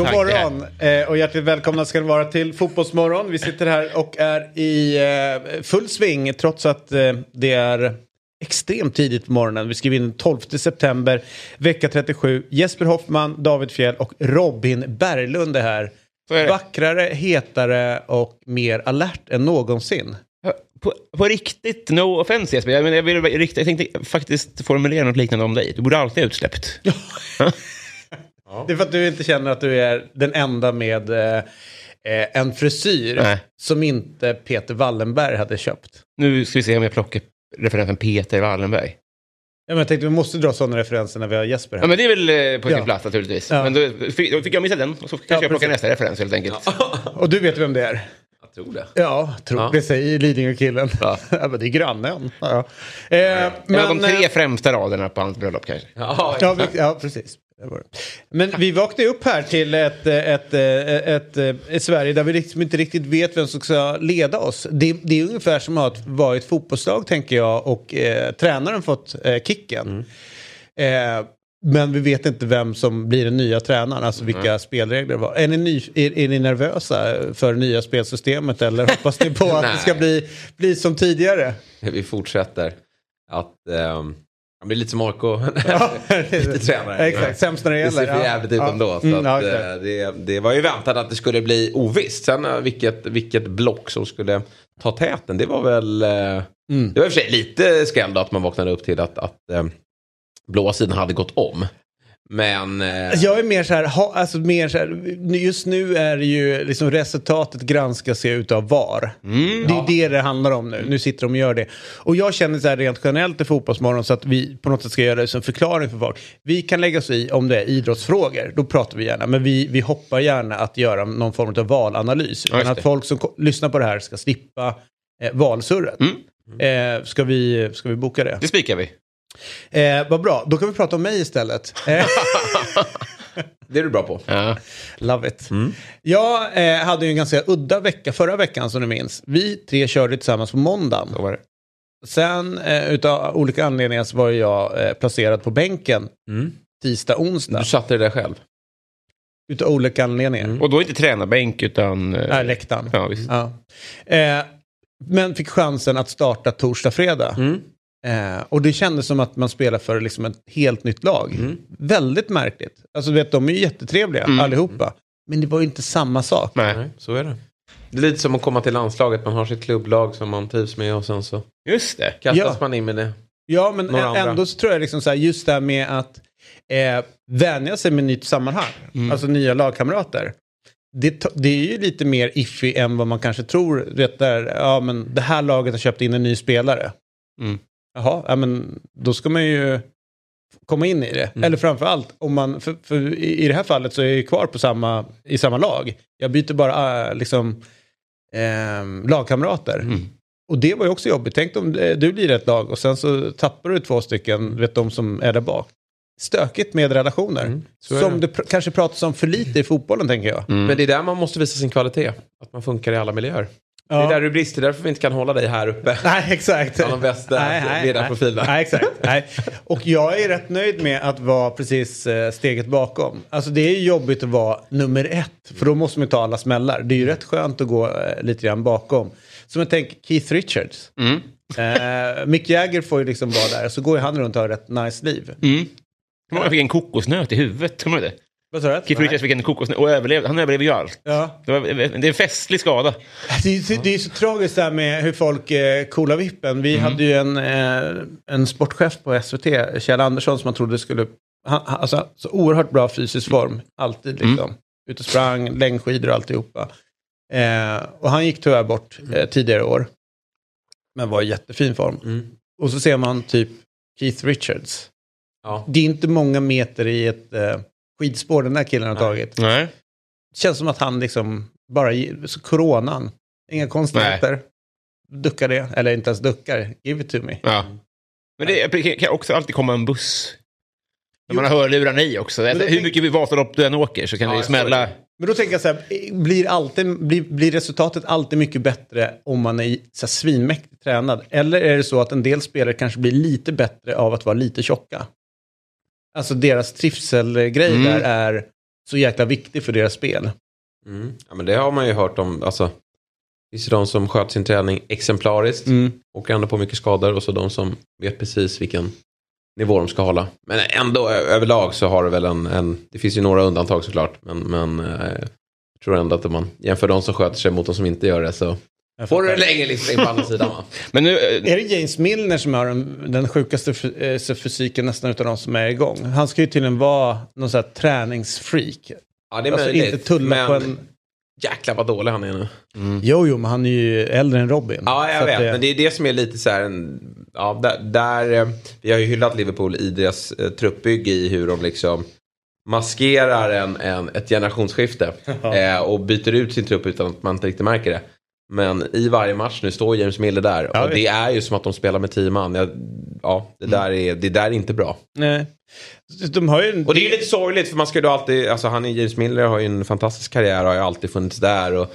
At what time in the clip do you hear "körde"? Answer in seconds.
139.88-140.16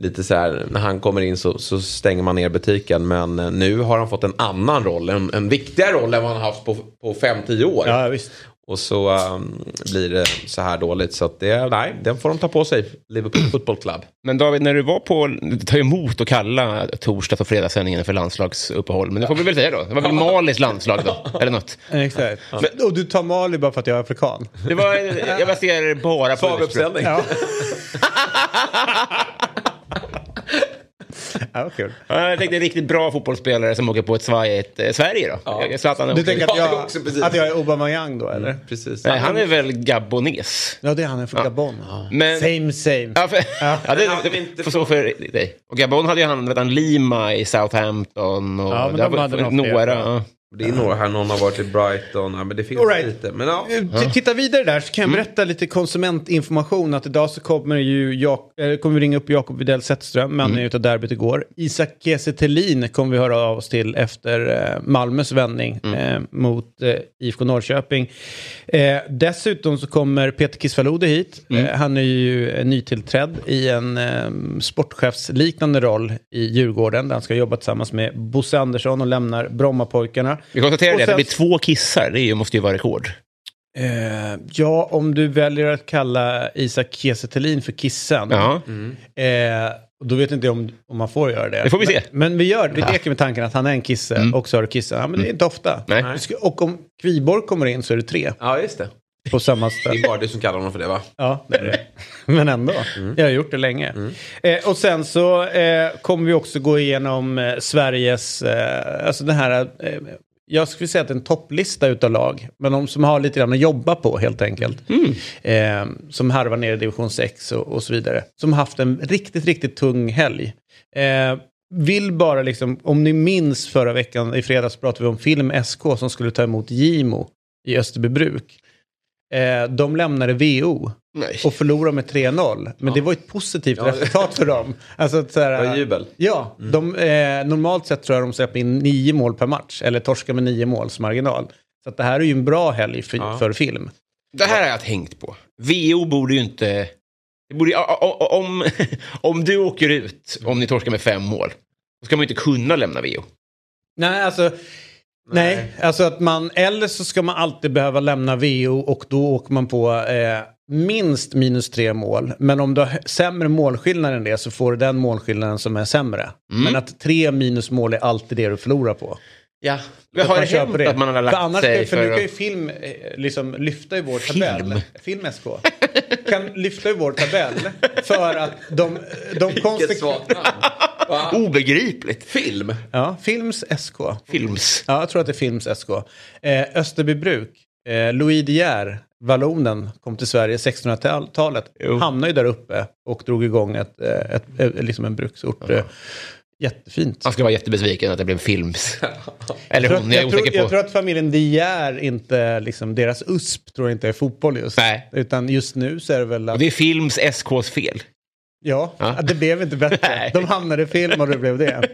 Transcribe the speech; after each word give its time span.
lite 0.00 0.24
så 0.24 0.34
här, 0.34 0.66
när 0.70 0.80
han 0.80 1.00
kommer 1.00 1.20
in 1.20 1.36
så, 1.36 1.58
så 1.58 1.80
stänger 1.80 2.22
man 2.22 2.34
ner 2.34 2.48
butiken. 2.48 3.08
Men 3.08 3.38
eh, 3.38 3.50
nu 3.50 3.78
har 3.78 3.98
han 3.98 4.08
fått 4.08 4.24
en 4.24 4.34
annan 4.38 4.84
roll, 4.84 5.08
en, 5.08 5.34
en 5.34 5.48
viktigare 5.48 5.92
roll 5.92 6.14
än 6.14 6.22
vad 6.22 6.32
han 6.32 6.40
har 6.40 6.50
haft 6.50 6.64
på, 6.64 6.74
på 6.74 7.14
5-10 7.14 7.64
år. 7.64 7.88
Ja, 7.88 8.08
visst. 8.08 8.30
Och 8.68 8.78
så 8.78 9.10
um, 9.10 9.64
blir 9.92 10.08
det 10.08 10.26
så 10.46 10.62
här 10.62 10.78
dåligt. 10.78 11.14
Så 11.14 11.24
att 11.24 11.40
det, 11.40 11.66
nej, 11.66 11.94
den 12.02 12.18
får 12.18 12.28
de 12.28 12.38
ta 12.38 12.48
på 12.48 12.64
sig, 12.64 12.84
Liverpool 13.08 13.42
Football 13.52 13.76
Club. 13.76 14.00
men 14.24 14.38
David, 14.38 14.62
när 14.62 14.74
du 14.74 14.82
var 14.82 15.00
på, 15.00 15.36
ta 15.66 15.78
emot 15.78 16.20
och 16.20 16.28
kalla 16.28 16.86
torsdags 16.86 17.40
och 17.40 17.48
fredagssändningen 17.48 18.04
för 18.04 18.12
landslagsuppehåll. 18.12 19.10
Men 19.10 19.20
det 19.20 19.26
får 19.26 19.34
vi 19.34 19.42
väl 19.42 19.54
säga 19.54 19.70
då. 19.70 19.84
Det 19.84 19.94
var 19.94 20.02
väl 20.02 20.12
Malis 20.12 20.58
landslag 20.58 21.00
då? 21.04 21.26
Eller 21.40 21.52
något. 21.52 21.78
Exakt. 21.90 22.42
Men, 22.52 22.86
och 22.86 22.94
du 22.94 23.04
tar 23.04 23.22
Mali 23.22 23.58
bara 23.58 23.72
för 23.72 23.80
att 23.80 23.86
jag 23.86 23.96
är 23.96 24.00
afrikan? 24.00 24.48
Det 24.68 24.74
var, 24.74 24.94
jag 25.38 25.48
baserar 25.48 25.94
bara 25.94 26.30
på 26.30 26.36
Svag 26.36 26.50
ursprung. 26.50 26.64
uppställning. 26.64 27.04
Ja. 27.04 27.22
ja, 31.52 31.70
kul. 31.76 31.92
Ja, 32.06 32.30
jag 32.30 32.38
tänkte 32.38 32.58
riktigt 32.58 32.84
bra 32.84 33.10
fotbollsspelare 33.12 33.74
som 33.74 33.88
åker 33.88 34.02
på 34.02 34.14
ett 34.14 34.22
svajigt 34.22 34.80
eh, 34.80 34.90
Sverige 34.92 35.28
då. 35.28 35.38
Ja. 35.44 35.78
Zlatan 35.78 36.06
Du 36.08 36.12
åker- 36.12 36.24
tänker 36.24 36.44
att 36.44 36.50
Ja, 36.56 36.64
det 36.66 36.72
jag, 36.72 36.84
också 36.84 37.00
precis. 37.00 37.22
att 37.22 37.34
jag 37.36 37.46
är 37.46 37.50
Aubameyang 37.52 38.18
då, 38.18 38.28
eller? 38.30 38.56
Precis. 38.68 39.04
Nej, 39.04 39.18
han 39.18 39.36
är 39.36 39.46
väl 39.46 39.72
gabones. 39.72 40.78
Ja, 40.80 40.94
det 40.94 41.02
är 41.02 41.06
han. 41.06 41.20
är 41.20 41.26
från 41.26 41.42
Gabon. 41.44 41.74
Men- 42.10 42.40
Same, 42.40 42.72
same. 42.72 43.12
Ja, 43.14 43.28
för, 43.28 43.36
ja. 43.60 43.78
Ja. 43.86 43.94
det, 43.94 44.30
det 44.30 44.36
inte 44.38 44.62
får 44.62 44.70
stå 44.70 44.84
för 44.84 45.04
dig. 45.32 45.54
Och 45.70 45.76
Gabon 45.78 46.06
hade 46.06 46.20
ju 46.20 46.26
han, 46.26 46.48
vet 46.48 46.58
han 46.58 46.74
Lima 46.74 47.34
i 47.34 47.44
Southampton. 47.44 48.60
Och 48.60 48.72
Ja, 48.74 48.86
men 48.88 48.96
det 48.96 49.02
de 49.02 49.18
hade 49.18 49.50
några. 49.50 50.22
Ja. 50.50 50.56
Det 50.58 50.64
är 50.64 50.72
några 50.72 50.94
här, 50.94 51.08
någon 51.08 51.30
har 51.30 51.38
varit 51.38 51.58
i 51.58 51.64
Brighton. 51.64 52.34
Ja, 52.34 52.44
men 52.44 52.56
det 52.56 52.64
finns 52.64 52.80
right. 52.80 53.06
lite. 53.06 53.32
Men 53.32 53.48
ja. 53.48 53.66
Eh, 53.70 54.00
t- 54.02 54.10
Titta 54.14 54.34
vidare 54.34 54.64
där 54.64 54.80
så 54.80 54.92
kan 54.92 55.02
jag 55.02 55.10
berätta 55.12 55.44
lite 55.44 55.66
konsumentinformation. 55.66 56.94
Att 56.94 57.06
idag 57.06 57.30
så 57.30 57.40
kommer, 57.40 57.76
ju 57.76 58.12
Jak- 58.14 58.60
eh, 58.60 58.76
kommer 58.76 58.94
vi 58.94 59.00
ringa 59.00 59.16
upp 59.16 59.30
Jakob 59.30 59.58
Widell 59.58 59.82
Zetterström 59.82 60.30
med 60.36 60.44
anledning 60.44 60.70
av 60.74 60.80
derbyt 60.80 61.12
igår. 61.12 61.44
Isak 61.56 61.88
Kiese 62.04 62.32
Thelin 62.32 62.88
kommer 62.88 63.12
vi 63.12 63.18
höra 63.18 63.36
av 63.38 63.58
oss 63.58 63.68
till 63.68 63.94
efter 63.94 64.62
eh, 64.74 64.82
Malmös 64.82 65.32
vändning 65.32 65.80
eh, 65.94 66.20
mot 66.30 66.82
eh, 66.82 66.94
IFK 67.20 67.44
Norrköping. 67.44 68.10
Eh, 68.66 68.96
dessutom 69.10 69.78
så 69.78 69.86
kommer 69.86 70.30
Peter 70.30 70.58
Kisvalode 70.58 71.06
hit. 71.06 71.46
Eh, 71.50 71.64
han 71.64 71.96
är 71.96 72.00
ju 72.02 72.64
nytillträdd 72.64 73.36
i 73.46 73.68
en 73.68 73.98
eh, 73.98 74.30
sportchefsliknande 74.60 75.80
roll 75.80 76.12
i 76.32 76.44
Djurgården 76.44 77.08
där 77.08 77.14
han 77.14 77.22
ska 77.22 77.34
jobba 77.34 77.56
tillsammans 77.56 77.92
med 77.92 78.18
Bosse 78.18 78.58
Andersson 78.58 79.00
och 79.00 79.06
lämnar 79.06 79.48
Brommapojkarna. 79.48 80.37
Vi 80.52 80.60
konstaterar 80.60 80.90
det, 80.90 81.02
att 81.02 81.06
det 81.06 81.06
sen- 81.06 81.16
blir 81.16 81.24
två 81.24 81.58
kissar. 81.58 82.10
Det 82.10 82.20
är 82.20 82.24
ju, 82.24 82.34
måste 82.34 82.56
ju 82.56 82.60
vara 82.60 82.74
rekord. 82.74 83.10
Eh, 83.78 84.40
ja, 84.52 84.88
om 84.92 85.14
du 85.14 85.28
väljer 85.28 85.66
att 85.66 85.86
kalla 85.86 86.50
Isak 86.54 86.86
Kiese 86.94 87.28
för 87.28 87.72
Kissen. 87.72 88.28
Ja. 88.30 88.62
Eh, 89.22 89.72
och 90.00 90.06
då 90.06 90.14
vet 90.14 90.30
inte 90.30 90.48
om, 90.48 90.70
om 90.88 90.96
man 90.96 91.08
får 91.08 91.30
göra 91.30 91.48
det. 91.48 91.62
Det 91.62 91.70
får 91.70 91.78
vi 91.78 91.86
se. 91.86 92.00
Men, 92.10 92.18
men 92.28 92.38
vi 92.38 92.44
gör, 92.44 92.68
vi 92.74 92.80
leker 92.80 93.10
med 93.10 93.18
tanken 93.18 93.44
att 93.44 93.54
han 93.54 93.66
är 93.66 93.70
en 93.70 93.82
kisse 93.82 94.22
och 94.34 94.48
Sören 94.48 94.68
Kisse. 94.68 94.94
Ja, 94.94 95.06
men 95.06 95.20
det 95.20 95.28
är 95.28 95.30
inte 95.30 95.44
ofta. 95.44 95.82
Nej. 95.86 96.04
Och 96.40 96.62
om 96.62 96.78
Kviborg 97.02 97.42
kommer 97.46 97.66
in 97.66 97.82
så 97.82 97.92
är 97.92 97.96
det 97.96 98.02
tre 98.02 98.32
ja, 98.40 98.60
just 98.62 98.78
det. 98.78 98.88
på 99.30 99.40
samma 99.40 99.66
Det 99.66 99.72
ställe. 99.72 100.00
är 100.04 100.08
bara 100.08 100.18
du 100.18 100.28
som 100.28 100.40
kallar 100.40 100.56
honom 100.58 100.72
för 100.72 100.78
det 100.78 100.86
va? 100.86 101.00
Ja, 101.16 101.46
det 101.48 101.56
är 101.56 101.64
det. 101.64 101.80
Men 102.32 102.48
ändå. 102.48 102.72
Jag 103.16 103.24
har 103.24 103.30
gjort 103.30 103.50
det 103.50 103.56
länge. 103.58 103.94
Eh, 104.42 104.68
och 104.68 104.76
sen 104.76 105.04
så 105.04 105.44
eh, 105.44 105.90
kommer 106.02 106.26
vi 106.26 106.32
också 106.32 106.58
gå 106.58 106.78
igenom 106.78 107.38
eh, 107.38 107.58
Sveriges, 107.58 108.42
eh, 108.42 109.06
alltså 109.06 109.24
den 109.24 109.36
här, 109.36 109.60
eh, 109.60 109.92
jag 110.48 110.68
skulle 110.68 110.88
säga 110.88 111.02
att 111.02 111.08
det 111.08 111.14
är 111.14 111.16
en 111.16 111.24
topplista 111.24 111.86
utav 111.86 112.10
lag. 112.10 112.48
Men 112.58 112.72
de 112.72 112.88
som 112.88 113.04
har 113.04 113.20
lite 113.20 113.38
grann 113.38 113.52
att 113.52 113.58
jobba 113.58 113.94
på 113.94 114.18
helt 114.18 114.42
enkelt. 114.42 114.82
Eh, 115.42 115.86
som 116.10 116.30
harvar 116.30 116.56
ner 116.56 116.72
i 116.72 116.76
division 116.76 117.10
6 117.10 117.52
och, 117.52 117.68
och 117.68 117.82
så 117.82 117.92
vidare. 117.92 118.24
Som 118.40 118.52
haft 118.52 118.78
en 118.78 119.00
riktigt, 119.02 119.44
riktigt 119.44 119.76
tung 119.76 120.08
helg. 120.08 120.52
Eh, 120.96 121.38
vill 121.74 122.12
bara 122.12 122.42
liksom, 122.42 122.78
om 122.82 123.04
ni 123.04 123.12
minns 123.12 123.68
förra 123.68 123.92
veckan, 123.92 124.34
i 124.34 124.42
fredags 124.42 124.76
pratade 124.76 125.04
vi 125.04 125.08
om 125.08 125.18
Film 125.18 125.52
SK 125.64 125.82
som 125.98 126.10
skulle 126.10 126.30
ta 126.30 126.42
emot 126.42 126.70
Gimo 126.70 127.28
i 127.68 127.76
Österbybruk. 127.76 128.58
Eh, 129.34 129.64
de 129.70 129.96
lämnade 129.96 130.32
VO 130.32 130.90
Nej. 131.14 131.40
och 131.44 131.54
förlorade 131.54 131.94
med 131.94 132.06
3-0. 132.10 132.72
Men 132.78 132.94
det 132.94 133.00
var 133.00 133.12
ett 133.12 133.26
positivt 133.26 133.78
resultat 133.82 134.34
för 134.34 134.46
dem. 134.46 134.74
Alltså, 134.96 135.24
så 135.28 135.40
här, 135.40 135.62
Det 135.62 135.68
var 135.68 135.76
jubel. 135.76 136.06
Ja, 136.16 136.56
de, 136.58 136.94
eh, 136.94 137.46
normalt 137.46 137.86
sett 137.86 138.02
tror 138.02 138.16
jag 138.18 138.24
de 138.28 138.32
släpper 138.32 138.60
in 138.60 138.78
nio 138.78 139.12
mål 139.12 139.34
per 139.34 139.46
match. 139.46 139.82
Eller 139.82 140.00
torskar 140.00 140.34
med 140.34 140.42
nio 140.44 140.66
måls 140.66 140.98
marginal. 141.00 141.46
Så 141.84 141.88
att 141.88 141.96
det 141.96 142.02
här 142.02 142.20
är 142.20 142.24
ju 142.24 142.32
en 142.32 142.44
bra 142.44 142.70
helg 142.70 143.02
för, 143.02 143.16
Ja. 143.16 143.38
för 143.38 143.52
film. 143.52 143.90
Det 144.38 144.44
här 144.44 144.62
har 144.62 144.68
jag 144.68 144.80
tänkt 144.80 145.20
på. 145.20 145.36
VO 145.62 146.04
borde 146.04 146.34
ju 146.34 146.40
inte... 146.40 146.88
Det 147.48 147.54
borde, 147.54 147.76
om, 148.30 148.64
om 149.20 149.44
du 149.44 149.56
åker 149.56 149.88
ut, 149.88 150.38
om 150.44 150.60
ni 150.60 150.66
torskar 150.66 150.90
med 150.90 151.00
fem 151.00 151.22
mål, 151.22 151.48
då 152.02 152.06
ska 152.06 152.16
man 152.16 152.22
ju 152.26 152.28
inte 152.30 152.42
kunna 152.42 152.76
lämna 152.76 153.00
VO. 153.00 153.22
Nej, 153.96 154.22
alltså... 154.22 154.50
Nej. 155.32 155.72
alltså 155.80 156.04
att 156.04 156.20
man, 156.20 156.50
eller 156.54 156.88
så 156.88 157.04
ska 157.04 157.22
man 157.22 157.36
alltid 157.36 157.72
behöva 157.72 158.00
lämna 158.00 158.36
VO 158.36 158.78
och 158.80 159.04
då 159.08 159.26
åker 159.26 159.52
man 159.52 159.66
på 159.66 159.94
eh, 159.94 160.38
minst 160.68 161.34
minus 161.34 161.70
tre 161.70 161.92
mål. 161.92 162.32
Men 162.38 162.60
om 162.60 162.74
du 162.74 162.80
har 162.80 162.98
sämre 163.04 163.48
målskillnad 163.48 164.14
än 164.14 164.24
det 164.24 164.38
så 164.38 164.50
får 164.50 164.72
du 164.72 164.78
den 164.78 164.96
målskillnaden 164.96 165.58
som 165.58 165.76
är 165.76 165.84
sämre. 165.84 166.30
Men 166.52 166.76
att 166.76 167.00
tre 167.00 167.30
minus 167.30 167.70
mål 167.70 167.94
är 167.94 167.98
alltid 167.98 168.38
det 168.38 168.48
du 168.48 168.56
förlorar 168.56 168.94
på. 168.94 169.18
Ja. 169.60 169.78
Att 170.18 170.26
har 170.26 170.40
det 170.40 170.46
hänt 170.46 170.78
det. 170.78 170.86
att 170.86 170.98
man 170.98 171.14
har 171.14 171.22
lagt 171.22 171.36
för 171.36 171.44
annars 171.44 171.60
sig 171.60 171.86
för, 171.86 171.96
för... 171.96 172.04
nu 172.04 172.10
kan 172.10 172.22
ju 172.22 172.28
film 172.28 172.70
eh, 172.70 172.74
liksom 173.16 173.54
lyfta 173.58 173.98
i 173.98 174.00
vår 174.00 174.18
Film? 174.18 174.40
tabell. 174.40 174.82
Film 175.02 175.26
SK. 175.32 175.44
kan 176.30 176.46
lyfta 176.46 176.90
i 176.90 176.92
vår 176.92 177.12
tabell 177.12 177.54
för 178.04 178.34
att 178.34 178.50
de, 178.70 178.98
de 179.40 179.46
Vilket 179.54 180.00
Obegripligt. 181.32 182.24
Film. 182.24 182.74
Ja, 182.92 183.16
Films 183.22 183.64
SK. 183.78 183.96
Films. 184.28 184.84
Ja, 184.86 185.00
jag 185.00 185.08
tror 185.08 185.20
att 185.20 185.26
det 185.26 185.32
är 185.32 185.34
Films 185.34 185.68
SK. 185.78 185.88
Eh, 186.42 186.64
Österbybruk. 186.74 187.50
Eh, 187.88 188.12
Louis 188.12 188.44
De 188.46 188.52
Geer, 188.52 188.98
vallonen, 189.24 189.90
kom 190.00 190.16
till 190.16 190.26
Sverige 190.26 190.56
1600-talet. 190.56 191.64
Jo. 191.80 191.98
Hamnade 191.98 192.26
ju 192.26 192.32
där 192.32 192.44
uppe 192.44 192.86
och 193.08 193.22
drog 193.26 193.44
igång 193.44 193.76
ett, 193.76 194.00
eh, 194.00 194.34
ett, 194.36 194.44
ett, 194.58 194.84
liksom 194.84 195.04
en 195.04 195.16
bruksort. 195.16 195.70
eh, 195.70 195.84
Jättefint. 196.60 197.20
Han 197.24 197.32
skulle 197.32 197.42
vara 197.44 197.52
jättebesviken 197.52 198.12
att 198.12 198.18
det 198.18 198.24
blev 198.24 198.38
films. 198.38 198.96
Eller 199.68 199.90
Jag 199.90 200.00
hon, 200.00 200.10
tror, 200.10 200.14
jag 200.14 200.20
är 200.20 200.22
jag, 200.22 200.30
tror, 200.30 200.40
osäker 200.40 200.56
jag 200.56 200.64
på. 200.66 200.70
tror 200.70 200.80
att 200.80 200.92
familjen 200.92 201.30
De 201.30 201.38
Geer 201.38 201.98
inte, 201.98 202.60
liksom, 202.60 202.94
deras 202.94 203.22
USP 203.26 203.72
tror 203.74 203.88
jag 203.88 203.94
inte 203.94 204.08
är 204.08 204.12
fotboll 204.12 204.56
just. 204.58 204.76
Nej. 204.76 205.08
Utan 205.12 205.48
just 205.48 205.74
nu 205.74 206.00
så 206.00 206.12
är 206.12 206.18
det 206.18 206.24
väl 206.24 206.48
Och 206.48 206.52
att, 206.54 206.58
det 206.60 206.66
är 206.66 206.70
films 206.70 207.18
SKs 207.18 207.70
fel. 207.70 208.02
Ja, 208.64 208.92
Ja. 208.98 209.16
det 209.22 209.34
blev 209.34 209.62
inte 209.62 209.76
bättre. 209.76 209.98
Nej. 210.08 210.30
De 210.34 210.44
hamnade 210.44 210.82
i 210.82 210.86
film 210.86 211.20
och 211.20 211.28
det 211.28 211.38
blev 211.38 211.58
det. 211.58 211.88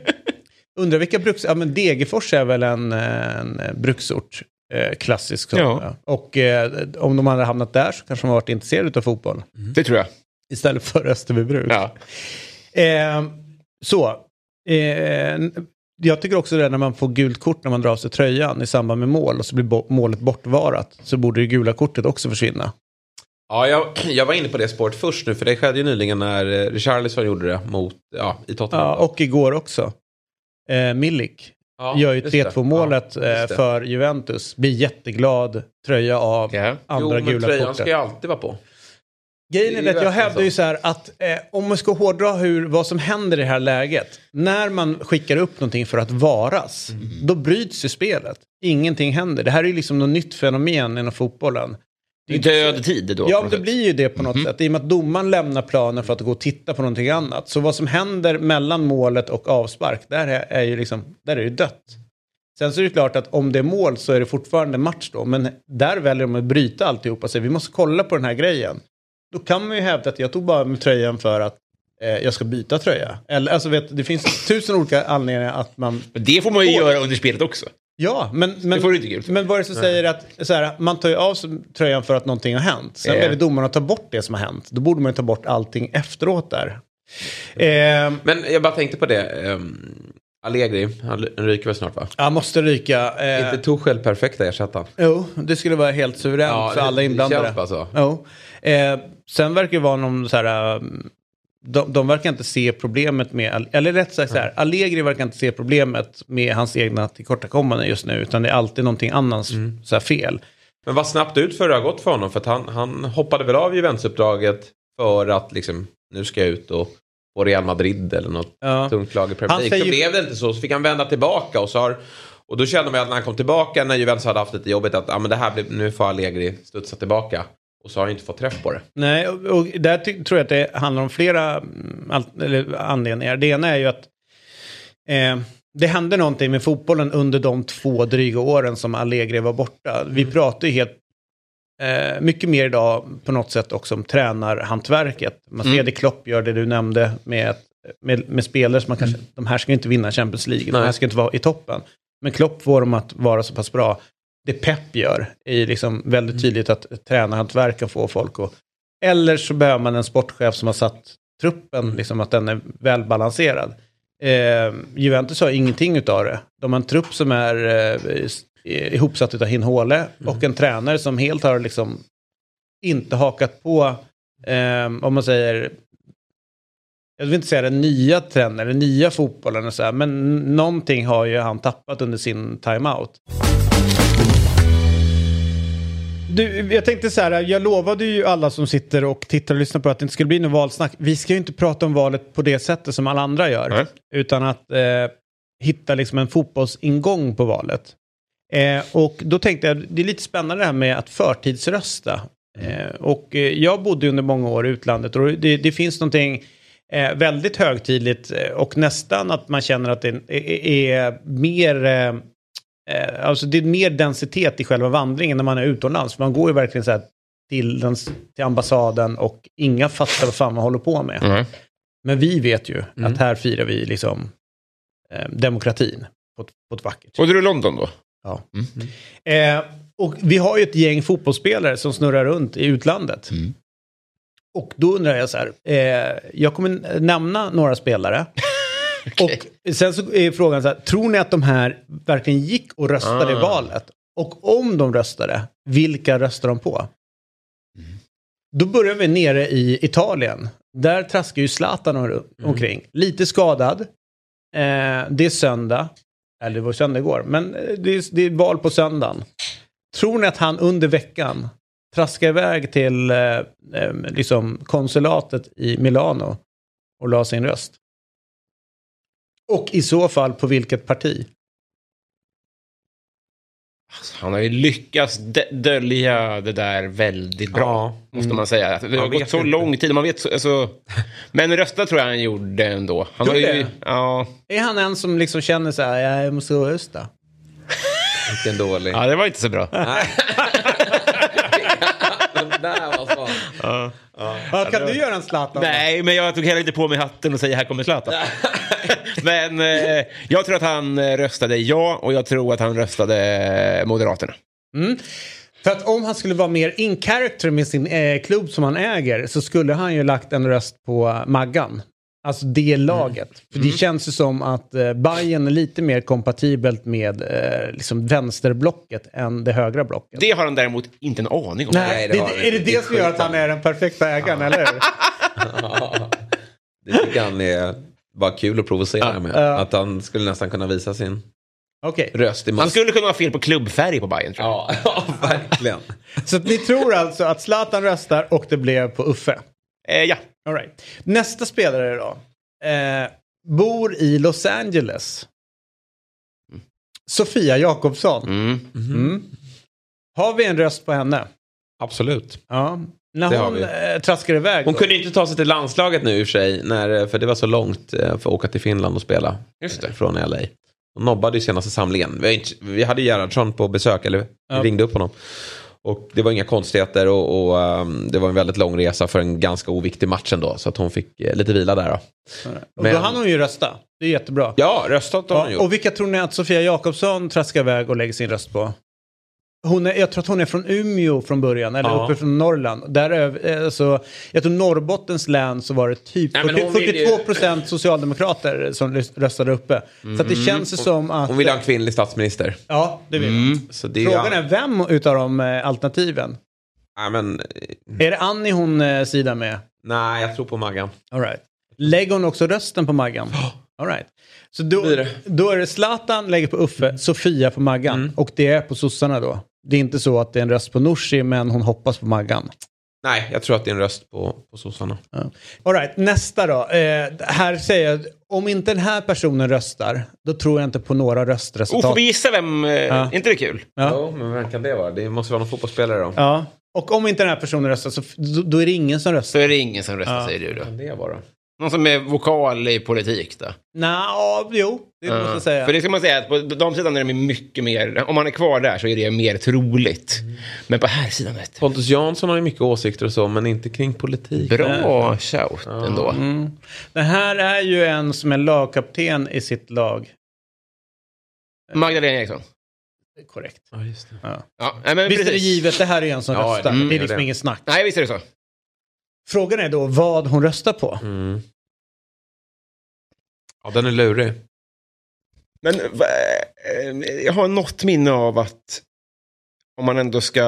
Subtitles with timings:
[0.80, 1.44] Undrar vilka bruks...
[1.44, 4.42] Ja men Degerfors är väl en, en bruksort.
[4.74, 5.58] Eh, klassisk sån.
[5.58, 5.96] Ja.
[6.06, 9.42] Och eh, om de hade hamnat där så kanske de varit intresserade av fotboll.
[9.74, 10.06] Det tror jag.
[10.52, 11.66] Istället för Österbybruk.
[11.72, 11.94] Ja.
[12.82, 13.24] Eh,
[13.84, 14.16] så.
[14.68, 15.38] Eh,
[16.02, 18.62] jag tycker också det när man får gult kort när man drar av sig tröjan
[18.62, 20.98] i samband med mål och så blir bo- målet bortvarat.
[21.02, 22.72] Så borde det gula kortet också försvinna.
[23.54, 26.18] Ja, jag, jag var inne på det spåret först nu, för det skedde ju nyligen
[26.18, 28.86] när eh, Richarlison gjorde det mot, ja, i Tottenham.
[28.88, 29.92] Ja, och igår också.
[30.70, 32.50] Eh, Milik Ja, gör ju just det.
[32.50, 34.56] 3-2 målet Ja, eh, för Juventus.
[34.56, 36.76] Blir jätteglad, tröja av, Ja.
[36.86, 37.76] andra jo, men gula tröjan kortet.
[37.76, 38.56] ska ju alltid vara på.
[39.54, 42.32] Grejen är Det att jag hävdar ju så här att eh, om man ska hårdra
[42.32, 44.20] hur, vad som händer i det här läget.
[44.32, 47.08] När man skickar upp någonting för att varas, Mm.
[47.26, 48.38] då bryts ju spelet.
[48.64, 49.44] Ingenting händer.
[49.44, 51.76] Det här är ju liksom något nytt fenomen inom fotbollen.
[52.26, 53.26] Det är så- Död tid då.
[53.30, 53.62] Ja, det sätt.
[53.62, 54.60] blir ju det på något sätt.
[54.60, 57.48] I och med att domaren lämnar planen för att gå och titta på någonting annat.
[57.48, 61.44] Så vad som händer mellan målet och avspark, där är, är ju liksom, där är
[61.44, 61.82] det dött.
[62.58, 65.10] Sen så är det klart att om det är mål så är det fortfarande match
[65.12, 65.24] då.
[65.24, 68.34] Men där väljer de att bryta alltihopa och säga vi måste kolla på den här
[68.34, 68.80] grejen.
[69.32, 71.56] Då kan man ju hävda att jag tog bara med tröjan för att
[72.02, 73.18] eh, jag ska byta tröja.
[73.28, 76.02] Eller, alltså vet, det finns tusen olika anledningar att man...
[76.12, 77.66] Men det får man ju Får- göra under spelet också.
[77.96, 78.80] Ja, men, men,
[79.26, 82.02] men vad är det som säger att så här, man tar ju av sig tröjan
[82.02, 82.96] för att någonting har hänt.
[82.96, 84.68] Sen väljer domaren att ta bort det som har hänt.
[84.70, 86.80] Då borde man ju ta bort allting efteråt där.
[87.56, 89.52] Eh, Men jag bara tänkte på det.
[89.52, 89.78] Um,
[90.46, 92.06] Allegri, han ryker väl snart va?
[92.16, 93.14] jag måste ryka.
[93.18, 94.86] Eh, Inte Tuchel perfekta ersättaren?
[94.96, 97.42] Jo, det skulle vara helt suveränt för alla inblandade.
[97.42, 97.86] Det känns bara så.
[97.96, 98.26] Jo.
[98.70, 98.98] Eh,
[99.30, 100.76] sen verkar det vara någon så här...
[100.76, 101.10] um,
[101.66, 105.38] De, de verkar inte se problemet med, eller rätt sagt så här, Allegri verkar inte
[105.38, 109.80] se problemet med hans egna tillkortakommanden just nu, utan det är alltid någonting annat Mm.
[109.84, 110.40] så här fel.
[110.86, 112.30] Men vad snabbt ut för det har gått för honom.
[112.30, 114.66] För att han, han hoppade väl av Juventus-uppdraget
[115.00, 116.88] för att liksom, nu ska jag ut och
[117.36, 118.88] på Real Madrid eller något Ja.
[118.88, 119.64] tungt lag i Premier League.
[119.64, 120.52] Så säger- blev det inte så.
[120.54, 121.96] Så fick han vända tillbaka och så har
[122.46, 124.94] och då kände man att när han kom tillbaka när Juventus hade haft lite jobbigt
[124.94, 127.44] att ah, men det här blir, nu får Allegri studsa tillbaka.
[127.84, 128.80] Och så har han inte fått träff på det.
[128.94, 133.36] Nej, och, och där tror jag att det handlar om flera mm, eller anledningar.
[133.36, 134.08] Det ena är ju att
[135.08, 135.38] eh,
[135.74, 140.04] det hände någonting med fotbollen under de två dryga åren som Allegri var borta.
[140.08, 140.96] Vi pratar ju helt
[141.82, 145.40] eh, mycket mer idag på något sätt också om tränarhantverket.
[145.50, 147.54] Man ser det Klopp gör det du nämnde med,
[148.00, 150.84] med, med spelare som man kanske, de här ska inte vinna Champions League, de Nej.
[150.84, 151.80] här ska inte vara i toppen.
[152.22, 154.00] Men Klopp får dem att vara så pass bra.
[154.46, 158.52] Det Pep gör är liksom väldigt tydligt att tränarhantverk kan få folk att...
[159.04, 163.74] Eller så behöver man en sportchef som har satt truppen, liksom att den är välbalanserad.
[164.22, 166.40] Eh, Juventus har ingenting utav det.
[166.60, 168.26] De har en trupp som är eh,
[168.64, 171.98] eh, ihopsatt utav Hinhåle och en tränare som helt har liksom
[172.84, 173.96] inte hakat på,
[174.46, 175.72] eh, om man säger,
[177.16, 181.06] jag vill inte säga den nya trenden, eller nya fotbollen, och så här, men någonting
[181.06, 183.10] har ju han tappat under sin timeout.
[186.36, 189.80] Du, jag tänkte så här, jag lovade ju alla som sitter och tittar och lyssnar
[189.80, 190.92] på att det inte skulle bli något valsnack.
[190.98, 193.68] Vi ska ju inte prata om valet på det sättet som alla andra gör.
[193.68, 193.86] Nej.
[194.14, 194.78] Utan att eh,
[195.64, 197.82] hitta liksom en fotbollsingång på valet.
[198.52, 202.20] Eh, och då tänkte jag, det är lite spännande det här med att förtidsrösta.
[202.58, 206.44] Eh, och eh, jag bodde under många år i utlandet och det, det finns någonting
[206.92, 211.84] eh, väldigt högtidligt eh, och nästan att man känner att det är, är, är mer
[212.90, 216.18] eh, alltså det är mer densitet i själva vandringen när man är utomlands.
[216.18, 217.02] Man går ju verkligen så här
[217.50, 217.94] till, den,
[218.34, 221.22] till ambassaden och inga fattar vad fan man håller på med.
[221.22, 221.44] Mm.
[222.04, 223.12] Men vi vet ju Mm.
[223.12, 224.30] att här firar vi liksom
[225.10, 227.18] eh, demokratin på ett, på ett vackert sätt.
[227.18, 227.88] Och du i London då?
[228.22, 228.40] Ja.
[229.24, 229.58] Mm.
[229.58, 229.64] Eh,
[229.98, 233.30] och vi har ju ett gäng fotbollsspelare som snurrar runt i utlandet.
[233.30, 233.54] Mm.
[234.54, 238.26] Och då undrar jag så här, eh, jag kommer nämna några spelare.
[239.20, 242.88] Och sen så är frågan så här, tror ni att de här verkligen gick och
[242.90, 243.40] röstade i Ah.
[243.40, 243.90] valet?
[244.20, 246.88] Och om de röstade, vilka röstar de på?
[248.56, 250.48] Då börjar vi nere i Italien.
[250.78, 252.84] Där traskar ju Zlatan om- omkring.
[252.92, 253.80] Lite skadad.
[253.80, 255.88] Eh, det är söndag.
[256.44, 257.22] Eller det var söndag igår.
[257.26, 259.24] Men eh, det är, det är val på söndagen.
[259.96, 261.48] Tror ni att han under veckan
[261.94, 263.16] traskar iväg till eh,
[263.74, 266.36] eh, liksom konsulatet i Milano
[267.02, 267.72] och la sin röst?
[269.52, 271.26] Och i så fall på vilket parti?
[274.20, 275.18] Han har ju lyckats
[275.52, 277.62] dölja det där väldigt bra.
[278.10, 278.18] Ja.
[278.18, 278.78] Måste man säga.
[278.78, 279.48] Det har Man gått så inte.
[279.48, 279.94] lång tid.
[279.94, 280.68] Man vet så, alltså,
[281.32, 283.06] men rösta tror jag han gjorde ändå.
[283.16, 283.66] Han Gjorde ju, det?
[283.80, 287.08] ja, Är han en som liksom känner så här, jag måste rösta?
[288.44, 288.94] Vilken dålig.
[288.94, 289.66] ja, det var inte så bra.
[289.66, 289.98] Svag.
[294.58, 295.62] Ja, kan du göra en Zlatan?
[295.62, 298.14] Nej, men jag tog heller inte på mig hatten och säger här kommer Zlatan.
[299.22, 303.16] men eh, jag tror att han eh, röstade ja och jag tror att han röstade
[303.80, 304.34] eh, Moderaterna.
[304.76, 304.98] Mm.
[305.64, 308.76] För att om han skulle vara mer in character med sin eh, klubb som han
[308.76, 311.82] äger så skulle han ju lagt en röst på Maggan.
[312.26, 313.28] Alltså det laget.
[313.52, 318.06] För det känns ju som att eh, Bayern är lite mer kompatibelt med eh, liksom
[318.06, 320.20] vänsterblocket än det högra blocket.
[320.20, 321.74] Det har han däremot inte en aning om.
[321.74, 324.58] Nej, det det, är det det som gör att han är den perfekta ägaren, eller
[324.58, 324.66] hur?
[326.84, 327.74] Det tycker han är
[328.18, 329.32] bara kul att provocera med.
[329.34, 329.58] Ja.
[329.58, 331.22] Att han skulle nästan kunna visa sin
[331.86, 334.54] Okej, röst i Han skulle kunna ha fel på klubbfärg på Bayern tror jag.
[334.54, 335.78] Ja, ja, verkligen.
[336.24, 339.38] så att ni tror alltså att Zlatan röstar och det blev på Uffe?
[339.88, 340.16] Eh, ja.
[340.48, 340.82] All right.
[341.04, 342.18] Nästa spelare då.
[342.68, 343.08] Eh,
[343.48, 345.28] bor i Los Angeles.
[347.10, 348.22] Sofia Jakobsson.
[348.28, 348.60] Mm.
[348.74, 349.24] Mm.
[350.16, 351.28] Har vi en röst på henne?
[351.82, 352.38] Absolut.
[352.48, 352.80] Ja.
[353.16, 354.64] När Det hon eh, traskar iväg.
[354.64, 354.78] Hon då.
[354.80, 356.62] kunde inte ta sig till landslaget nu i och för sig.
[356.62, 359.38] När, för det var så långt eh, för att åka till Finland och spela.
[359.62, 359.86] Just det.
[359.88, 360.38] eh, Från LA.
[360.94, 362.18] Hon nobbade ju senaste samlingen.
[362.22, 364.62] Vi, inte, vi hade Gerhardsson på besök, eller vi Ja.
[364.62, 365.10] ringde upp honom.
[365.84, 369.18] Och det var inga konstigheter och, och ehm, det var en väldigt lång resa för
[369.18, 370.58] en ganska oviktig match ändå.
[370.58, 371.94] Så att hon fick eh, lite vila där då.
[372.76, 373.76] Och Men- då hann hon ju rösta.
[374.00, 374.54] Det är jättebra.
[374.56, 375.62] Ja, röstat har hon Ja, gjort.
[375.62, 378.72] och vilka tror ni att Sofia Jakobsson traskar iväg och lägger sin röst på?
[379.64, 382.04] Hon är, jag tror att hon är från Umeå från början, eller Ja.
[382.04, 382.94] uppe från Norrland.
[382.94, 383.98] Där, är- alltså,
[384.32, 387.24] jag tror Norrbottens län så var det typ Nej, men 40, hon vill ju- 42
[387.24, 389.82] procent socialdemokrater som rös- röstade uppe.
[390.16, 391.28] Så att det känns ju som att...
[391.28, 392.56] Hon vill ha en kvinnlig statsminister.
[392.66, 393.68] Ja, det vill hon.
[393.70, 396.36] Så det Frågan är vem utav de eh, alternativen?
[396.96, 399.58] Ja, men, eh, Är det Annie hon eh, sidar med?
[399.84, 400.88] nej, jag tror på Maggan.
[401.10, 401.40] All right.
[401.78, 403.28] Lägger hon också rösten på Maggan?
[403.78, 404.06] All right.
[404.50, 404.84] Så då,
[405.24, 408.12] då är det Zlatan lägger på Uffe, Sofia på Maggan.
[408.16, 409.40] Och det är på sossarna då.
[409.64, 412.06] Det är inte så att det är en röst på Nooshi men hon hoppas på
[412.06, 412.50] Maggan.
[413.04, 414.98] Nej, jag tror att det är en röst på, på sossarna.
[415.12, 415.30] Ja.
[415.62, 416.68] All right, nästa då.
[416.68, 420.94] Eh, här säger jag, om inte den här personen röstar, då tror jag inte på
[420.94, 421.90] några Oh, röstresultat.
[421.90, 422.64] får vi gissa vem?
[422.64, 423.10] Eh, Ja.
[423.12, 423.64] inte det kul?
[423.74, 423.90] Ja.
[423.92, 424.90] Jo, men vem kan det vara?
[424.90, 426.12] Det måste vara någon fotbollsspelare då.
[426.16, 426.46] Ja.
[426.78, 429.16] Och om inte den här personen röstar, så då, då är det ingen som Så
[429.16, 429.40] röstar.
[429.40, 430.26] är det ingen som röstar Ja.
[430.26, 430.64] säger du då.
[430.64, 431.16] Kan det vara?
[431.60, 433.46] Någon som är vokal i politik då?
[433.74, 435.66] Nja, jo, det måste jag säga.
[435.66, 438.26] För det ska man säga att på de sidan är det mycket mer, om man
[438.26, 440.20] är kvar där så är det mer troligt.
[440.68, 441.60] Men på här sidan vet du.
[441.60, 444.50] Pontus Jansson har ju mycket åsikter och så, men inte kring politik.
[444.50, 446.10] Bra shout ändå.
[446.10, 446.50] Mm.
[446.92, 450.12] Det här är ju en som är lagkapten i sitt lag.
[451.74, 452.40] Magdalena Eriksson.
[453.26, 453.60] Korrekt.
[453.70, 454.16] Ja, just det.
[454.22, 454.42] Ja.
[454.58, 455.42] Ja, nej, men Visst är det precis.
[455.48, 456.70] givet, det här är en som Ja, röstar.
[456.70, 457.22] mm, det är det är liksom det.
[457.22, 457.60] inget snack.
[457.64, 458.18] Nej, visst är det så.
[459.28, 460.98] Frågan är då vad hon röstar på.
[461.02, 461.42] Mm.
[463.64, 464.32] Ja, den är lurig.
[465.62, 468.82] Men eh, jag har något minne av att
[469.76, 470.44] om man ändå ska,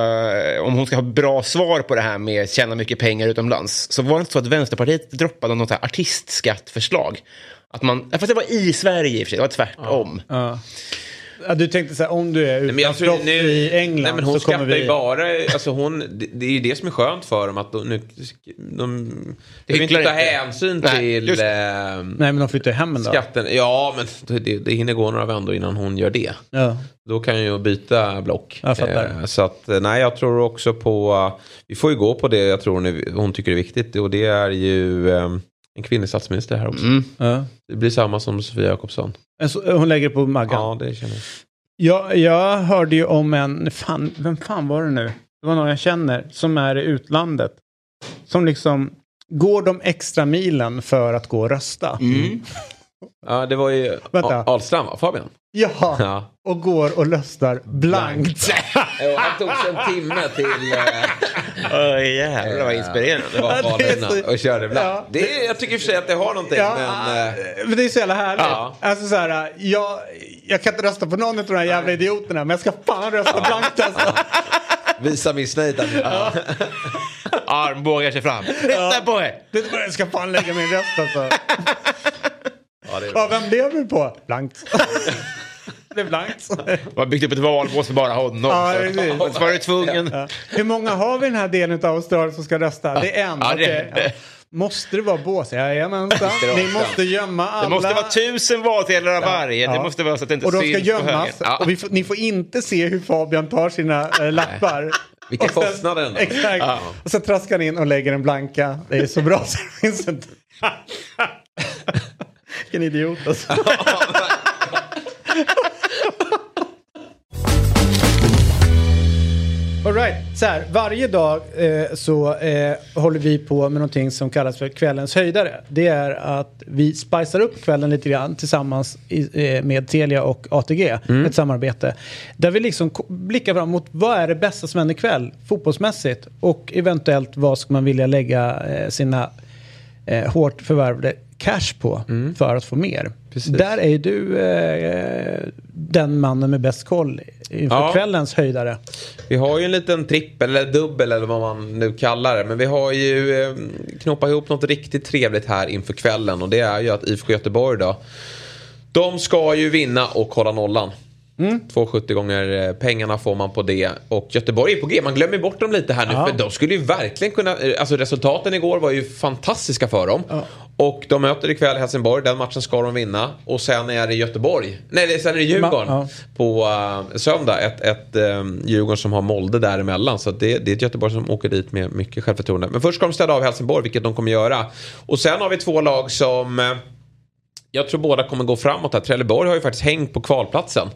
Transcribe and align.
om 0.63 0.75
hon 0.75 0.87
ska 0.87 0.97
ha 0.97 1.03
bra 1.03 1.43
svar 1.43 1.83
på 1.83 1.95
det 1.95 2.01
här 2.01 2.19
med 2.19 2.43
att 2.43 2.51
tjäna 2.51 2.75
mycket 2.75 2.99
pengar 2.99 3.29
utomlands, 3.29 3.93
så 3.93 4.03
var 4.03 4.15
det 4.15 4.21
inte 4.21 4.33
så 4.33 4.39
att 4.39 4.47
Vänsterpartiet 4.47 5.11
droppade 5.11 5.55
något 5.55 5.71
här 5.71 5.85
artistskattförslag? 5.85 7.23
Att 7.69 7.83
man, 7.83 8.11
fast 8.11 8.29
det 8.29 8.35
var 8.35 8.53
i 8.53 8.73
Sverige 8.73 9.21
i 9.21 9.23
och 9.23 9.27
för 9.27 9.31
sig, 9.31 9.37
det 9.37 9.43
var 9.43 9.49
tvärtom. 9.49 10.23
Ja. 10.29 10.35
Ja, 10.35 10.61
du 11.57 11.67
tänkte 11.69 11.95
så 11.95 12.03
här, 12.03 12.11
om 12.13 12.33
du 12.33 12.49
är 12.49 12.61
utlandsproffs 12.61 13.25
nu- 13.25 13.31
i 13.33 13.71
England 13.71 14.03
Nej, 14.03 14.13
men 14.15 14.25
hon 14.25 14.41
så 14.41 14.47
kommer 14.47 14.59
skattar 14.59 14.75
vi... 14.75 14.83
ju 14.83 14.89
bara, 14.89 15.23
alltså 15.53 15.71
hon, 15.71 15.99
det, 15.99 16.27
det 16.33 16.47
är 16.47 16.51
ju 16.51 16.61
det 16.61 16.79
som 16.79 16.89
är 16.89 16.93
skönt 16.93 17.25
för 17.25 17.47
dem 17.47 17.59
att 17.59 17.73
de, 17.73 17.89
nu, 17.89 18.01
de 18.57 19.05
behöver 19.05 19.35
inte 19.69 19.73
hycklar 19.75 20.03
ta 20.03 20.11
inte. 20.11 20.23
hänsyn 20.23 20.81
Nej, 20.85 20.97
till 21.21 21.29
just 21.29 21.43
eh, 21.43 21.47
Nej, 21.49 22.03
men 22.19 22.37
de 22.39 22.49
flyttar 22.49 22.71
hem 22.71 22.95
dag. 22.95 23.13
skatten. 23.15 23.47
Ja, 23.51 23.95
men 23.97 24.07
det, 24.45 24.59
det 24.59 24.73
hinner 24.75 24.93
gå 24.93 25.11
några 25.11 25.25
vändor 25.27 25.55
innan 25.55 25.77
hon 25.77 25.99
gör 25.99 26.11
det. 26.11 26.31
Ja. 26.51 26.77
Då 27.09 27.21
kan 27.21 27.35
jag 27.37 27.45
ju 27.45 27.59
byta 27.59 28.23
block. 28.23 28.61
Jag. 28.63 29.05
Eh, 29.21 29.25
så 29.25 29.43
att, 29.43 29.69
eh, 29.69 29.81
nej, 29.81 30.01
jag 30.01 30.17
tror 30.17 30.39
också 30.41 30.75
på, 30.75 31.13
eh, 31.37 31.43
vi 31.69 31.75
får 31.75 31.91
ju 31.91 31.97
gå 31.97 32.15
på 32.15 32.29
det 32.29 32.39
jag 32.47 32.61
tror 32.61 32.75
hon, 32.75 32.87
är, 32.87 33.13
hon 33.15 33.33
tycker 33.33 33.53
är 33.53 33.57
viktigt. 33.57 33.97
Och 33.97 34.11
det 34.11 34.25
är 34.27 34.51
ju 34.51 35.11
eh, 35.11 35.37
en 35.77 35.83
kvinnlig 35.83 36.09
statsminister 36.09 36.57
här 36.57 36.67
också. 36.69 36.85
Mm. 36.85 37.05
Ja. 37.17 37.45
Det 37.69 37.77
blir 37.77 37.91
samma 37.91 38.21
som 38.21 38.43
Sofia 38.43 38.67
Jakobsson. 38.67 39.13
Så- 39.49 39.73
Hon 39.79 39.89
lägger 39.89 40.09
på 40.09 40.27
Maggan. 40.27 40.61
Ja, 40.61 40.77
det 40.87 40.95
känner 40.95 41.15
jag. 41.15 41.23
Jag, 41.79 42.17
jag 42.17 42.59
hörde 42.59 42.97
ju 42.97 43.05
om 43.05 43.35
en, 43.35 43.71
fan, 43.71 44.11
vem 44.19 44.37
fan 44.37 44.69
var 44.69 44.83
det 44.85 44.91
nu? 44.91 45.05
Det 45.43 45.47
var 45.49 45.55
någon 45.55 45.69
jag 45.69 45.79
känner 45.79 46.27
som 46.31 46.59
är 46.59 46.77
i 46.79 46.83
utlandet. 46.83 47.53
Som 48.27 48.45
liksom 48.47 48.91
går 49.29 49.63
de 49.63 49.81
extra 49.85 50.25
milen 50.27 50.83
för 50.83 51.15
att 51.15 51.27
gå 51.29 51.41
och 51.41 51.51
rösta. 51.51 51.99
Mm. 52.01 52.41
Ja, 53.27 53.47
det 53.47 53.57
var 53.57 53.71
ju 53.71 53.99
Vänta. 54.13 54.37
Ahlstrand, 54.47 54.87
va? 54.89 54.97
Fabian? 54.97 55.29
Ja, 55.51 55.97
Ja. 55.99 56.25
och 56.49 56.61
går 56.61 56.99
och 56.99 57.07
röstar 57.07 57.61
blankt. 57.65 58.51
Jo, 59.03 59.15
han 59.19 59.39
tog 59.39 59.57
sig 59.57 59.75
en 59.75 59.95
timme 59.95 60.23
till 60.37 60.45
eh, 61.73 61.79
Åh, 61.95 62.05
jävlar 62.15 62.65
vad 62.65 62.75
inspirerande. 62.75 63.27
Ja, 63.37 63.43
det 63.49 63.59
är 63.59 63.63
Valhöjden 63.63 64.11
så- 64.25 64.31
och 64.33 64.39
körde 64.39 64.67
ibland. 64.67 64.89
Ja. 64.89 65.07
Det 65.11 65.37
är, 65.41 65.47
jag 65.47 65.59
tycker 65.59 65.75
i 65.75 65.77
och 65.77 65.81
för 65.81 65.87
sig 65.87 65.97
att 65.97 66.07
det 66.07 66.15
har 66.15 66.35
någonting. 66.35 66.59
Ja, 66.59 66.77
men, 67.07 67.29
eh, 67.29 67.35
men 67.67 67.77
det 67.77 67.85
är 67.85 67.89
så 67.89 67.99
jävla 67.99 68.15
härligt. 68.15 68.45
Ja. 68.47 68.77
Alltså 68.81 69.09
så 69.09 69.17
här, 69.17 69.53
jag, 69.57 69.99
jag 70.47 70.63
kan 70.63 70.75
inte 70.75 70.87
rösta 70.87 71.07
på 71.07 71.17
någon 71.17 71.39
av 71.39 71.45
de 71.47 71.57
här 71.57 71.65
jävla 71.65 71.93
idioterna, 71.93 72.45
men 72.45 72.51
jag 72.51 72.61
ska 72.61 72.73
fan 72.87 73.11
rösta 73.13 73.41
blankt 73.41 73.81
alltså. 73.81 74.15
visa 75.01 75.33
missnöjd 75.33 75.79
nu. 75.79 76.03
Armbågar 77.47 78.11
sig 78.11 78.23
fram. 78.23 78.45
Rätta 78.63 79.01
på 79.05 79.21
er! 79.23 79.35
Bara, 79.73 79.83
jag 79.83 79.93
ska 79.93 80.07
fan 80.07 80.33
lägga 80.33 80.55
min 80.55 80.71
röst 80.73 80.99
alltså. 80.99 81.29
Ja, 82.93 83.01
det 83.01 83.07
är 83.07 83.11
Ja, 83.15 83.27
vem 83.31 83.49
blev 83.49 83.73
du 83.73 83.85
på? 83.87 84.17
Blankt. 84.27 84.65
Det 85.97 86.03
är 86.03 86.05
blankt. 86.05 86.51
Man 86.67 86.79
har 86.97 87.07
byggt 87.07 87.25
upp 87.25 87.33
ett 87.33 87.39
valbås 87.39 87.87
för 87.87 87.95
bara 87.95 88.13
honom. 88.13 88.51
Ja, 88.51 88.75
så. 89.19 89.33
så 89.33 89.41
var 89.41 89.53
du 89.53 89.59
tvungen. 89.59 90.11
Ja. 90.13 90.29
Hur 90.51 90.65
många 90.65 90.91
har 90.91 91.19
vi 91.19 91.27
i 91.27 91.31
den 91.31 91.39
här 91.39 91.49
delen 91.49 91.85
av 91.85 91.95
Australien 91.95 92.35
som 92.35 92.45
ska 92.45 92.59
rösta? 92.59 93.01
Det 93.01 93.21
är 93.21 93.27
en. 93.27 93.39
Ja, 93.41 93.55
det-. 93.55 93.93
Ja. 93.97 94.11
Måste 94.51 94.97
det 94.97 95.03
vara 95.03 95.19
bås? 95.25 95.53
Jajamensan. 95.53 96.31
Ni 96.57 96.73
måste 96.73 97.03
gömma 97.03 97.49
alla. 97.49 97.69
Det 97.69 97.75
måste 97.75 97.95
vara 97.95 98.09
tusen 98.09 98.63
valsedlar 98.63 99.13
av 99.13 99.23
varje. 99.23 99.65
Ja. 99.65 99.73
Det 99.73 99.83
måste 99.83 100.03
vara 100.03 100.17
så 100.17 100.23
att 100.23 100.29
det 100.29 100.35
inte 100.35 100.47
Och 100.47 100.53
de 100.53 100.59
ska 100.59 100.79
gömmas. 100.79 101.29
Ja. 101.39 101.59
Och 101.59 101.71
vi 101.71 101.77
får, 101.77 101.89
ni 101.89 102.05
får 102.05 102.17
inte 102.17 102.63
se 102.63 102.87
hur 102.87 103.01
Fabian 103.01 103.49
tar 103.49 103.71
sina 103.71 104.09
äh, 104.21 104.33
lappar. 104.33 104.91
Vilka 105.31 105.49
kostnader 105.49 106.07
ändå. 106.07 106.21
Exakt. 106.21 106.65
Och 107.05 107.11
så 107.11 107.21
traskar 107.21 107.59
han 107.59 107.67
in 107.67 107.79
och 107.79 107.87
lägger 107.87 108.13
en 108.13 108.23
blanka. 108.23 108.79
Det 108.89 108.99
är 108.99 109.07
så 109.07 109.23
bra 109.23 109.45
så 109.45 109.59
det 109.59 109.81
finns 109.81 110.09
inte. 110.09 110.29
Vilken 112.63 112.83
idiot 112.83 113.19
alltså. 113.27 113.53
All 119.97 120.03
right. 120.03 120.39
Så 120.39 120.47
här, 120.47 120.65
varje 120.73 121.07
dag 121.07 121.43
eh, 121.57 121.95
så 121.95 122.35
eh, 122.35 122.77
håller 122.95 123.19
vi 123.19 123.39
på 123.39 123.63
med 123.63 123.73
någonting 123.73 124.11
som 124.11 124.31
kallas 124.31 124.59
för 124.59 124.69
kvällens 124.69 125.15
höjdare. 125.15 125.61
Det 125.69 125.87
är 125.87 126.11
att 126.11 126.63
vi 126.67 126.95
spicar 126.95 127.41
upp 127.41 127.63
kvällen 127.63 127.91
lite 127.91 128.09
grann 128.09 128.37
tillsammans 128.37 128.99
i, 129.09 129.57
eh, 129.57 129.63
med 129.63 129.89
Telia 129.89 130.23
och 130.23 130.47
ATG. 130.51 130.99
Ett 131.27 131.35
samarbete. 131.35 131.95
Där 132.37 132.51
vi 132.51 132.61
liksom 132.61 132.91
blickar 133.09 133.55
fram 133.55 133.69
mot 133.69 133.87
vad 133.91 134.19
är 134.19 134.29
det 134.29 134.35
bästa 134.35 134.67
som 134.67 134.79
händer 134.79 134.95
ikväll 134.95 135.33
fotbollsmässigt. 135.49 136.29
Och 136.41 136.73
eventuellt 136.75 137.37
vad 137.37 137.59
ska 137.59 137.73
man 137.73 137.85
vilja 137.85 138.07
lägga 138.07 138.63
eh, 138.69 138.89
sina 138.89 139.31
eh, 140.07 140.33
hårt 140.33 140.63
förvärvade 140.63 141.13
cash 141.39 141.75
på 141.81 142.03
för 142.39 142.57
att 142.57 142.65
få 142.65 142.77
mer. 142.77 143.13
Precis. 143.31 143.53
Där 143.53 143.79
är 143.79 143.89
ju 143.89 143.99
du 143.99 144.39
eh, 144.41 145.41
den 145.75 146.21
mannen 146.21 146.51
med 146.51 146.61
bäst 146.61 146.85
koll 146.85 147.21
inför 147.51 147.77
Ja. 147.77 147.93
kvällens 147.93 148.35
höjdare. 148.35 148.77
Vi 149.29 149.37
har 149.37 149.59
ju 149.59 149.65
en 149.65 149.73
liten 149.73 150.05
trippel 150.07 150.57
eller 150.57 150.73
dubbel 150.73 151.13
eller 151.13 151.27
vad 151.27 151.41
man 151.41 151.79
nu 151.79 151.93
kallar 151.93 152.37
det. 152.37 152.45
Men 152.45 152.59
vi 152.59 152.65
har 152.65 152.93
ju 152.93 153.43
eh, 153.43 153.55
knoppat 154.01 154.31
ihop 154.31 154.49
något 154.49 154.65
riktigt 154.65 155.05
trevligt 155.05 155.45
här 155.47 155.67
inför 155.67 155.93
kvällen. 155.93 156.43
Och 156.43 156.49
det 156.49 156.61
är 156.61 156.81
ju 156.81 156.91
att 156.91 157.09
IFK 157.09 157.33
Göteborg 157.33 157.79
då. 157.79 157.97
De 158.93 159.19
ska 159.19 159.55
ju 159.55 159.71
vinna 159.71 160.07
och 160.07 160.35
hålla 160.35 160.53
nollan. 160.53 160.91
2,70 161.37 162.13
gånger 162.13 162.69
eh, 162.69 162.73
pengarna 162.73 163.19
får 163.19 163.35
man 163.35 163.53
på 163.53 163.63
det. 163.63 163.91
Och 164.09 164.29
Göteborg 164.31 164.73
är 164.73 164.81
på 164.81 164.87
G. 164.87 165.01
Man 165.05 165.15
glömmer 165.15 165.39
bort 165.39 165.61
dem 165.61 165.73
lite 165.73 165.93
här 165.93 166.07
nu. 166.07 166.13
Ja. 166.13 166.27
För 166.27 166.39
de 166.39 166.51
skulle 166.51 166.75
ju 166.75 166.81
verkligen 166.83 167.35
kunna... 167.35 167.57
eh, 167.59 167.81
Alltså 167.81 167.97
resultaten 167.97 168.55
igår 168.55 168.81
var 168.81 168.91
ju 168.91 169.05
fantastiska 169.05 169.89
för 169.89 170.07
dem. 170.07 170.23
Och 170.79 171.07
de 171.09 171.23
möter 171.23 171.51
ikväll 171.51 171.77
Helsingborg. 171.77 172.23
Den 172.25 172.37
matchen 172.39 172.63
ska 172.63 172.83
de 172.83 172.95
vinna. 172.95 173.31
Och 173.45 173.61
sen 173.61 173.91
är 173.91 174.07
det 174.07 174.15
Göteborg. 174.15 174.79
Nej, 174.91 175.19
sen 175.19 175.33
är 175.33 175.37
det 175.39 175.43
Djurgården. 175.43 175.89
Ma- 175.89 176.09
På 176.37 176.65
uh, 177.13 177.17
söndag. 177.17 177.61
Ett, 177.61 177.81
ett 177.81 178.17
um, 178.17 178.63
Djurgården 178.67 178.97
som 178.97 179.13
har 179.13 179.23
Molde 179.23 179.59
däremellan. 179.59 180.19
Så 180.19 180.31
det, 180.31 180.59
det 180.59 180.71
är 180.71 180.77
ett 180.77 180.83
Göteborg 180.83 181.13
som 181.13 181.31
åker 181.31 181.49
dit 181.49 181.73
med 181.73 181.93
mycket 181.93 182.25
självförtroende. 182.25 182.69
Men 182.71 182.81
först 182.81 182.97
ska 182.97 183.07
de 183.07 183.13
städa 183.13 183.33
av 183.35 183.43
Helsingborg, 183.43 183.83
vilket 183.83 184.03
de 184.03 184.15
kommer 184.15 184.33
göra. 184.33 184.67
Och 185.07 185.19
sen 185.19 185.41
har 185.41 185.49
vi 185.49 185.57
två 185.57 185.81
lag 185.81 186.11
som... 186.11 186.77
jag 187.71 187.89
tror 187.89 188.01
båda 188.01 188.29
kommer 188.29 188.45
gå 188.45 188.57
framåt 188.57 188.93
här. 188.95 189.01
Trelleborg 189.01 189.49
har 189.49 189.55
ju 189.55 189.61
faktiskt 189.61 189.85
hängt 189.85 190.13
på 190.13 190.21
kvalplatsen. 190.21 190.89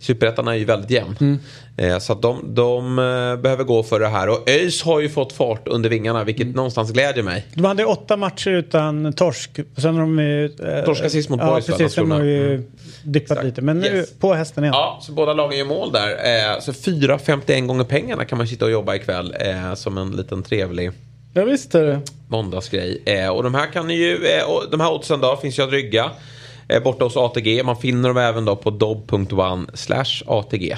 Superettan 0.00 0.48
är 0.48 0.54
ju 0.54 0.64
väldigt 0.64 0.90
jämn. 0.90 1.38
Eh, 1.76 1.98
så 1.98 2.12
att 2.12 2.22
de, 2.22 2.54
de 2.54 2.98
eh, 2.98 3.36
behöver 3.42 3.64
gå 3.64 3.82
för 3.82 4.00
det 4.00 4.08
här. 4.08 4.28
Och 4.28 4.48
ÖIS 4.50 4.82
har 4.82 5.00
ju 5.00 5.08
fått 5.08 5.32
fart 5.32 5.68
under 5.68 5.90
vingarna, 5.90 6.24
vilket 6.24 6.54
någonstans 6.54 6.90
glädjer 6.92 7.24
mig. 7.24 7.46
De 7.54 7.64
hade 7.64 7.84
åtta 7.84 8.16
matcher 8.16 8.50
utan 8.50 9.12
torsk. 9.12 9.50
Sen 9.76 9.94
har 9.94 10.00
de 10.00 10.18
ju... 10.18 10.44
Eh, 10.44 10.84
Torskade 10.84 11.10
sist 11.10 11.28
mot 11.28 11.40
ja, 11.40 11.50
Boys, 11.52 11.68
va, 11.68 11.76
precis. 11.76 11.94
Sen 11.94 12.10
har 12.10 12.18
de 12.20 12.26
ju 12.28 12.48
Landskrona. 12.48 12.72
dippat 13.04 13.30
Exakt. 13.30 13.44
lite. 13.44 13.62
Men 13.62 13.78
nu 13.80 13.86
Yes. 13.86 14.12
på 14.18 14.34
hästen 14.34 14.64
igen. 14.64 14.74
Ja, 14.74 14.98
så 15.02 15.12
båda 15.12 15.32
lagen 15.32 15.58
gör 15.58 15.64
mål 15.66 15.92
där. 15.92 16.08
Eh, 16.54 16.60
så 16.60 16.72
4,51 16.72 17.66
gånger 17.66 17.84
pengarna 17.84 18.24
kan 18.24 18.38
man 18.38 18.48
sitta 18.48 18.64
och 18.64 18.70
jobba 18.70 18.94
ikväll 18.94 19.34
eh, 19.40 19.74
som 19.74 19.98
en 19.98 20.10
liten 20.10 20.42
trevlig 20.42 20.90
Ja, 21.34 21.44
visst 21.44 21.74
är 21.74 21.84
det. 21.84 22.00
måndagsgrej. 22.28 23.02
Eh, 23.04 23.28
och 23.28 23.42
de 23.42 23.54
här 23.54 23.66
kan 23.66 23.86
ni 23.86 23.94
ju, 23.94 24.26
eh, 24.26 24.50
och 24.50 24.64
de 24.70 24.80
här 24.80 24.92
oddsen 24.92 25.20
då 25.20 25.36
finns 25.36 25.58
ju 25.58 25.62
att 25.62 25.70
rygga. 25.70 26.10
Eh, 26.68 26.82
borta 26.82 27.04
hos 27.04 27.16
ATG. 27.16 27.62
Man 27.62 27.76
finner 27.76 28.08
dem 28.08 28.18
även 28.18 28.44
då 28.44 28.56
på 28.56 28.70
dob.one 28.70 29.66
ATG. 30.26 30.76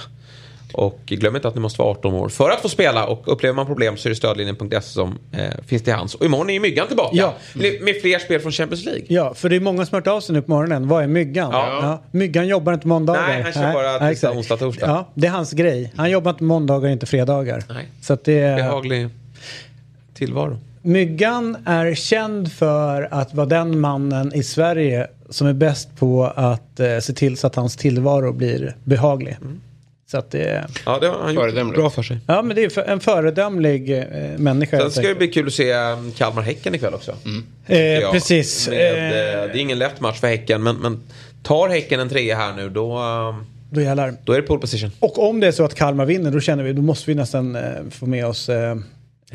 Och 0.73 1.01
glöm 1.07 1.37
inte 1.37 1.49
att 1.49 1.55
ni 1.55 1.61
måste 1.61 1.83
vara 1.83 1.91
18 1.91 2.15
år 2.15 2.29
för 2.29 2.51
att 2.51 2.61
få 2.61 2.69
spela. 2.69 3.07
Och 3.07 3.33
upplever 3.33 3.55
man 3.55 3.67
problem 3.67 3.97
så 3.97 4.09
är 4.09 4.11
det 4.11 4.17
stödlinjen.se 4.17 4.81
som 4.81 5.19
eh, 5.33 5.41
finns 5.67 5.83
till 5.83 5.93
hands. 5.93 6.15
Och 6.15 6.25
imorgon 6.25 6.51
är 6.51 6.55
ju 6.55 6.61
Myggan 6.61 6.87
tillbaka. 6.87 7.17
Ja. 7.17 7.35
Med, 7.55 7.83
med 7.83 8.01
fler 8.01 8.19
spel 8.19 8.41
från 8.41 8.53
Champions 8.53 8.85
League. 8.85 9.05
Ja, 9.09 9.35
för 9.35 9.49
det 9.49 9.57
är 9.57 9.61
många 9.61 9.87
som 9.87 9.95
har 9.95 10.01
hört 10.01 10.07
av 10.07 10.21
sig 10.21 10.35
nu 10.35 10.43
på 10.43 10.51
morgonen. 10.51 10.89
Vad 10.89 11.03
är 11.03 11.07
Myggan? 11.07 11.51
Ja. 11.53 12.03
Myggan 12.11 12.49
jobbar 12.49 12.73
inte 12.73 12.89
måndagar. 12.89 13.29
Nej, 13.29 13.43
han 13.43 13.53
kör 13.53 13.73
bara 13.73 14.09
tisdag, 14.09 14.31
onsdag, 14.31 14.57
torsdag. 14.57 14.87
Ja, 14.87 15.11
det 15.15 15.27
är 15.27 15.31
hans 15.31 15.53
grej. 15.53 15.93
Han 15.97 16.11
jobbar 16.11 16.31
inte 16.31 16.45
måndagar, 16.45 16.89
inte 16.89 17.07
fredagar. 17.07 17.65
Nej. 17.69 17.89
Så 18.03 18.13
att 18.13 18.25
det 18.25 18.39
är... 18.39 18.57
Behaglig 18.57 19.09
tillvaro. 20.17 20.59
Myggan 20.83 21.57
är 21.67 21.95
känd 21.95 22.53
för 22.53 23.09
att 23.11 23.35
vara 23.35 23.47
den 23.47 23.81
mannen 23.81 24.35
i 24.35 24.43
Sverige 24.43 25.07
som 25.31 25.47
är 25.47 25.53
bäst 25.53 25.89
på 25.99 26.25
att 26.37 26.81
eh, 26.81 26.99
se 26.99 27.13
till 27.13 27.37
så 27.37 27.47
att 27.47 27.55
hans 27.55 27.77
tillvaro 27.77 28.33
blir 28.33 28.77
behaglig. 28.85 29.37
Mm. 29.41 29.61
Så 30.11 30.19
att 30.19 30.31
det 30.31 30.45
är... 30.45 30.67
Ja, 30.87 30.99
det 31.01 31.09
har 31.09 31.19
han 31.23 31.35
gjort 31.35 31.75
bra 31.75 31.91
för 31.91 32.03
sig. 32.03 32.19
Ja, 32.27 32.43
men 32.43 32.57
det 32.57 32.65
är 32.65 32.69
för- 32.69 32.83
en 32.83 33.01
föredömlig 33.01 33.99
eh, 33.99 34.05
människa. 34.39 34.79
Sen 34.81 34.91
ska 34.91 35.09
det 35.09 35.15
bli 35.15 35.29
kul 35.29 35.47
att 35.47 35.53
se 35.53 35.75
um, 35.75 36.13
Kalmar-Häcken 36.13 36.75
ikväll 36.75 36.95
också. 36.95 37.13
Eh, 37.67 37.79
Ja, 37.81 38.11
precis. 38.13 38.69
Med, 38.69 38.79
Eh, 38.79 39.43
eh, 39.43 39.43
det 39.53 39.53
är 39.53 39.57
ingen 39.57 39.79
lätt 39.79 40.01
match 40.01 40.21
för 40.21 40.27
Häcken, 40.27 40.63
men, 40.63 40.77
men 40.77 41.01
tar 41.43 41.69
Häcken 41.69 42.01
en 42.01 42.09
trea 42.09 42.37
här 42.37 42.53
nu 42.57 42.69
då, 42.69 42.99
um, 42.99 43.45
då 43.71 43.81
jävlar. 43.81 44.15
då 44.25 44.33
är 44.33 44.37
det 44.41 44.47
pole 44.47 44.61
position. 44.61 44.91
Och 44.99 45.29
om 45.29 45.41
det 45.41 45.47
är 45.47 45.53
så 45.53 45.65
att 45.65 45.75
Kalmar 45.75 46.07
vinner 46.07 46.31
då 46.31 46.41
känner 46.41 46.65
vi, 46.65 46.73
då 46.73 46.83
måste 46.83 47.11
vi 47.11 47.15
nästan 47.15 47.57
eh, 47.57 47.63
få 47.91 48.07
med 48.07 48.27
oss 48.27 48.49
eh, 48.49 48.77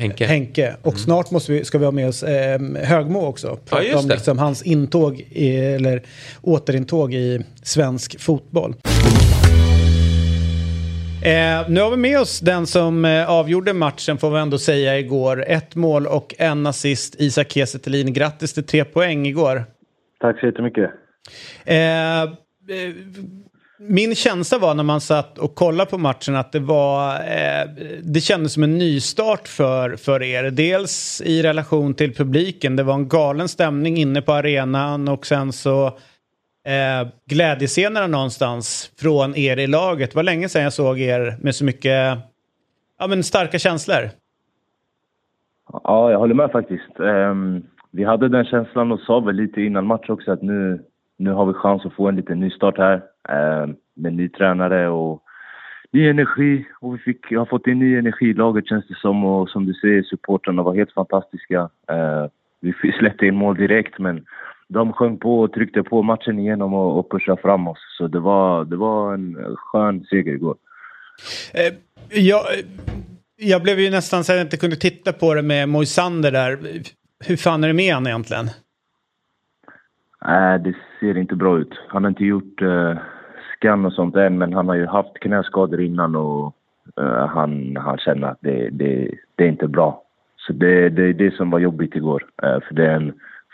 Henke. 0.02 0.26
Henke. 0.26 0.76
Och 0.82 0.98
snart 0.98 1.30
måste 1.30 1.52
vi, 1.52 1.64
ska 1.64 1.78
vi 1.78 1.84
ha 1.84 1.92
med 1.92 2.08
oss 2.08 2.22
eh, 2.22 2.60
Högmo 2.82 3.26
också. 3.26 3.58
Prata 3.68 3.84
just 3.84 3.96
om 3.98 4.08
det. 4.08 4.14
liksom, 4.14 4.38
hans 4.38 4.62
intåg, 4.62 5.20
i, 5.30 5.56
eller 5.56 6.02
återintåg 6.42 7.14
i 7.14 7.40
svensk 7.62 8.20
fotboll. 8.20 8.74
Eh, 11.24 11.68
nu 11.68 11.80
har 11.80 11.90
vi 11.90 11.96
med 11.96 12.20
oss 12.20 12.40
den 12.40 12.66
som 12.66 13.04
eh, 13.04 13.30
avgjorde 13.30 13.72
matchen 13.72 14.18
får 14.18 14.30
vi 14.30 14.38
ändå 14.38 14.58
säga 14.58 14.98
igår. 14.98 15.44
Ett 15.48 15.74
mål 15.74 16.06
och 16.06 16.34
en 16.38 16.66
assist, 16.66 17.14
Isak 17.18 17.52
Kiese. 17.52 17.78
Grattis 18.02 18.52
till 18.52 18.64
tre 18.64 18.84
poäng 18.84 19.26
igår. 19.26 19.64
Tack 20.20 20.40
så 20.40 20.46
jättemycket. 20.46 20.90
Eh, 21.64 22.22
eh, 22.22 22.28
min 23.88 24.14
känsla 24.14 24.58
var 24.58 24.74
när 24.74 24.84
man 24.84 25.00
satt 25.00 25.38
och 25.38 25.54
kollade 25.54 25.90
på 25.90 25.98
matchen 25.98 26.36
att 26.36 26.52
det 26.52 26.60
var 26.60 27.14
eh, 27.14 27.70
det 28.02 28.20
kändes 28.20 28.52
som 28.52 28.62
en 28.62 28.78
nystart 28.78 29.48
för, 29.48 29.96
för 29.96 30.22
er. 30.22 30.50
Dels 30.50 31.22
i 31.24 31.42
relation 31.42 31.94
till 31.94 32.14
publiken. 32.14 32.76
Det 32.76 32.82
var 32.82 32.94
en 32.94 33.08
galen 33.08 33.48
stämning 33.48 33.96
inne 33.96 34.22
på 34.22 34.32
arenan 34.32 35.08
och 35.08 35.26
sen 35.26 35.52
så 35.52 35.86
eh, 35.86 37.08
glädjescenerna 37.26 38.06
någonstans 38.06 38.92
från 39.00 39.36
er 39.36 39.56
i 39.56 39.66
laget. 39.66 40.10
Det 40.10 40.16
var 40.16 40.22
länge 40.22 40.48
sedan 40.48 40.62
jag 40.62 40.72
såg 40.72 41.00
er 41.00 41.36
med 41.40 41.54
så 41.54 41.64
mycket 41.64 42.18
ja, 42.98 43.06
men 43.06 43.22
starka 43.22 43.58
känslor. 43.58 44.10
Ja, 45.72 46.10
jag 46.10 46.18
håller 46.18 46.34
med 46.34 46.50
faktiskt. 46.50 47.00
Um, 47.00 47.62
vi 47.90 48.04
hade 48.04 48.28
den 48.28 48.44
känslan 48.44 48.92
och 48.92 49.00
sa 49.00 49.20
väl 49.20 49.36
lite 49.36 49.60
innan 49.60 49.86
match 49.86 50.08
också 50.08 50.32
att 50.32 50.42
nu, 50.42 50.82
nu 51.18 51.30
har 51.30 51.46
vi 51.46 51.52
chans 51.52 51.86
att 51.86 51.94
få 51.94 52.08
en 52.08 52.16
liten 52.16 52.40
ny 52.40 52.50
start 52.50 52.78
här 52.78 53.02
ehm, 53.28 53.76
med 53.94 54.12
ny 54.14 54.28
tränare 54.28 54.88
och 54.88 55.22
ny 55.92 56.08
energi. 56.08 56.66
Och 56.80 56.94
vi 56.94 56.98
fick, 56.98 57.30
har 57.30 57.46
fått 57.46 57.66
in 57.66 57.78
ny 57.78 57.98
energi 57.98 58.26
i 58.26 58.34
laget 58.34 58.66
känns 58.66 58.88
det 58.88 58.94
som 58.94 59.24
och 59.24 59.48
som 59.48 59.66
du 59.66 59.74
säger, 59.74 60.02
supportrarna 60.02 60.62
var 60.62 60.74
helt 60.74 60.92
fantastiska. 60.92 61.68
Ehm, 61.88 62.28
vi 62.60 62.92
släppte 62.98 63.26
in 63.26 63.34
mål 63.34 63.56
direkt 63.56 63.98
men 63.98 64.24
de 64.68 64.92
sjöng 64.92 65.18
på 65.18 65.40
och 65.40 65.52
tryckte 65.52 65.82
på 65.82 66.02
matchen 66.02 66.38
igenom 66.38 66.74
och, 66.74 66.98
och 66.98 67.10
pushade 67.10 67.42
fram 67.42 67.68
oss. 67.68 67.78
Så 67.98 68.08
det 68.08 68.20
var, 68.20 68.64
det 68.64 68.76
var 68.76 69.14
en 69.14 69.56
skön 69.56 70.04
seger 70.04 70.32
igår. 70.32 70.56
Eh, 71.54 71.74
jag, 72.22 72.42
jag 73.36 73.62
blev 73.62 73.80
ju 73.80 73.90
nästan 73.90 74.24
så 74.24 74.32
att 74.32 74.38
jag 74.38 74.46
inte 74.46 74.56
kunde 74.56 74.76
titta 74.76 75.12
på 75.12 75.34
det 75.34 75.42
med 75.42 75.68
Moisander 75.68 76.32
där. 76.32 76.58
Hur 77.26 77.36
fan 77.36 77.64
är 77.64 77.68
det 77.68 77.74
med 77.74 77.94
han 77.94 78.06
egentligen? 78.06 78.46
Nej, 80.24 80.58
det 80.58 80.74
ser 81.02 81.18
inte 81.18 81.34
bra 81.34 81.58
ut. 81.58 81.74
Han 81.88 82.04
har 82.04 82.08
inte 82.08 82.24
gjort 82.24 82.62
uh, 82.62 82.96
scan 83.56 83.86
och 83.86 83.92
sånt 83.92 84.16
än, 84.16 84.38
men 84.38 84.52
han 84.52 84.68
har 84.68 84.74
ju 84.74 84.86
haft 84.86 85.20
knäskador 85.20 85.80
innan 85.80 86.16
och 86.16 86.54
eh, 87.00 87.26
han, 87.26 87.76
han 87.76 87.98
känner 87.98 88.28
att 88.28 88.38
det, 88.40 88.68
det, 88.70 89.10
det 89.36 89.44
är 89.44 89.48
inte 89.48 89.68
bra. 89.68 90.02
Så 90.36 90.52
det, 90.52 90.84
är 90.84 91.12
det 91.12 91.34
som 91.34 91.50
var 91.50 91.58
jobbigt 91.58 91.96
igår. 91.96 92.24
Eh, 92.42 92.60
för 92.68 92.74
det 92.74 92.86
är 92.86 92.94
en 92.94 93.12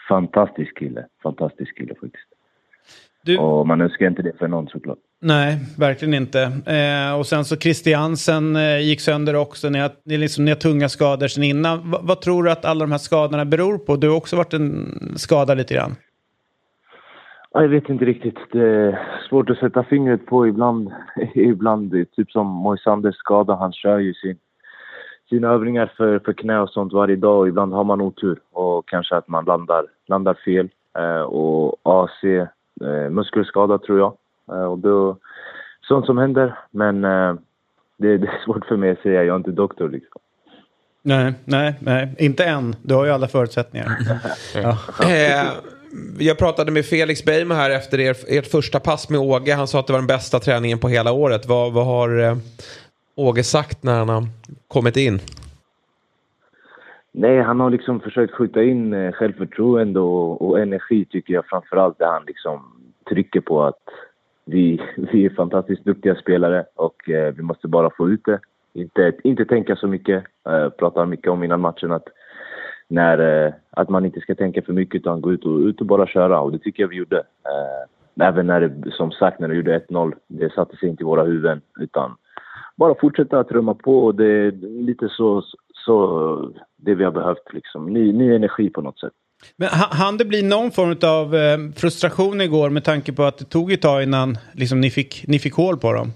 fantastisk 0.09 0.79
kille. 0.79 1.07
Fantastisk 1.23 1.79
kille 1.79 1.95
faktiskt. 1.95 2.29
Du, 3.25 3.39
Och 3.39 3.67
man 3.67 3.81
önskar 3.81 4.07
inte 4.07 4.23
det 4.23 4.39
för 4.39 4.49
någon 4.49 4.69
såklart. 4.69 4.99
Nej, 5.21 5.59
verkligen 5.79 6.15
inte. 6.15 6.43
Eh, 6.67 7.19
och 7.19 7.27
sen 7.27 7.45
så 7.45 7.57
Christiansen 7.57 8.57
eh, 8.57 8.79
gick 8.79 9.01
sönder 9.01 9.37
också. 9.37 9.69
Ni 9.69 9.79
har, 9.79 9.91
ni, 10.05 10.17
liksom, 10.17 10.45
ni 10.45 10.51
har 10.51 10.57
tunga 10.57 10.89
skador 10.89 11.29
sen 11.29 11.45
innan. 11.45 11.91
Va, 11.91 12.01
vad 12.03 12.21
tror 12.21 12.43
du 12.43 12.51
att 12.51 12.65
alla 12.65 12.81
de 12.81 12.91
här 12.91 12.99
skadorna 12.99 13.45
beror 13.45 13.79
på? 13.79 13.97
Du 13.97 14.09
har 14.09 14.17
också 14.17 14.37
varit 14.37 14.55
en 14.55 14.99
skadad 15.17 15.59
lite 15.59 15.75
grann. 15.75 15.97
Ja, 17.59 17.63
Jag 17.63 17.69
vet 17.69 17.89
inte 17.89 18.05
riktigt. 18.05 18.39
Det 18.53 18.69
är 18.69 18.99
svårt 19.29 19.51
att 19.51 19.59
sätta 19.59 19.85
fingret 19.85 20.27
på 20.27 20.47
ibland. 20.47 20.93
ibland 21.35 21.91
typ 22.17 22.31
som 22.31 22.47
Moisanders 22.47 23.17
skada. 23.17 23.55
Han 23.55 23.73
kör 23.73 23.99
ju 23.99 24.15
sin, 24.15 24.39
sina 25.29 25.49
övningar 25.49 25.93
för, 25.97 26.19
för 26.19 26.33
knä 26.33 26.61
och 26.61 26.71
sånt 26.71 26.93
varje 26.93 27.17
dag 27.17 27.39
och 27.39 27.49
ibland 27.49 27.73
har 27.73 27.85
man 27.85 28.01
otur 28.01 28.41
och 28.53 28.89
kanske 28.89 29.17
att 29.17 29.29
man 29.29 29.45
landar, 29.45 29.85
landar 30.07 30.35
fel. 30.35 30.69
Eh, 30.99 31.21
och 31.21 31.77
AC, 31.83 32.25
eh, 32.25 33.11
muskelskada 33.11 33.79
tror 33.79 33.99
jag. 33.99 34.17
Eh, 34.53 34.65
och 34.65 34.79
då, 34.79 35.17
sånt 35.89 36.07
som 36.07 36.19
händer. 36.19 36.59
Men 36.71 37.05
eh, 37.05 37.35
det, 37.97 38.19
det, 38.19 38.27
är 38.27 38.45
svårt 38.45 38.65
för 38.65 38.77
mig 38.77 38.91
att 38.91 39.01
säga, 39.01 39.25
jag 39.25 39.35
är 39.35 39.39
inte 39.39 39.51
doktor 39.51 39.89
liksom. 39.89 40.21
Nej, 41.03 41.35
nej, 41.45 41.75
nej, 41.81 42.15
inte 42.19 42.45
än. 42.45 42.77
Du 42.83 42.95
har 42.95 43.05
ju 43.05 43.11
alla 43.11 43.29
förutsättningar. 43.29 43.89
ja. 44.55 44.77
Jag 46.19 46.39
pratade 46.39 46.73
med 46.73 46.85
Felix 46.85 47.25
Beijmo 47.25 47.55
här 47.55 47.71
efter 47.71 48.01
er, 48.01 48.17
ert 48.29 48.47
första 48.47 48.81
pass 48.81 49.11
med 49.11 49.21
Åge. 49.21 49.55
Han 49.55 49.67
sa 49.67 49.81
att 49.81 49.87
det 49.87 49.93
var 49.93 50.01
den 50.01 50.07
bästa 50.07 50.39
träningen 50.39 50.79
på 50.79 50.89
hela 50.89 51.13
året. 51.13 51.47
Vad, 51.47 51.73
vad 51.73 51.87
har 51.87 52.19
eh, 52.19 52.37
Åge 53.15 53.43
sagt 53.43 53.83
när 53.83 53.99
han 53.99 54.09
har 54.09 54.25
kommit 54.69 54.97
in? 54.97 55.21
Nej, 57.13 57.43
han 57.43 57.61
har 57.61 57.71
liksom 57.71 58.01
försökt 58.01 58.35
skjuta 58.35 58.63
in 58.63 58.93
eh, 58.93 59.13
självförtroende 59.13 60.01
och, 60.01 60.49
och 60.49 60.61
energi 60.61 61.05
tycker 61.05 61.35
jag 61.35 61.47
framförallt 61.47 61.99
där 61.99 62.07
han 62.07 62.25
liksom 62.27 62.61
trycker 63.09 63.41
på 63.41 63.65
att 63.65 63.83
vi, 64.45 64.81
vi 65.13 65.25
är 65.25 65.31
fantastiskt 65.31 65.85
duktiga 65.85 66.15
spelare 66.15 66.65
och 66.75 67.11
eh, 67.11 67.35
vi 67.35 67.43
måste 67.43 67.69
bara 67.69 67.91
få 67.97 68.09
ut 68.09 68.25
det. 68.25 68.41
Inte, 68.73 69.13
inte 69.25 69.45
tänka 69.45 69.77
så 69.77 69.87
mycket. 69.87 70.25
Eh, 70.49 70.69
pratar 70.69 71.07
mycket 71.07 71.31
om 71.31 71.45
innan 71.45 71.61
matchen 71.61 71.93
att, 71.93 72.09
när, 72.89 73.47
eh, 73.47 73.53
att 73.71 73.89
man 73.89 74.05
inte 74.05 74.21
ska 74.21 74.35
tänka 74.35 74.63
för 74.63 74.73
mycket 74.73 74.95
utan 74.95 75.21
gå 75.21 75.33
ut 75.33 75.45
och, 75.45 75.59
ut 75.59 75.81
och 75.81 75.87
bara 75.87 76.07
köra 76.07 76.41
och 76.41 76.53
det 76.53 76.59
tycker 76.59 76.83
jag 76.83 76.89
vi 76.89 76.97
gjorde. 76.97 77.19
Eh, 77.19 78.27
även 78.27 78.47
när 78.47 78.61
det, 78.61 78.91
som 78.91 79.11
sagt, 79.11 79.41
när 79.41 79.49
vi 79.49 79.57
gjorde 79.57 79.79
1-0, 79.79 80.15
det 80.27 80.53
satte 80.53 80.77
sig 80.77 80.89
inte 80.89 81.03
i 81.03 81.05
våra 81.05 81.23
huvuden 81.23 81.61
utan 81.81 82.17
bara 82.77 82.95
fortsätta 83.01 83.39
att 83.39 83.49
trumma 83.49 83.75
på 83.75 83.99
och 83.99 84.15
det 84.15 84.27
är 84.27 84.53
lite 84.83 85.09
så, 85.09 85.43
så 85.75 86.53
det 86.77 86.95
vi 86.95 87.05
har 87.05 87.13
behövt 87.13 87.53
liksom. 87.53 87.93
Ny, 87.93 88.13
ny 88.13 88.35
energi 88.35 88.71
på 88.71 88.81
något 88.81 88.99
sätt. 88.99 89.13
Men 89.57 89.69
hann 89.73 90.17
det 90.17 90.25
bli 90.25 90.43
någon 90.43 90.71
form 90.71 90.97
av 91.03 91.35
eh, 91.35 91.59
frustration 91.77 92.41
igår 92.41 92.71
med 92.71 92.85
tanke 92.85 93.13
på 93.13 93.23
att 93.23 93.39
det 93.39 93.45
tog 93.45 93.73
ett 93.73 93.83
tag 93.83 94.03
innan 94.03 94.39
liksom, 94.53 94.81
ni, 94.81 94.91
fick, 94.91 95.25
ni 95.29 95.39
fick 95.39 95.55
hål 95.55 95.77
på 95.77 95.93
dem? 95.93 96.13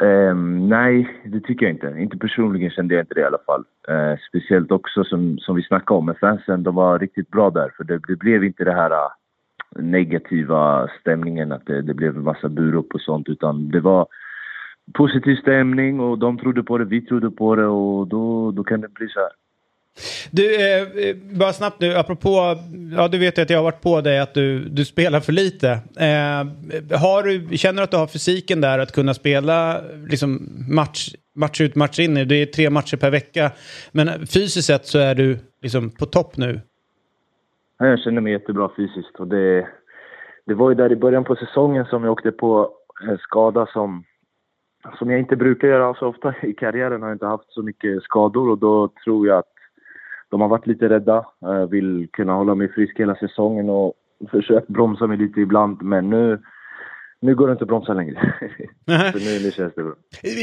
Um, 0.00 0.68
nej, 0.68 1.20
det 1.24 1.40
tycker 1.40 1.66
jag 1.66 1.74
inte. 1.74 1.94
Inte 1.98 2.18
personligen 2.18 2.70
kände 2.70 2.94
jag 2.94 3.02
inte 3.02 3.14
det 3.14 3.20
i 3.20 3.24
alla 3.24 3.44
fall. 3.46 3.64
Uh, 3.90 4.18
speciellt 4.28 4.70
också 4.70 5.04
som, 5.04 5.38
som 5.38 5.56
vi 5.56 5.62
snackade 5.62 5.98
om 5.98 6.06
med 6.06 6.18
fansen, 6.18 6.62
de 6.62 6.74
var 6.74 6.98
riktigt 6.98 7.30
bra 7.30 7.50
där. 7.50 7.72
För 7.76 7.84
det, 7.84 8.00
det 8.08 8.16
blev 8.16 8.44
inte 8.44 8.64
det 8.64 8.72
här 8.72 8.90
uh, 8.90 9.08
negativa 9.76 10.88
stämningen, 11.00 11.52
att 11.52 11.66
det, 11.66 11.82
det 11.82 11.94
blev 11.94 12.16
en 12.16 12.24
massa 12.24 12.48
burop 12.48 12.94
och 12.94 13.00
sånt. 13.00 13.28
Utan 13.28 13.70
det 13.70 13.80
var 13.80 14.06
positiv 14.94 15.36
stämning 15.36 16.00
och 16.00 16.18
de 16.18 16.38
trodde 16.38 16.62
på 16.62 16.78
det, 16.78 16.84
vi 16.84 17.00
trodde 17.00 17.30
på 17.30 17.54
det 17.56 17.66
och 17.66 18.08
då, 18.08 18.50
då 18.50 18.64
kan 18.64 18.80
det 18.80 18.88
bli 18.88 19.08
så 19.08 19.20
här. 19.20 19.30
Du, 20.30 20.54
eh, 20.54 20.82
eh, 20.82 21.16
bara 21.16 21.52
snabbt 21.52 21.80
nu, 21.80 21.94
apropå, 21.94 22.56
ja 22.96 23.08
du 23.08 23.18
vet 23.18 23.38
ju 23.38 23.42
att 23.42 23.50
jag 23.50 23.58
har 23.58 23.64
varit 23.64 23.82
på 23.82 24.00
dig 24.00 24.18
att 24.18 24.34
du, 24.34 24.64
du 24.68 24.84
spelar 24.84 25.20
för 25.20 25.32
lite. 25.32 25.68
Eh, 25.96 26.98
har 26.98 27.22
du, 27.22 27.56
känner 27.56 27.76
du 27.76 27.82
att 27.82 27.90
du 27.90 27.96
har 27.96 28.06
fysiken 28.06 28.60
där 28.60 28.78
att 28.78 28.92
kunna 28.92 29.14
spela 29.14 29.80
liksom 30.10 30.48
match, 30.74 31.08
match 31.34 31.60
ut, 31.60 31.74
match 31.74 31.98
in? 31.98 32.14
Det 32.14 32.34
är 32.34 32.46
tre 32.46 32.70
matcher 32.70 32.96
per 32.96 33.10
vecka. 33.10 33.50
Men 33.92 34.08
fysiskt 34.26 34.66
sett 34.66 34.86
så 34.86 34.98
är 34.98 35.14
du 35.14 35.38
liksom 35.62 35.90
på 35.90 36.06
topp 36.06 36.36
nu. 36.36 36.60
Jag 37.78 37.98
känner 37.98 38.20
mig 38.20 38.32
jättebra 38.32 38.70
fysiskt 38.76 39.16
och 39.18 39.28
det, 39.28 39.66
det 40.46 40.54
var 40.54 40.68
ju 40.68 40.74
där 40.74 40.92
i 40.92 40.96
början 40.96 41.24
på 41.24 41.36
säsongen 41.36 41.84
som 41.84 42.04
jag 42.04 42.12
åkte 42.12 42.32
på 42.32 42.70
en 43.08 43.18
skada 43.18 43.66
som 43.66 44.04
som 44.98 45.10
jag 45.10 45.20
inte 45.20 45.36
brukar 45.36 45.68
göra 45.68 45.94
så 45.94 46.06
ofta 46.06 46.34
i 46.42 46.52
karriären 46.52 47.02
har 47.02 47.08
jag 47.08 47.14
inte 47.14 47.26
haft 47.26 47.52
så 47.52 47.62
mycket 47.62 48.02
skador 48.02 48.50
och 48.50 48.58
då 48.58 48.88
tror 49.04 49.26
jag 49.26 49.38
att 49.38 49.52
de 50.30 50.40
har 50.40 50.48
varit 50.48 50.66
lite 50.66 50.88
rädda, 50.88 51.26
eh, 51.42 51.68
vill 51.70 52.08
kunna 52.12 52.32
hålla 52.32 52.54
mig 52.54 52.72
frisk 52.72 53.00
hela 53.00 53.14
säsongen 53.14 53.70
och 53.70 53.92
försökt 54.30 54.68
bromsa 54.68 55.06
mig 55.06 55.16
lite 55.18 55.40
ibland. 55.40 55.82
Men 55.82 56.10
nu, 56.10 56.38
nu 57.20 57.34
går 57.34 57.46
det 57.46 57.52
inte 57.52 57.64
att 57.64 57.68
bromsa 57.68 57.94
längre. 57.94 58.34
så 59.12 59.18
nu, 59.18 59.40
nu 59.42 59.50
känns 59.50 59.74
det 59.74 59.82
bra. 59.82 59.94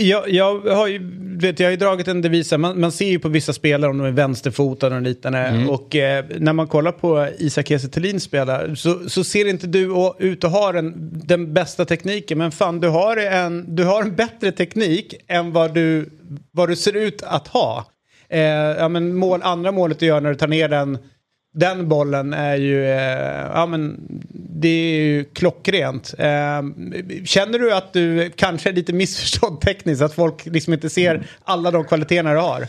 Jag, 0.01 0.29
jag, 0.29 0.59
har 0.59 0.87
ju, 0.87 0.99
vet, 1.41 1.59
jag 1.59 1.67
har 1.67 1.71
ju 1.71 1.77
dragit 1.77 2.07
en 2.07 2.21
devis 2.21 2.57
man, 2.57 2.79
man 2.79 2.91
ser 2.91 3.09
ju 3.09 3.19
på 3.19 3.29
vissa 3.29 3.53
spelare 3.53 3.91
om 3.91 3.97
de 3.97 4.07
är 4.07 4.11
vänsterfotade 4.11 4.95
och 4.95 5.01
liknande. 5.01 5.39
Mm. 5.39 5.69
Och 5.69 5.95
eh, 5.95 6.25
när 6.39 6.53
man 6.53 6.67
kollar 6.67 6.91
på 6.91 7.27
Isak 7.39 7.67
Kiese 7.67 8.19
spelar 8.19 8.75
så, 8.75 9.09
så 9.09 9.23
ser 9.23 9.49
inte 9.49 9.67
du 9.67 10.13
ut 10.19 10.43
att 10.43 10.51
ha 10.51 10.71
den, 10.71 10.93
den 11.25 11.53
bästa 11.53 11.85
tekniken. 11.85 12.37
Men 12.37 12.51
fan, 12.51 12.79
du 12.79 12.89
har 12.89 13.17
en, 13.17 13.75
du 13.75 13.83
har 13.83 14.01
en 14.01 14.15
bättre 14.15 14.51
teknik 14.51 15.15
än 15.27 15.51
vad 15.51 15.73
du, 15.73 16.09
vad 16.51 16.69
du 16.69 16.75
ser 16.75 16.95
ut 16.95 17.23
att 17.23 17.47
ha. 17.47 17.85
Eh, 18.35 18.77
ja, 18.77 18.89
men 18.89 19.15
mål, 19.15 19.39
andra 19.43 19.71
målet 19.71 19.99
du 19.99 20.05
gör 20.05 20.21
när 20.21 20.29
du 20.29 20.35
tar 20.35 20.47
ner 20.47 20.69
den, 20.69 20.97
den 21.53 21.89
bollen 21.89 22.33
är 22.33 22.55
ju, 22.55 22.85
eh, 22.85 23.51
ja, 23.53 23.65
men 23.65 23.97
det 24.33 24.67
är 24.67 25.05
ju 25.05 25.23
klockrent. 25.23 26.13
Eh, 26.17 26.61
känner 27.25 27.59
du 27.59 27.73
att 27.73 27.93
du 27.93 28.29
kanske 28.35 28.69
är 28.69 28.73
lite 28.73 28.93
missförstådd 28.93 29.61
tekniskt, 29.61 30.01
att 30.01 30.13
folk 30.13 30.45
liksom 30.45 30.73
inte 30.73 30.89
ser 30.89 31.27
alla 31.43 31.71
de 31.71 31.83
kvaliteterna 31.83 32.33
du 32.33 32.39
har? 32.39 32.63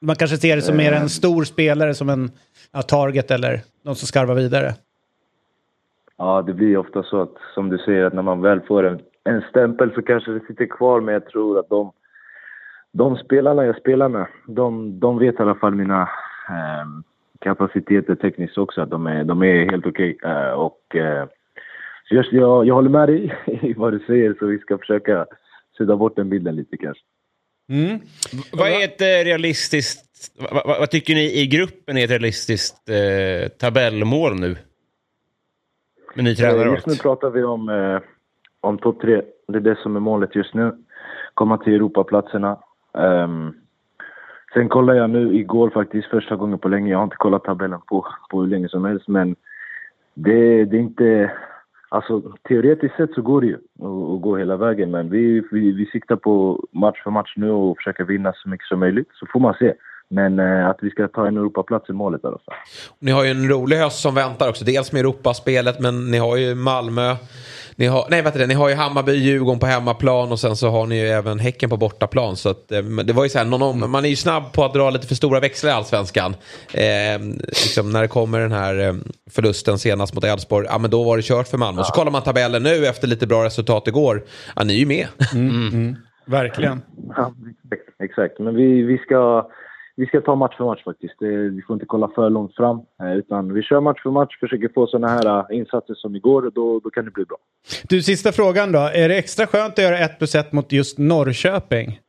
Man 0.00 0.16
kanske 0.16 0.36
ser 0.36 0.56
det 0.56 0.62
som 0.62 0.76
mer 0.76 0.92
en 0.92 1.08
stor 1.08 1.44
spelare, 1.44 1.94
som 1.94 2.08
en 2.08 2.30
ja, 2.72 2.82
target 2.82 3.30
eller 3.30 3.60
någon 3.84 3.96
som 3.96 4.06
skarvar 4.06 4.34
vidare. 4.34 4.74
Ja, 6.18 6.42
det 6.42 6.54
blir 6.54 6.76
ofta 6.76 7.02
så 7.02 7.22
att, 7.22 7.34
som 7.54 7.68
du 7.68 7.78
säger, 7.78 8.04
att 8.04 8.14
när 8.14 8.22
man 8.22 8.42
väl 8.42 8.60
får 8.60 8.86
en, 8.86 9.00
en 9.24 9.42
stämpel 9.50 9.92
så 9.94 10.02
kanske 10.02 10.30
det 10.30 10.40
sitter 10.48 10.66
kvar, 10.66 11.00
men 11.00 11.14
jag 11.14 11.26
tror 11.26 11.58
att 11.58 11.68
de 11.68 11.92
de 12.96 13.16
spelarna 13.16 13.64
jag 13.64 13.76
spelar 13.76 14.08
med, 14.08 14.26
de, 14.46 15.00
de 15.00 15.18
vet 15.18 15.34
i 15.34 15.42
alla 15.42 15.54
fall 15.54 15.74
mina 15.74 16.02
eh, 16.48 16.86
kapaciteter 17.40 18.14
tekniskt 18.14 18.58
också. 18.58 18.80
Att 18.80 18.90
de 18.90 19.06
är, 19.06 19.24
de 19.24 19.42
är 19.42 19.70
helt 19.70 19.86
okej. 19.86 20.14
Okay. 20.14 20.30
Eh, 20.30 20.52
och 20.52 20.96
eh, 20.96 21.28
jag, 22.10 22.24
jag, 22.30 22.66
jag 22.66 22.74
håller 22.74 22.90
med 22.90 23.08
dig 23.08 23.34
i 23.62 23.72
vad 23.72 23.92
du 23.92 23.98
säger, 23.98 24.36
så 24.38 24.46
vi 24.46 24.58
ska 24.58 24.78
försöka 24.78 25.26
sudda 25.76 25.96
bort 25.96 26.16
den 26.16 26.30
bilden 26.30 26.56
lite 26.56 26.76
kanske. 26.76 27.02
Mm. 27.68 28.00
Vad 28.52 28.68
är 28.68 28.84
ett 28.84 29.00
eh, 29.00 29.24
realistiskt... 29.24 30.04
Vad, 30.38 30.66
vad, 30.66 30.78
vad, 30.78 30.90
tycker 30.90 31.14
ni 31.14 31.40
i 31.40 31.46
gruppen 31.46 31.98
är 31.98 32.04
ett 32.04 32.10
realistiskt 32.10 32.88
eh, 32.88 33.48
tabellmål 33.48 34.40
nu? 34.40 34.56
Med 36.14 36.24
ny 36.24 36.34
tränare 36.34 36.70
Just 36.70 36.86
nu 36.86 36.96
pratar 36.96 37.30
vi 37.30 37.42
om, 37.42 37.68
eh, 37.68 38.00
om 38.60 38.78
topp 38.78 39.00
tre. 39.00 39.22
Det 39.48 39.56
är 39.56 39.60
det 39.60 39.78
som 39.82 39.96
är 39.96 40.00
målet 40.00 40.36
just 40.36 40.54
nu. 40.54 40.72
Komma 41.34 41.58
till 41.58 41.74
Europaplatserna. 41.74 42.58
Um, 42.94 43.54
sen 44.54 44.68
kollade 44.68 44.98
jag 44.98 45.10
nu 45.10 45.34
igår 45.34 45.70
faktiskt 45.70 46.08
första 46.08 46.36
gången 46.36 46.58
på 46.58 46.68
länge. 46.68 46.90
Jag 46.90 46.98
har 46.98 47.04
inte 47.04 47.16
kollat 47.16 47.44
tabellen 47.44 47.80
på, 47.80 48.06
på 48.30 48.40
hur 48.40 48.48
länge 48.48 48.68
som 48.68 48.84
helst 48.84 49.08
men 49.08 49.36
det, 50.14 50.64
det 50.64 50.76
är 50.76 50.80
inte... 50.80 51.32
Alltså 51.88 52.22
teoretiskt 52.48 52.96
sett 52.96 53.14
så 53.14 53.22
går 53.22 53.40
det 53.40 53.46
ju 53.46 53.54
att 53.54 54.22
gå 54.22 54.36
hela 54.36 54.56
vägen 54.56 54.90
men 54.90 55.10
vi, 55.10 55.42
vi, 55.50 55.72
vi 55.72 55.86
siktar 55.86 56.16
på 56.16 56.64
match 56.72 57.02
för 57.02 57.10
match 57.10 57.32
nu 57.36 57.50
och 57.50 57.76
försöker 57.76 58.04
vinna 58.04 58.32
så 58.32 58.48
mycket 58.48 58.66
som 58.66 58.80
möjligt 58.80 59.08
så 59.12 59.26
får 59.26 59.40
man 59.40 59.54
se. 59.54 59.74
Men 60.10 60.38
eh, 60.38 60.66
att 60.66 60.78
vi 60.82 60.90
ska 60.90 61.08
ta 61.08 61.26
en 61.26 61.36
Europaplats 61.36 61.90
i 61.90 61.92
målet 61.92 62.24
i 62.24 62.26
alla 62.26 62.38
fall. 62.38 62.54
Ni 62.98 63.10
har 63.10 63.24
ju 63.24 63.30
en 63.30 63.48
rolig 63.48 63.76
höst 63.76 64.00
som 64.00 64.14
väntar 64.14 64.48
också. 64.48 64.64
Dels 64.64 64.92
med 64.92 65.00
Europaspelet 65.00 65.80
men 65.80 66.10
ni 66.10 66.18
har 66.18 66.36
ju 66.36 66.54
Malmö 66.54 67.16
ni 67.76 67.86
har, 67.86 68.06
nej, 68.10 68.24
du, 68.34 68.46
ni 68.46 68.54
har 68.54 68.68
ju 68.68 68.74
Hammarby, 68.74 69.12
Djurgården 69.12 69.58
på 69.58 69.66
hemmaplan 69.66 70.32
och 70.32 70.40
sen 70.40 70.56
så 70.56 70.68
har 70.68 70.86
ni 70.86 71.00
ju 71.00 71.06
även 71.06 71.38
Häcken 71.38 71.70
på 71.70 71.76
bortaplan. 71.76 72.36
Så 72.36 72.48
att, 72.48 72.72
eh, 72.72 72.82
det 72.82 73.12
var 73.12 73.24
ju 73.24 73.30
så 73.30 73.38
här, 73.38 73.44
någon, 73.44 73.90
man 73.90 74.04
är 74.04 74.08
ju 74.08 74.16
snabb 74.16 74.52
på 74.52 74.64
att 74.64 74.74
dra 74.74 74.90
lite 74.90 75.06
för 75.06 75.14
stora 75.14 75.40
växlar 75.40 75.70
i 75.70 75.74
allsvenskan. 75.74 76.34
Eh, 76.74 77.20
liksom 77.48 77.92
när 77.92 78.02
det 78.02 78.08
kommer 78.08 78.40
den 78.40 78.52
här 78.52 78.88
eh, 78.88 78.94
förlusten 79.30 79.78
senast 79.78 80.14
mot 80.14 80.24
Elfsborg, 80.24 80.66
ja 80.70 80.78
men 80.78 80.90
då 80.90 81.04
var 81.04 81.16
det 81.16 81.22
kört 81.22 81.48
för 81.48 81.58
Malmö. 81.58 81.80
Ja. 81.80 81.84
Så 81.84 81.92
kollar 81.92 82.12
man 82.12 82.22
tabellen 82.22 82.62
nu 82.62 82.86
efter 82.86 83.08
lite 83.08 83.26
bra 83.26 83.44
resultat 83.44 83.88
igår, 83.88 84.22
ja 84.56 84.64
ni 84.64 84.74
är 84.74 84.78
ju 84.78 84.86
med. 84.86 85.06
Mm, 85.34 85.68
mm. 85.68 85.96
Verkligen. 86.26 86.82
Ja, 87.16 87.34
exakt, 87.98 88.38
men 88.38 88.54
vi, 88.54 88.82
vi 88.82 88.98
ska 88.98 89.48
vi 89.96 90.06
ska 90.06 90.20
ta 90.20 90.34
match 90.34 90.56
för 90.56 90.64
match 90.64 90.84
faktiskt. 90.84 91.14
Vi 91.20 91.62
får 91.66 91.74
inte 91.74 91.86
kolla 91.86 92.08
för 92.14 92.30
långt 92.30 92.54
fram. 92.54 92.80
Eh, 93.02 93.14
utan 93.14 93.54
vi 93.54 93.62
kör 93.62 93.80
match 93.80 94.02
för 94.02 94.10
match, 94.10 94.40
försöker 94.40 94.68
få 94.74 94.86
sådana 94.86 95.08
här 95.08 95.38
eh, 95.52 95.58
insatser 95.58 95.94
som 95.94 96.16
igår. 96.16 96.50
Då, 96.54 96.80
då 96.80 96.90
kan 96.90 97.04
det 97.04 97.10
bli 97.10 97.24
bra. 97.24 97.36
Du, 97.88 98.02
sista 98.02 98.32
frågan 98.32 98.72
då. 98.72 98.78
Är 98.78 99.08
det 99.08 99.16
extra 99.18 99.46
skönt 99.46 99.78
att 99.78 99.84
göra 99.84 99.98
1 99.98 100.18
plus 100.18 100.34
1 100.34 100.52
mot 100.52 100.72
just 100.72 100.98
Norrköping? 100.98 102.00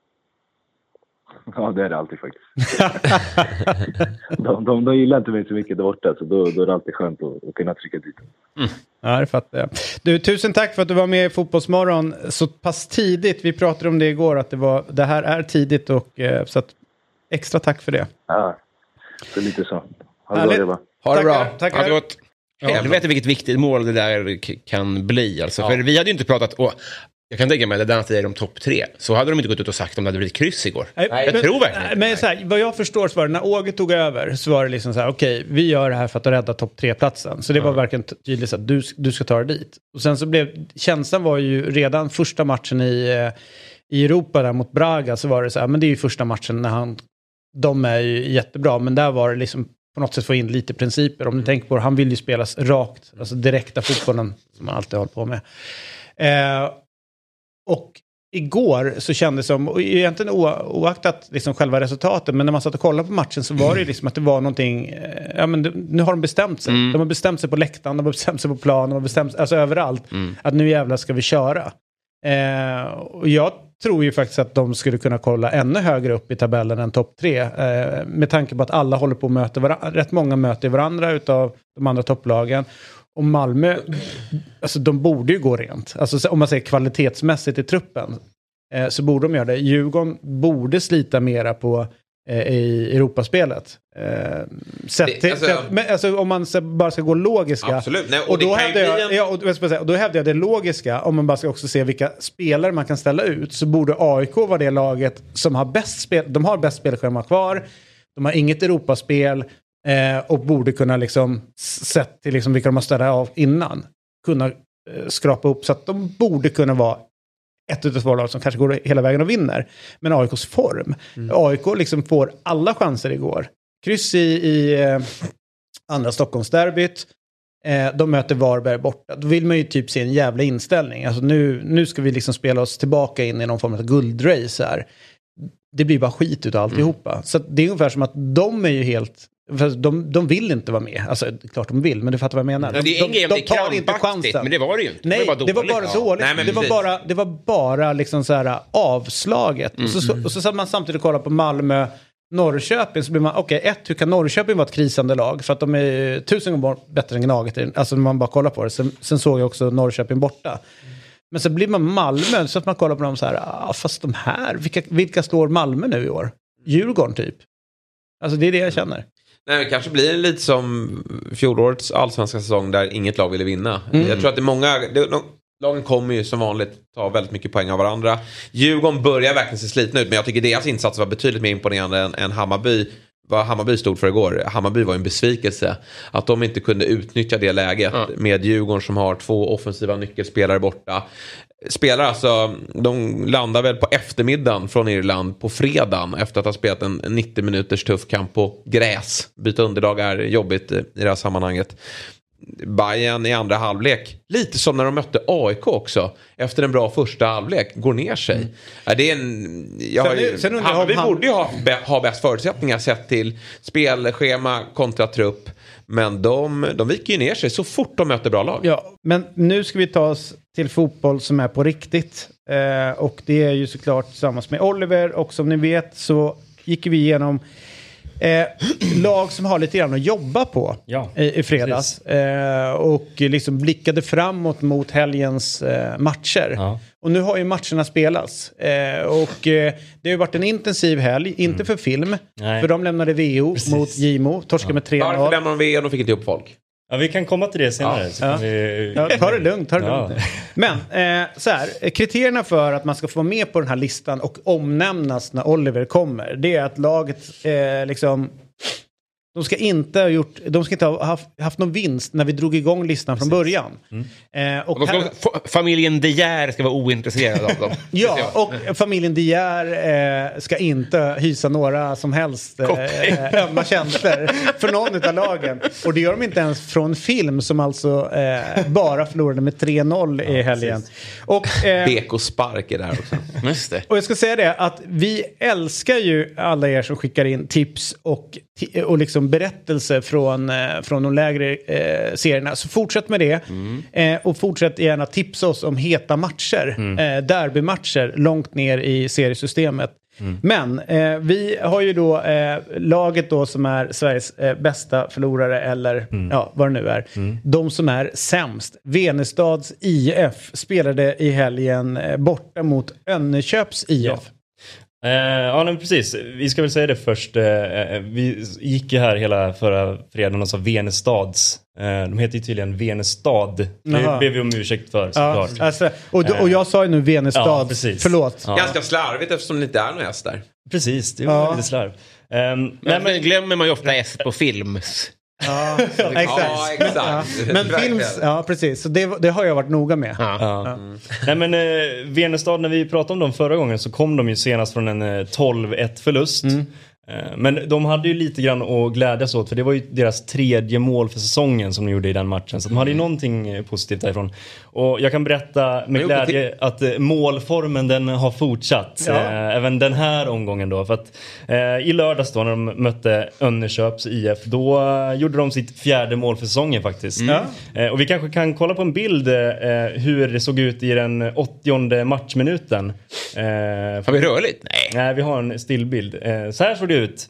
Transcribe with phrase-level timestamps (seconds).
[1.56, 2.46] Ja, det är det alltid faktiskt.
[4.38, 6.74] de, de, de gillar inte mig så mycket där borta, så då, då är det
[6.74, 8.16] alltid skönt att, att kunna trycka dit
[8.58, 8.70] mm.
[9.02, 9.70] Ja, det fattar jag.
[10.04, 13.46] Du, tusen tack för att du var med i Fotbollsmorgon så pass tidigt.
[13.46, 15.90] Vi pratade om det igår, att det, var, det här är tidigt.
[15.90, 16.76] Och, eh, så att
[17.32, 18.08] Extra tack för det.
[18.28, 18.58] Ja,
[19.34, 19.84] det är lite så.
[20.28, 20.80] Ha det bra.
[21.04, 21.46] Ha det bra.
[21.46, 21.78] Tackar.
[21.78, 22.18] Ha det gott.
[22.62, 25.42] Helvete vilket viktigt mål det där kan bli.
[25.42, 25.62] Alltså.
[25.62, 25.70] Ja.
[25.70, 26.54] För vi hade ju inte pratat...
[26.54, 26.74] Och
[27.30, 28.86] Jag kan tänka mig att Danne säger de topp tre.
[28.98, 30.88] Så hade de inte gått ut och sagt om det hade blivit kryss igår.
[30.96, 32.18] Nej, jag men- tror verkligen nej, inte Men det.
[32.18, 34.72] så här, vad jag förstår så var det när Åge tog över så var det
[34.72, 37.44] liksom så här, okej, vi gör det här för att rädda topp tre-platsen.
[37.44, 39.78] Så det var verkligen tydligt så att du, du ska ta dig dit.
[39.96, 43.42] Och sen så blev, känslan var ju redan första matchen i, eh,
[43.98, 46.26] i Europa där mot Braga så var det så här, men det är ju första
[46.26, 46.98] matchen när han,
[47.56, 50.74] de är ju jättebra, men där var det liksom på något sätt få in lite
[50.74, 51.28] principer.
[51.28, 54.76] Om ni tänker på det, han vill ju spela rakt, alltså direkta fotbollen som man
[54.76, 55.42] alltid hållit på med.
[56.18, 56.72] Eh,
[57.70, 57.92] och
[58.32, 62.74] igår så kändes det som, och egentligen oaktat liksom själva resultatet, men när man satt
[62.74, 65.48] och kollade på matchen så var det ju liksom att det var någonting, eh, ja
[65.48, 66.74] men nu har de bestämt sig.
[66.74, 69.32] De har bestämt sig på läktaren, de har bestämt sig på plan, de har bestämt
[69.32, 70.04] sig, alltså överallt,
[70.42, 71.72] att nu jävlar ska vi köra.
[72.26, 73.52] Eh, och jag
[73.86, 77.16] tror ju faktiskt att de skulle kunna kolla ännu högre upp i tabellen än topp
[77.20, 77.40] tre.
[77.40, 81.12] Eh, med tanke på att alla håller på att möta varandra, rätt många möter varandra
[81.12, 82.66] utav de andra topplagen.
[83.16, 83.78] Och Malmö,
[84.60, 85.96] alltså de borde ju gå rent.
[86.00, 88.16] Alltså om man säger kvalitetsmässigt i truppen.
[88.74, 89.56] Eh, så borde de göra det.
[89.56, 91.88] Djurgården borde slita mera på
[92.34, 93.78] i Europaspelet.
[93.96, 94.04] Eh,
[94.88, 97.76] sett till, alltså- sett- men, alltså, om man bara ska gå logiska.
[97.78, 98.06] Absolut.
[98.10, 100.34] Nej, och och, då hävdar jag, en- ja, och, säga, och då hävdar jag det
[100.34, 103.96] logiska, om man bara ska också se vilka spelare man kan ställa ut, så borde
[104.00, 107.68] AIK vara det laget som har bäst spel, de har bäst spelschema kvar,
[108.16, 109.44] de har inget Europaspel
[109.88, 113.86] eh, och borde kunna liksom, sett till liksom vilka de har ställt av innan,
[114.26, 114.52] kunna eh,
[115.08, 116.98] skrapa upp så att de borde kunna vara
[117.72, 119.68] ett utav två lag som kanske går hela vägen och vinner.
[120.00, 120.96] Men AIKs form.
[121.32, 123.48] AIK liksom får alla chanser igår.
[123.86, 125.00] Kryss i, i eh,
[125.92, 127.08] andra Stockholmsderbyt.
[127.66, 129.16] Eh, de möter Varberg borta.
[129.16, 131.06] Då vill man ju typ se en jävla inställning.
[131.06, 134.64] Alltså nu, nu ska vi liksom spela oss tillbaka in i någon form av guldrace
[134.64, 134.88] här.
[135.78, 137.24] Det blir bara skit utav alltihopa.
[137.24, 139.26] Så att det är ungefär som att de är ju helt...
[139.58, 141.06] För de, de vill inte vara med.
[141.10, 142.74] Alltså klart de vill, men du fattar vad jag menar.
[142.74, 144.32] Ja, det är de, de, de tar inte chansen.
[144.44, 145.08] men det var det ju inte.
[145.08, 145.72] Nej, det var, det var dåligt.
[145.76, 145.94] bara Ja.
[145.94, 146.22] dåligt.
[146.26, 149.80] Nej, men det, var bara, det var bara liksom så här avslaget.
[149.80, 151.88] Och, så, så, och så satt man samtidigt och kollade på Malmö,
[152.32, 153.04] Norrköping.
[153.04, 155.46] Så blir man, okej, ett, hur kan Norrköping vara ett krisande lag?
[155.46, 157.78] För att de är tusen gånger bättre än Gnaget.
[157.78, 158.70] Alltså när man bara kollar på det.
[158.70, 160.60] Sen, sen såg jag också Norrköping borta.
[161.32, 164.02] Men så blir man Malmö, så att man kollar på dem så här, ah, fast
[164.02, 166.32] de här, vilka, vilka slår Malmö nu i år?
[166.66, 167.36] Djurgården typ.
[168.24, 169.06] Alltså det är det jag känner.
[169.48, 171.04] Nej, det kanske blir lite som
[171.36, 173.82] fjolårets allsvenska säsong där inget lag ville vinna.
[173.92, 175.24] Jag tror att det är många, det, de,
[175.62, 178.20] lagen kommer ju som vanligt ta väldigt mycket poäng av varandra.
[178.52, 182.00] Djurgården börjar verkligen se slitna ut men jag tycker deras insats var betydligt mer imponerande
[182.00, 182.90] än, än Hammarby.
[183.28, 184.44] Vad Hammarby stod för igår.
[184.48, 185.78] Hammarby var ju en besvikelse.
[186.12, 191.04] Att de inte kunde utnyttja det läget med Djurgården som har två offensiva nyckelspelare borta.
[191.70, 196.82] Spelar alltså, de landar väl på eftermiddagen från Irland på fredagen efter att ha spelat
[196.82, 199.28] en 90 minuters tuff kamp på gräs.
[199.36, 201.76] Byta underlag är jobbigt i det här sammanhanget.
[202.68, 206.12] Bayern i andra halvlek, lite som när de mötte AIK också.
[206.38, 208.48] Efter en bra första halvlek, går ner sig.
[208.86, 211.50] Ja, det är en, jag Sen ju, sen om Hammarby han- borde ju ha,
[211.86, 215.50] ha bäst förutsättningar sett till spelschema kontra trupp.
[215.88, 218.60] Men de, de viker ju ner sig så fort de möter bra lag.
[218.64, 222.30] Ja, men nu ska vi ta oss till fotboll som är på riktigt.
[222.50, 225.12] Eh, och det är ju såklart tillsammans med Oliver.
[225.12, 227.40] Och som ni vet så gick vi igenom
[228.20, 228.46] eh,
[229.02, 232.00] lag som har lite grann att jobba på Ja, i, i fredags.
[232.00, 236.54] Eh, och liksom blickade framåt mot helgens eh, matcher.
[236.56, 236.80] Ja.
[237.02, 238.52] Och nu har ju matcherna spelats.
[238.52, 242.04] Eh, och eh, det har ju varit en intensiv helg, inte för film.
[242.04, 242.20] Mm.
[242.40, 242.62] Nej.
[242.62, 243.74] För de lämnade VO Precis.
[243.74, 245.00] mot Gimo, torskade med 3-0.
[245.00, 245.84] Varför lämnar de VM?
[245.84, 246.58] De fick inte ihop folk.
[246.90, 248.10] Ja, vi kan komma till det senare.
[248.22, 248.38] Ja.
[248.42, 248.94] Vi...
[248.96, 250.08] Ja, ta det lugnt, ta det Ja.
[250.08, 250.24] lugnt.
[250.54, 250.72] Men
[251.22, 254.22] eh, så här, kriterierna för att man ska få vara med på den här listan
[254.22, 258.30] och omnämnas när Oliver kommer, det är att laget eh, liksom
[259.36, 262.32] de ska inte ha gjort, de ska inte ha haft, haft någon vinst när vi
[262.32, 263.72] drog igång listan från början.
[264.36, 267.72] Eh, och Och ska, här, fa- familjen De Geer ska vara ointresserad av dem.
[267.92, 272.70] ja, och familjen De Geer eh, ska inte hysa några som helst eh,
[273.44, 275.60] ömma känslor för någon av lagen.
[275.86, 280.22] Och det gör de inte ens från film som alltså eh, bara förlorade med 3-0
[280.38, 280.84] i helgen.
[281.26, 283.16] Och, eh, BK Spark är där också.
[283.88, 287.96] Och jag ska säga det att vi älskar ju alla er som skickar in tips
[288.02, 288.38] och,
[288.86, 292.56] och liksom berättelser från, eh, från de lägre eh, serierna.
[292.56, 293.40] Så fortsätt med det.
[293.94, 296.76] Eh, och fortsätt gärna tipsa oss om heta matcher.
[296.80, 299.92] Eh, derbymatcher långt ner i seriesystemet.
[300.42, 305.62] Men eh, vi har ju då eh, laget då som är Sveriges eh, bästa förlorare
[305.62, 307.06] eller ja, vad det nu är.
[307.44, 308.76] De som är sämst.
[308.84, 314.20] Venestads IF spelade i helgen eh, borta mot Önneköps IF.
[315.06, 315.12] Eh,
[315.46, 316.16] ja, men precis.
[316.16, 317.36] Vi ska väl säga det först.
[317.36, 321.60] Eh, eh, vi gick ju här hela förra fredagen och sa Venestads.
[321.80, 323.56] Eh, de heter ju tydligen Venestad.
[323.84, 325.60] Det ber vi om ursäkt för Ja, såklart.
[325.68, 327.48] alltså, och, och jag sa ju nu Venestad.
[327.48, 328.04] Ja, precis.
[328.04, 328.44] Förlåt.
[328.48, 328.56] Ja.
[328.56, 330.42] Ganska slarvigt eftersom det inte är någon häst där.
[330.72, 331.52] Precis, det var Ja.
[331.52, 331.90] lite slarv.
[331.90, 331.96] Eh,
[332.30, 335.12] Men, nej, men, glömmer man ju ofta S på films.
[335.44, 336.18] Ja, exakt.
[336.18, 336.96] Ja, exakt.
[336.96, 337.24] Ja.
[337.54, 338.82] Men films, ja precis.
[338.82, 340.16] Så det, det har jag varit noga med.
[340.20, 340.38] Ja.
[340.40, 340.78] Ja.
[341.26, 341.60] Nej men eh,
[342.06, 345.02] Venestad, när vi pratade om dem förra gången så kom de ju senast från en
[345.02, 346.46] eh, 12-1 förlust.
[346.46, 346.52] Eh,
[347.38, 350.80] Men de hade ju lite grann att glädjas åt för det var ju deras tredje
[350.80, 352.62] mål för säsongen som de gjorde i den matchen.
[352.62, 354.32] Så de hade ju någonting eh, positivt därifrån.
[354.64, 359.04] Och jag kan berätta med glädje att eh, målformen den har fortsatt.
[359.08, 359.14] Ja.
[359.14, 360.86] Eh, Även den här omgången då.
[360.86, 365.52] För att eh, i lördags då när de mötte Önnerköps IF då eh, gjorde de
[365.52, 367.22] sitt fjärde mål för säsongen faktiskt.
[367.74, 369.34] Eh, och vi kanske kan kolla på en bild eh,
[369.96, 372.90] hur det såg ut i den 80 matchminuten.
[373.36, 373.44] Eh,
[374.06, 374.64] Har vi rörligt?
[374.64, 374.90] Nej.
[375.04, 376.16] Nej, vi har en stillbild.
[376.22, 377.30] Eh, så här såg det ut.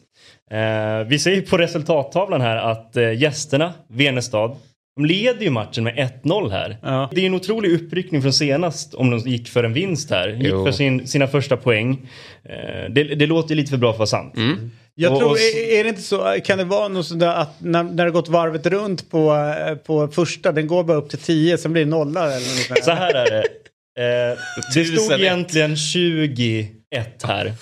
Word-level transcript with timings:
Eh, 0.50 1.08
vi 1.08 1.18
ser 1.18 1.30
ju 1.30 1.42
på 1.42 1.56
resultattavlan 1.58 2.40
här 2.40 2.56
att 2.56 2.96
eh, 2.96 3.12
gästerna, 3.22 3.72
Venestad, 3.88 4.56
de 4.96 5.04
leder 5.04 5.42
ju 5.42 5.50
matchen 5.50 5.84
med 5.84 6.10
1-0 6.24 6.50
här. 6.50 6.76
Ja. 6.82 7.10
Det 7.14 7.20
är 7.20 7.26
en 7.26 7.34
otrolig 7.34 7.72
uppryckning 7.72 8.22
från 8.22 8.32
senast 8.32 8.94
om 8.94 9.10
de 9.10 9.18
gick 9.18 9.48
för 9.48 9.64
en 9.64 9.72
vinst 9.72 10.10
här. 10.10 10.28
Gick 10.28 10.46
Jo. 10.50 10.64
för 10.64 10.72
sin, 10.72 11.06
sina 11.06 11.26
första 11.26 11.56
poäng. 11.56 12.08
Eh, 12.44 12.90
det, 12.92 13.04
det 13.04 13.26
låter 13.26 13.50
ju 13.50 13.56
lite 13.56 13.70
för 13.70 13.76
bra 13.78 13.92
för 13.92 13.94
att 14.02 14.12
vara 14.12 14.22
sant. 14.22 14.34
Jag 14.94 15.12
Och- 15.12 15.18
tror, 15.18 15.30
är, 15.36 15.78
är 15.78 15.82
det 15.84 15.88
inte 15.88 16.02
så, 16.02 16.36
kan 16.44 16.58
det 16.58 16.64
vara 16.64 16.88
något 16.88 17.06
sådär 17.06 17.34
att 17.34 17.54
när, 17.60 17.82
när 17.82 18.04
det 18.04 18.10
gått 18.10 18.28
varvet 18.28 18.66
runt 18.66 19.10
på, 19.10 19.34
eh, 19.68 19.74
på 19.74 20.08
första, 20.08 20.52
den 20.52 20.66
går 20.66 20.84
bara 20.84 20.96
upp 20.96 21.08
till 21.10 21.18
10, 21.18 21.58
sen 21.58 21.72
blir 21.72 21.84
det 21.84 21.90
nollar 21.90 22.26
eller 22.26 22.70
något? 22.74 22.84
Så 22.84 22.90
här 22.90 23.14
är 23.14 23.30
det. 23.30 23.42
Eh, 23.98 24.38
det 24.74 24.84
stod 24.84 25.20
egentligen 25.20 25.74
20-1 25.74 26.66
här. 27.24 27.52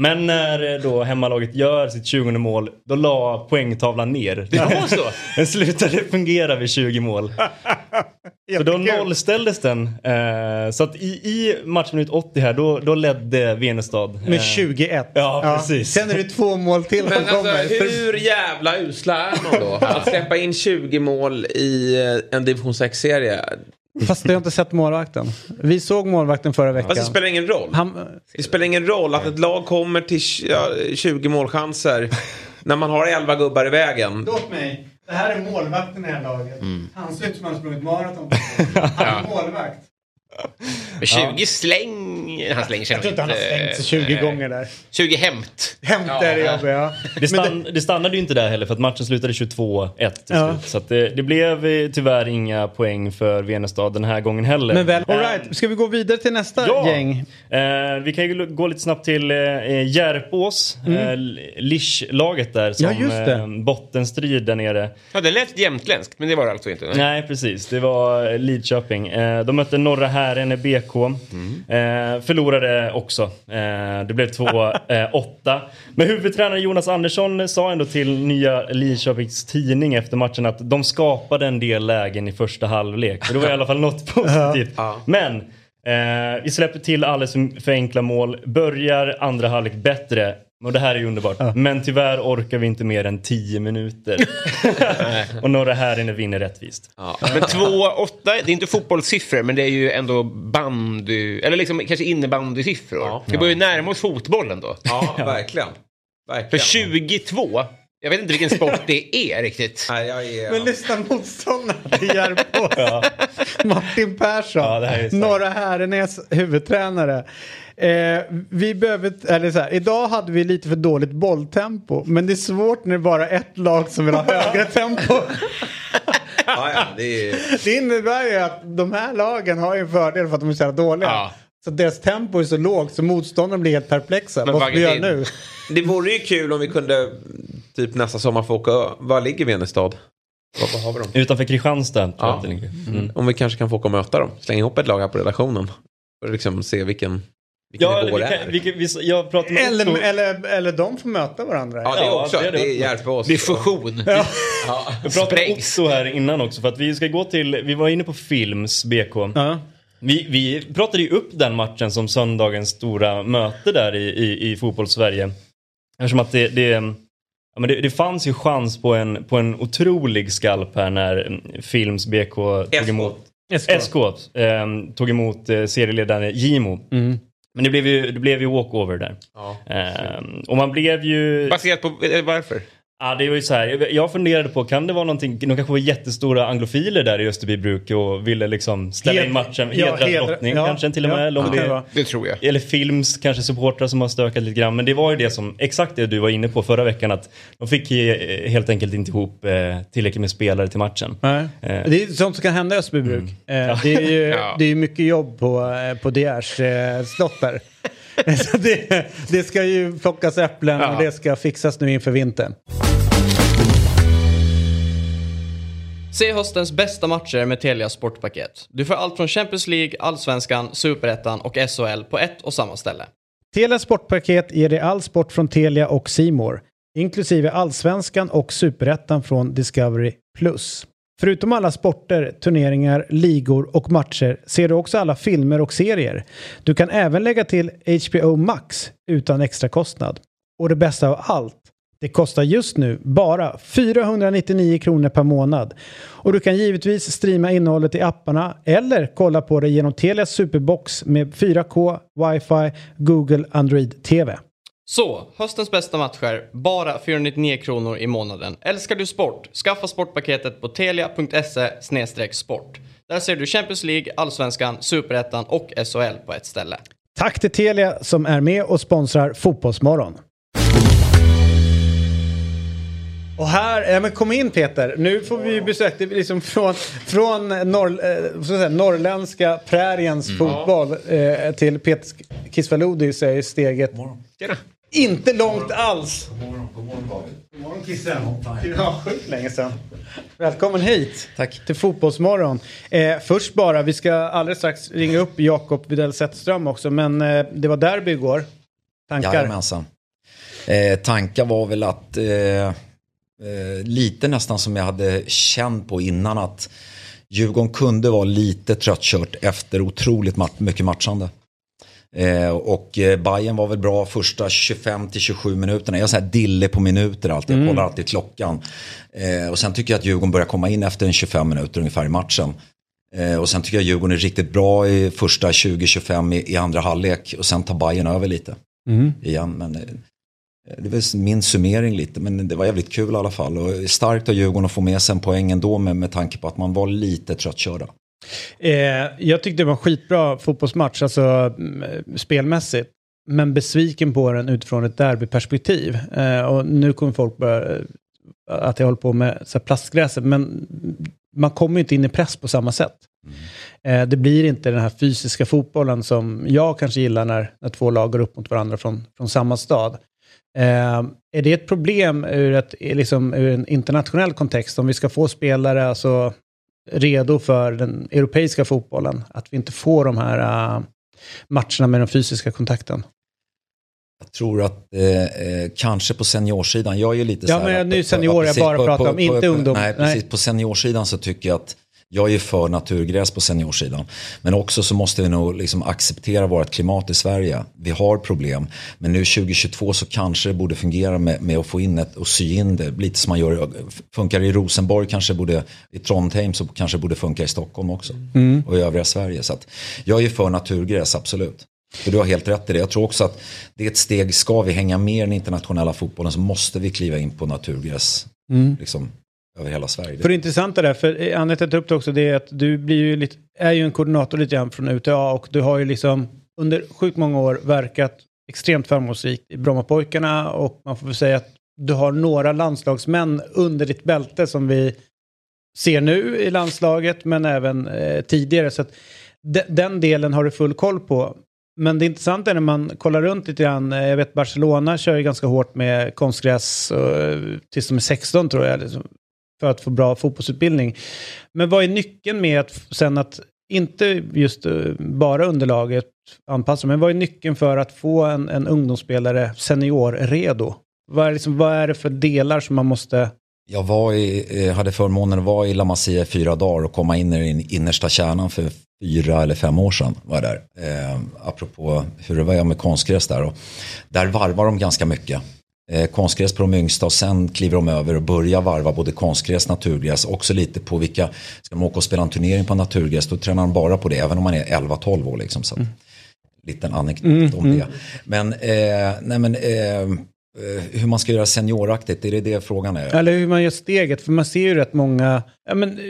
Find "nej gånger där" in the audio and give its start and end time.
44.14-44.66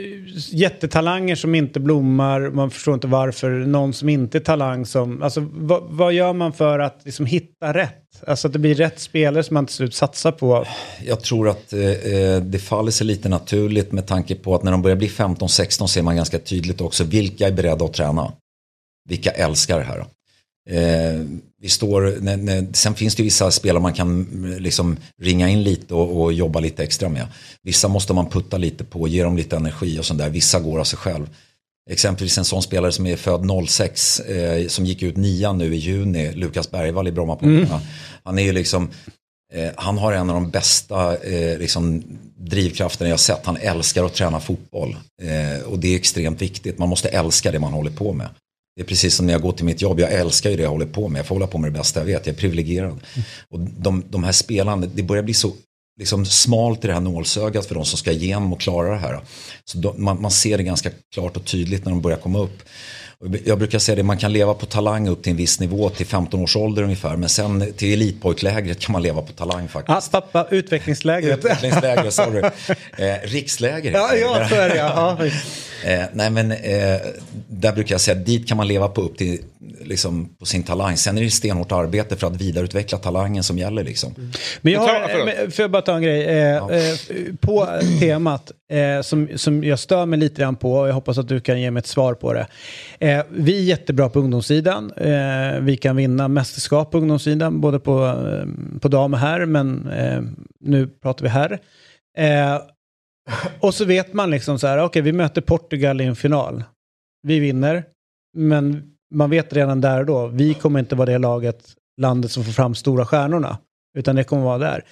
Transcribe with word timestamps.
jättetalanger 0.51 1.35
som 1.35 1.55
inte 1.55 1.79
blommar, 1.79 2.49
man 2.49 2.71
förstår 2.71 2.93
inte 2.93 3.07
varför, 3.07 3.49
någon 3.49 3.93
som 3.93 4.09
inte 4.09 4.37
är 4.37 4.39
talang 4.39 4.85
som... 4.85 5.23
Alltså 5.23 5.47
vad, 5.51 5.83
vad 5.83 6.13
gör 6.13 6.33
man 6.33 6.53
för 6.53 6.79
att 6.79 7.01
liksom, 7.05 7.25
hitta 7.25 7.73
rätt? 7.73 7.97
Alltså 8.27 8.47
att 8.47 8.53
det 8.53 8.59
blir 8.59 8.75
rätt 8.75 8.99
spelare 8.99 9.43
som 9.43 9.53
man 9.53 9.65
till 9.65 9.75
slut 9.75 9.93
satsar 9.93 10.31
på. 10.31 10.65
Jag 11.05 11.21
tror 11.21 11.49
att 11.49 11.73
eh, 11.73 11.79
det 12.41 12.59
faller 12.59 12.91
sig 12.91 13.07
lite 13.07 13.29
naturligt 13.29 13.91
med 13.91 14.07
tanke 14.07 14.35
på 14.35 14.55
att 14.55 14.63
när 14.63 14.71
de 14.71 14.81
börjar 14.81 14.97
bli 14.97 15.07
15-16 15.07 15.87
ser 15.87 16.01
man 16.01 16.15
ganska 16.15 16.39
tydligt 16.39 16.81
också 16.81 17.03
vilka 17.03 17.47
är 17.47 17.51
beredda 17.51 17.85
att 17.85 17.93
träna. 17.93 18.31
Vilka 19.09 19.31
älskar 19.31 19.77
det 19.77 19.85
här. 19.85 20.05
Eh, 20.69 21.25
vi 21.61 21.69
står, 21.69 22.17
när, 22.21 22.37
när, 22.37 22.67
sen 22.73 22.95
finns 22.95 23.15
det 23.15 23.23
vissa 23.23 23.51
spelare 23.51 23.81
man 23.81 23.93
kan 23.93 24.27
liksom 24.59 24.97
ringa 25.21 25.49
in 25.49 25.63
lite 25.63 25.93
och, 25.93 26.21
och, 26.21 26.33
jobba 26.33 26.59
lite 26.59 26.83
extra 26.83 27.09
med. 27.09 27.27
Vissa 27.63 27.87
måste 27.87 28.13
man 28.13 28.29
putta 28.29 28.57
lite 28.57 28.83
på, 28.83 29.07
ge 29.07 29.23
dem 29.23 29.37
lite 29.37 29.55
energi 29.55 29.99
och 29.99 30.05
sånt 30.05 30.19
där. 30.19 30.29
Vissa 30.29 30.59
går 30.59 30.79
av 30.79 30.83
sig 30.83 30.99
själv. 30.99 31.29
Exempelvis 31.89 32.37
en 32.37 32.45
sån 32.45 32.61
spelare 32.61 32.91
som 32.91 33.07
är 33.07 33.15
född 33.15 33.67
06, 33.67 34.19
eh, 34.19 34.67
som 34.67 34.85
gick 34.85 35.03
ut 35.03 35.17
nian 35.17 35.57
nu 35.57 35.75
i 35.75 35.77
juni, 35.77 36.31
Lukas 36.33 36.71
Bergvall 36.71 37.07
i 37.07 37.11
Brommapojkarna. 37.11 37.75
Mm. 37.75 37.87
Han 38.23 38.39
är 38.39 38.43
ju 38.43 38.51
liksom, 38.51 38.89
eh, 39.53 39.69
han 39.75 39.97
har 39.97 40.13
en 40.13 40.29
av 40.29 40.35
de 40.35 40.49
bästa 40.49 41.17
eh, 41.17 41.57
liksom, 41.59 42.03
drivkrafterna 42.37 43.09
jag 43.09 43.19
sett. 43.19 43.45
Han 43.45 43.57
älskar 43.57 44.03
att 44.03 44.13
träna 44.13 44.39
fotboll. 44.39 44.95
Eh, 45.21 45.63
och 45.63 45.79
det 45.79 45.87
är 45.87 45.95
extremt 45.95 46.41
viktigt, 46.41 46.77
man 46.77 46.89
måste 46.89 47.09
älska 47.09 47.51
det 47.51 47.59
man 47.59 47.73
håller 47.73 47.91
på 47.91 48.13
med. 48.13 48.29
Det 48.81 48.85
är 48.85 48.87
precis 48.87 49.15
som 49.15 49.25
när 49.25 49.33
jag 49.33 49.41
går 49.41 49.51
till 49.51 49.65
mitt 49.65 49.81
jobb, 49.81 49.99
jag 49.99 50.11
älskar 50.11 50.49
ju 50.49 50.55
det 50.55 50.63
jag 50.63 50.69
håller 50.69 50.85
på 50.85 51.09
med. 51.09 51.19
Jag 51.19 51.25
får 51.25 51.35
hålla 51.35 51.47
på 51.47 51.57
med 51.57 51.73
det 51.73 51.77
bästa 51.77 51.99
jag 51.99 52.05
vet, 52.05 52.25
jag 52.25 52.33
är 52.33 52.39
privilegierad. 52.39 52.91
Mm. 52.91 53.01
Och 53.49 53.59
de, 53.59 54.03
de 54.09 54.23
här 54.23 54.31
spelarna, 54.31 54.85
det 54.93 55.03
börjar 55.03 55.23
bli 55.23 55.33
så 55.33 55.53
liksom 55.99 56.25
smalt 56.25 56.83
i 56.83 56.87
det 56.87 56.93
här 56.93 57.01
nålsögat 57.01 57.65
för 57.65 57.75
de 57.75 57.85
som 57.85 57.97
ska 57.97 58.11
igenom 58.11 58.53
och 58.53 58.59
klara 58.59 58.89
det 58.89 58.97
här. 58.97 59.19
Så 59.65 59.77
de, 59.77 60.03
man, 60.03 60.21
man, 60.21 60.31
ser 60.31 60.57
det 60.57 60.63
ganska 60.63 60.89
klart 61.13 61.37
och 61.37 61.45
tydligt 61.45 61.85
när 61.85 61.91
de 61.91 62.01
börjar 62.01 62.17
komma 62.17 62.39
upp. 62.39 62.63
Jag 63.45 63.57
brukar 63.57 63.79
säga 63.79 63.95
det, 63.95 64.03
man 64.03 64.17
kan 64.17 64.33
leva 64.33 64.53
på 64.53 64.65
talang 64.65 65.07
upp 65.07 65.23
till 65.23 65.31
en 65.31 65.37
viss 65.37 65.59
nivå 65.59 65.89
till 65.89 66.05
15 66.05 66.39
års 66.39 66.55
ålder 66.55 66.83
ungefär. 66.83 67.15
Men 67.15 67.29
sen 67.29 67.73
till 67.73 67.93
elitpojklägret 67.93 68.79
kan 68.79 68.93
man 68.93 69.01
leva 69.01 69.21
på 69.21 69.31
talang 69.31 69.67
faktiskt. 69.67 70.13
Ah, 70.15 70.21
pappa, 70.21 70.55
utvecklingslägret. 70.55 71.37
Utvecklingslägret, 71.37 72.13
sorry. 72.13 72.41
Eh, 72.97 73.15
rikslägret. 73.23 73.93
Ja, 73.93 74.15
ja, 74.15 74.49
så 74.49 74.55
är 74.55 74.69
det. 74.69 74.75
Ja. 74.75 75.17
eh, 75.83 76.05
nej 76.13 76.29
men 76.29 76.51
eh, 76.51 77.01
där 77.47 77.73
brukar 77.73 77.93
jag 77.93 78.01
säga, 78.01 78.15
dit 78.15 78.47
kan 78.47 78.57
man 78.57 78.67
leva 78.67 78.87
på 78.87 79.01
upp 79.01 79.17
till 79.17 79.39
liksom, 79.83 80.29
på 80.39 80.45
sin 80.45 80.63
talang. 80.63 80.97
Sen 80.97 81.17
är 81.17 81.21
det 81.21 81.29
stenhårt 81.29 81.71
arbete 81.71 82.15
för 82.15 82.27
att 82.27 82.41
vidareutveckla 82.41 82.97
talangen 82.97 83.43
som 83.43 83.57
gäller. 83.57 83.83
Liksom. 83.83 84.13
Mm. 84.17 84.31
Men 84.61 84.73
jag 84.73 84.79
har, 84.79 85.51
får 85.51 85.63
jag 85.63 85.71
bara 85.71 85.81
ta 85.81 85.95
en 85.95 86.01
grej? 86.01 86.25
Eh, 86.25 86.35
ja. 86.37 86.71
eh, 86.71 86.95
på 87.41 87.67
temat 87.99 88.51
eh, 88.71 89.01
som, 89.01 89.29
som 89.35 89.63
jag 89.63 89.79
stör 89.79 90.05
mig 90.05 90.19
lite 90.19 90.41
grann 90.41 90.55
på 90.55 90.73
och 90.73 90.87
jag 90.87 90.93
hoppas 90.93 91.17
att 91.17 91.27
du 91.27 91.39
kan 91.39 91.61
ge 91.61 91.71
mig 91.71 91.79
ett 91.79 91.87
svar 91.87 92.13
på 92.13 92.33
det. 92.33 92.47
Eh, 93.11 93.25
vi 93.29 93.57
är 93.57 93.63
jättebra 93.63 94.09
på 94.09 94.19
ungdomssidan. 94.19 94.91
Eh, 94.91 95.59
vi 95.61 95.77
kan 95.77 95.95
vinna 95.95 96.27
mästerskap 96.27 96.91
på 96.91 96.97
ungdomssidan 96.97 97.61
både 97.61 97.79
på, 97.79 98.05
eh, 98.05 98.79
på 98.79 98.87
dam 98.87 99.13
och 99.13 99.19
herr 99.19 99.45
men 99.45 99.87
eh, 99.87 100.21
nu 100.59 100.87
pratar 100.87 101.23
vi 101.23 101.29
herr. 101.29 101.59
Eh, 102.17 102.61
och 103.59 103.73
så 103.73 103.85
vet 103.85 104.13
man 104.13 104.31
liksom 104.31 104.59
så 104.59 104.67
här, 104.67 104.77
okej 104.77 104.85
okay, 104.85 105.01
vi 105.01 105.11
möter 105.11 105.41
Portugal 105.41 106.01
i 106.01 106.05
en 106.05 106.15
final. 106.15 106.63
Vi 107.27 107.39
vinner, 107.39 107.83
men 108.37 108.83
man 109.13 109.29
vet 109.29 109.53
redan 109.53 109.81
där 109.81 109.99
och 109.99 110.05
då, 110.05 110.27
vi 110.27 110.53
kommer 110.53 110.79
inte 110.79 110.95
vara 110.95 111.11
det 111.11 111.17
laget, 111.17 111.63
landet 112.01 112.31
som 112.31 112.43
får 112.43 112.51
fram 112.51 112.75
stora 112.75 113.05
stjärnorna. 113.05 113.57
Utan 113.97 114.15
det 114.15 114.23
kommer 114.23 114.43
vara 114.43 114.57
där. 114.57 114.83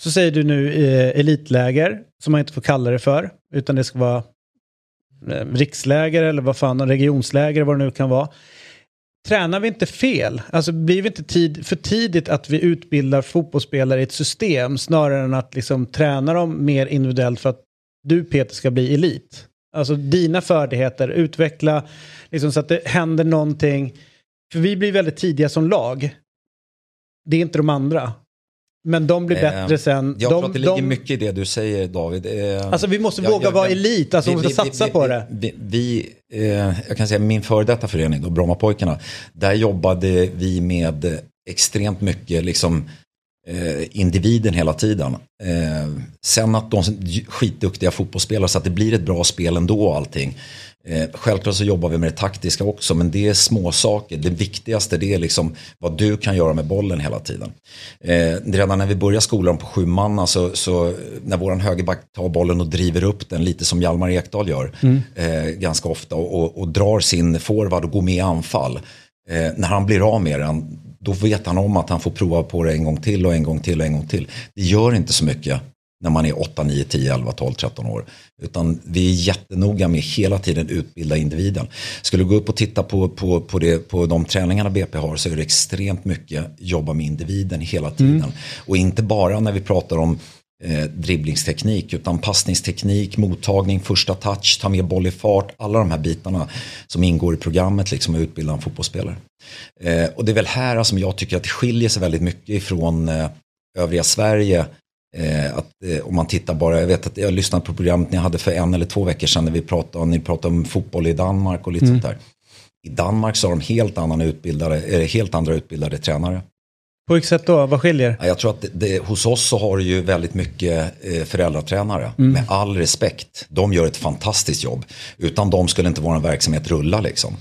Så 0.00 0.10
säger 0.10 0.30
du 0.30 0.42
nu 0.42 0.72
eh, 0.72 1.20
elitläger, 1.20 2.00
som 2.22 2.32
man 2.32 2.38
inte 2.38 2.52
får 2.52 2.62
kalla 2.62 2.90
det 2.90 2.98
för, 2.98 3.30
utan 3.54 3.76
det 3.76 3.84
ska 3.84 3.98
vara 3.98 4.22
Eh, 5.28 5.46
riksläger 5.54 6.22
eller 6.22 6.42
vad 6.42 6.56
fan, 6.56 6.88
regionsläger, 6.88 7.62
vad 7.62 7.78
det 7.78 7.84
nu 7.84 7.90
kan 7.90 8.08
vara. 8.10 8.28
Tränar 9.28 9.60
vi 9.60 9.68
inte 9.68 9.86
fel? 9.86 10.42
Alltså 10.50 10.72
blir 10.72 11.02
vi 11.02 11.08
inte 11.08 11.24
tid, 11.24 11.66
för 11.66 11.76
tidigt 11.76 12.28
att 12.28 12.50
vi 12.50 12.60
utbildar 12.60 13.22
fotbollsspelare 13.22 14.00
i 14.00 14.02
ett 14.02 14.12
system 14.12 14.78
snarare 14.78 15.24
än 15.24 15.34
att 15.34 15.54
liksom 15.54 15.86
träna 15.86 16.32
dem 16.32 16.64
mer 16.64 16.86
individuellt 16.86 17.40
för 17.40 17.50
att 17.50 17.60
du 18.02 18.24
Peter 18.24 18.54
ska 18.54 18.70
bli 18.70 18.94
elit? 18.94 19.48
Alltså 19.76 19.94
dina 19.94 20.40
färdigheter, 20.40 21.08
utveckla 21.08 21.88
liksom, 22.30 22.52
så 22.52 22.60
att 22.60 22.68
det 22.68 22.86
händer 22.86 23.24
någonting. 23.24 23.94
För 24.52 24.60
vi 24.60 24.76
blir 24.76 24.92
väldigt 24.92 25.16
tidiga 25.16 25.48
som 25.48 25.68
lag. 25.68 26.16
Det 27.24 27.36
är 27.36 27.40
inte 27.40 27.58
de 27.58 27.68
andra. 27.68 28.12
Men 28.84 29.06
de 29.06 29.26
blir 29.26 29.36
bättre 29.36 29.74
eh, 29.74 29.78
sen. 29.78 30.16
Jag 30.18 30.30
de, 30.32 30.40
tror 30.40 30.46
att 30.46 30.52
det 30.52 30.58
ligger 30.58 30.76
de... 30.76 30.82
mycket 30.82 31.10
i 31.10 31.16
det 31.16 31.32
du 31.32 31.44
säger 31.44 31.88
David. 31.88 32.26
Eh, 32.26 32.66
alltså 32.70 32.86
vi 32.86 32.98
måste 32.98 33.22
jag, 33.22 33.30
våga 33.30 33.44
jag, 33.44 33.52
vara 33.52 33.68
elit, 33.68 34.14
alltså 34.14 34.30
vi, 34.30 34.36
måste 34.36 34.48
vi, 34.48 34.54
satsa 34.54 34.84
vi, 34.84 34.90
på 34.90 35.06
det. 35.06 35.26
Vi, 35.54 36.12
eh, 36.32 36.42
jag 36.88 36.96
kan 36.96 37.08
säga 37.08 37.18
min 37.18 37.42
före 37.42 37.64
detta 37.64 37.88
förening, 37.88 38.22
då, 38.22 38.30
Brommapojkarna, 38.30 38.98
där 39.32 39.52
jobbade 39.52 40.28
vi 40.36 40.60
med 40.60 41.18
extremt 41.50 42.00
mycket 42.00 42.44
liksom 42.44 42.88
eh, 43.46 43.98
individen 43.98 44.54
hela 44.54 44.72
tiden. 44.72 45.16
Eh, 45.42 45.88
sen 46.24 46.54
att 46.54 46.70
de 46.70 46.82
skitduktiga 47.28 47.90
fotbollsspelare 47.90 48.48
så 48.48 48.58
att 48.58 48.64
det 48.64 48.70
blir 48.70 48.94
ett 48.94 49.06
bra 49.06 49.24
spel 49.24 49.56
ändå 49.56 49.86
och 49.86 49.96
allting. 49.96 50.38
Eh, 50.86 51.08
självklart 51.14 51.54
så 51.54 51.64
jobbar 51.64 51.88
vi 51.88 51.98
med 51.98 52.12
det 52.12 52.16
taktiska 52.16 52.64
också 52.64 52.94
men 52.94 53.10
det 53.10 53.28
är 53.28 53.34
små 53.34 53.72
saker. 53.72 54.16
Det 54.16 54.30
viktigaste 54.30 54.96
det 54.96 55.14
är 55.14 55.18
liksom 55.18 55.54
vad 55.78 55.98
du 55.98 56.16
kan 56.16 56.36
göra 56.36 56.54
med 56.54 56.66
bollen 56.66 57.00
hela 57.00 57.18
tiden. 57.18 57.52
Eh, 58.00 58.36
redan 58.44 58.78
när 58.78 58.86
vi 58.86 58.94
börjar 58.94 59.20
skolan 59.20 59.56
på 59.56 59.66
sju 59.66 59.86
man, 59.86 60.18
alltså, 60.18 60.50
så 60.54 60.94
när 61.24 61.36
våran 61.36 61.60
högerback 61.60 61.98
tar 62.16 62.28
bollen 62.28 62.60
och 62.60 62.66
driver 62.66 63.04
upp 63.04 63.28
den 63.28 63.44
lite 63.44 63.64
som 63.64 63.82
Hjalmar 63.82 64.10
Ekdal 64.10 64.48
gör 64.48 64.72
mm. 64.80 65.02
eh, 65.14 65.44
ganska 65.44 65.88
ofta 65.88 66.14
och, 66.14 66.40
och, 66.40 66.58
och, 66.58 66.68
drar 66.68 67.00
sin 67.00 67.40
forward 67.40 67.84
och 67.84 67.90
går 67.90 68.02
med 68.02 68.14
i 68.14 68.20
anfall. 68.20 68.80
Eh, 69.30 69.50
när 69.56 69.68
han 69.68 69.86
blir 69.86 70.14
av 70.14 70.22
med 70.22 70.40
den 70.40 70.78
då 71.00 71.12
vet 71.12 71.46
han 71.46 71.58
om 71.58 71.76
att 71.76 71.90
han 71.90 72.00
får 72.00 72.10
prova 72.10 72.42
på 72.42 72.62
det 72.62 72.72
en 72.72 72.84
gång 72.84 72.96
till 72.96 73.26
och 73.26 73.34
en 73.34 73.42
gång 73.42 73.60
till 73.60 73.80
och 73.80 73.86
en 73.86 73.92
gång 73.92 74.06
till. 74.06 74.28
Det 74.54 74.62
gör 74.62 74.94
inte 74.94 75.12
så 75.12 75.24
mycket 75.24 75.60
när 76.04 76.10
man 76.10 76.26
är 76.26 76.40
8, 76.40 76.62
9, 76.62 76.84
10, 76.84 77.14
11, 77.14 77.32
12, 77.32 77.54
13 77.54 77.86
år. 77.86 78.04
Utan 78.42 78.80
vi 78.84 79.10
är 79.10 79.14
jättenoga 79.14 79.88
med 79.88 80.00
hela 80.00 80.38
tiden 80.38 80.68
utbilda 80.68 81.16
individen. 81.16 81.66
Skulle 82.02 82.22
du 82.22 82.28
gå 82.28 82.34
upp 82.34 82.48
och 82.48 82.56
titta 82.56 82.82
på, 82.82 83.08
på, 83.08 83.40
på, 83.40 83.58
det, 83.58 83.78
på 83.78 84.06
de 84.06 84.24
träningarna 84.24 84.70
BP 84.70 84.98
har 84.98 85.16
så 85.16 85.28
är 85.28 85.36
det 85.36 85.42
extremt 85.42 86.04
mycket 86.04 86.44
jobba 86.58 86.92
med 86.92 87.06
individen 87.06 87.60
hela 87.60 87.90
tiden. 87.90 88.16
Mm. 88.16 88.32
Och 88.66 88.76
inte 88.76 89.02
bara 89.02 89.40
när 89.40 89.52
vi 89.52 89.60
pratar 89.60 89.96
om 89.98 90.18
eh, 90.64 90.84
dribblingsteknik 90.84 91.92
utan 91.92 92.18
passningsteknik, 92.18 93.16
mottagning, 93.16 93.80
första 93.80 94.14
touch, 94.14 94.58
ta 94.60 94.68
med 94.68 94.84
boll 94.84 95.06
i 95.06 95.10
fart, 95.10 95.54
alla 95.56 95.78
de 95.78 95.90
här 95.90 95.98
bitarna 95.98 96.48
som 96.86 97.04
ingår 97.04 97.34
i 97.34 97.36
programmet 97.36 97.90
liksom 97.90 98.14
att 98.14 98.20
utbilda 98.20 98.52
en 98.52 98.60
fotbollsspelare. 98.60 99.16
Eh, 99.80 100.06
och 100.16 100.24
det 100.24 100.32
är 100.32 100.34
väl 100.34 100.46
här 100.46 100.82
som 100.82 100.98
jag 100.98 101.16
tycker 101.16 101.36
att 101.36 101.42
det 101.42 101.48
skiljer 101.48 101.88
sig 101.88 102.00
väldigt 102.00 102.22
mycket 102.22 102.48
ifrån 102.48 103.08
eh, 103.08 103.28
övriga 103.78 104.04
Sverige. 104.04 104.66
Eh, 105.16 105.58
att, 105.58 105.70
eh, 105.84 106.06
om 106.06 106.14
man 106.14 106.26
tittar 106.26 106.54
bara, 106.54 106.80
jag 106.80 106.86
vet 106.86 107.06
att 107.06 107.16
jag 107.16 107.32
lyssnade 107.32 107.64
på 107.64 107.74
programmet 107.74 108.10
ni 108.10 108.16
hade 108.16 108.38
för 108.38 108.52
en 108.52 108.74
eller 108.74 108.86
två 108.86 109.04
veckor 109.04 109.26
sedan 109.26 109.44
när 109.44 109.52
vi 109.52 109.60
pratade, 109.60 110.04
ni 110.04 110.20
pratade 110.20 110.54
om 110.54 110.64
fotboll 110.64 111.06
i 111.06 111.12
Danmark 111.12 111.66
och 111.66 111.72
lite 111.72 111.86
mm. 111.86 112.00
sånt 112.00 112.02
där. 112.02 112.18
I 112.86 112.88
Danmark 112.88 113.36
så 113.36 113.46
har 113.46 113.56
de 113.56 113.60
helt, 113.60 113.98
annan 113.98 114.20
utbildade, 114.20 114.82
eh, 114.82 115.00
helt 115.00 115.34
andra 115.34 115.54
utbildade 115.54 115.98
tränare. 115.98 116.42
På 117.08 117.14
vilket 117.14 117.28
sätt 117.28 117.46
då? 117.46 117.66
Vad 117.66 117.80
skiljer? 117.80 118.16
Jag 118.22 118.38
tror 118.38 118.50
att 118.50 118.60
det, 118.60 118.68
det, 118.72 118.98
hos 118.98 119.26
oss 119.26 119.48
så 119.48 119.58
har 119.58 119.76
du 119.76 119.84
ju 119.84 120.00
väldigt 120.02 120.34
mycket 120.34 120.94
eh, 121.04 121.24
föräldratränare. 121.24 122.12
Mm. 122.18 122.32
Med 122.32 122.44
all 122.48 122.76
respekt. 122.76 123.46
De 123.48 123.72
gör 123.72 123.86
ett 123.86 123.96
fantastiskt 123.96 124.64
jobb. 124.64 124.84
Utan 125.18 125.50
dem 125.50 125.68
skulle 125.68 125.88
inte 125.88 126.00
vår 126.00 126.20
verksamhet 126.20 126.68
rulla 126.68 127.00
liksom. 127.00 127.36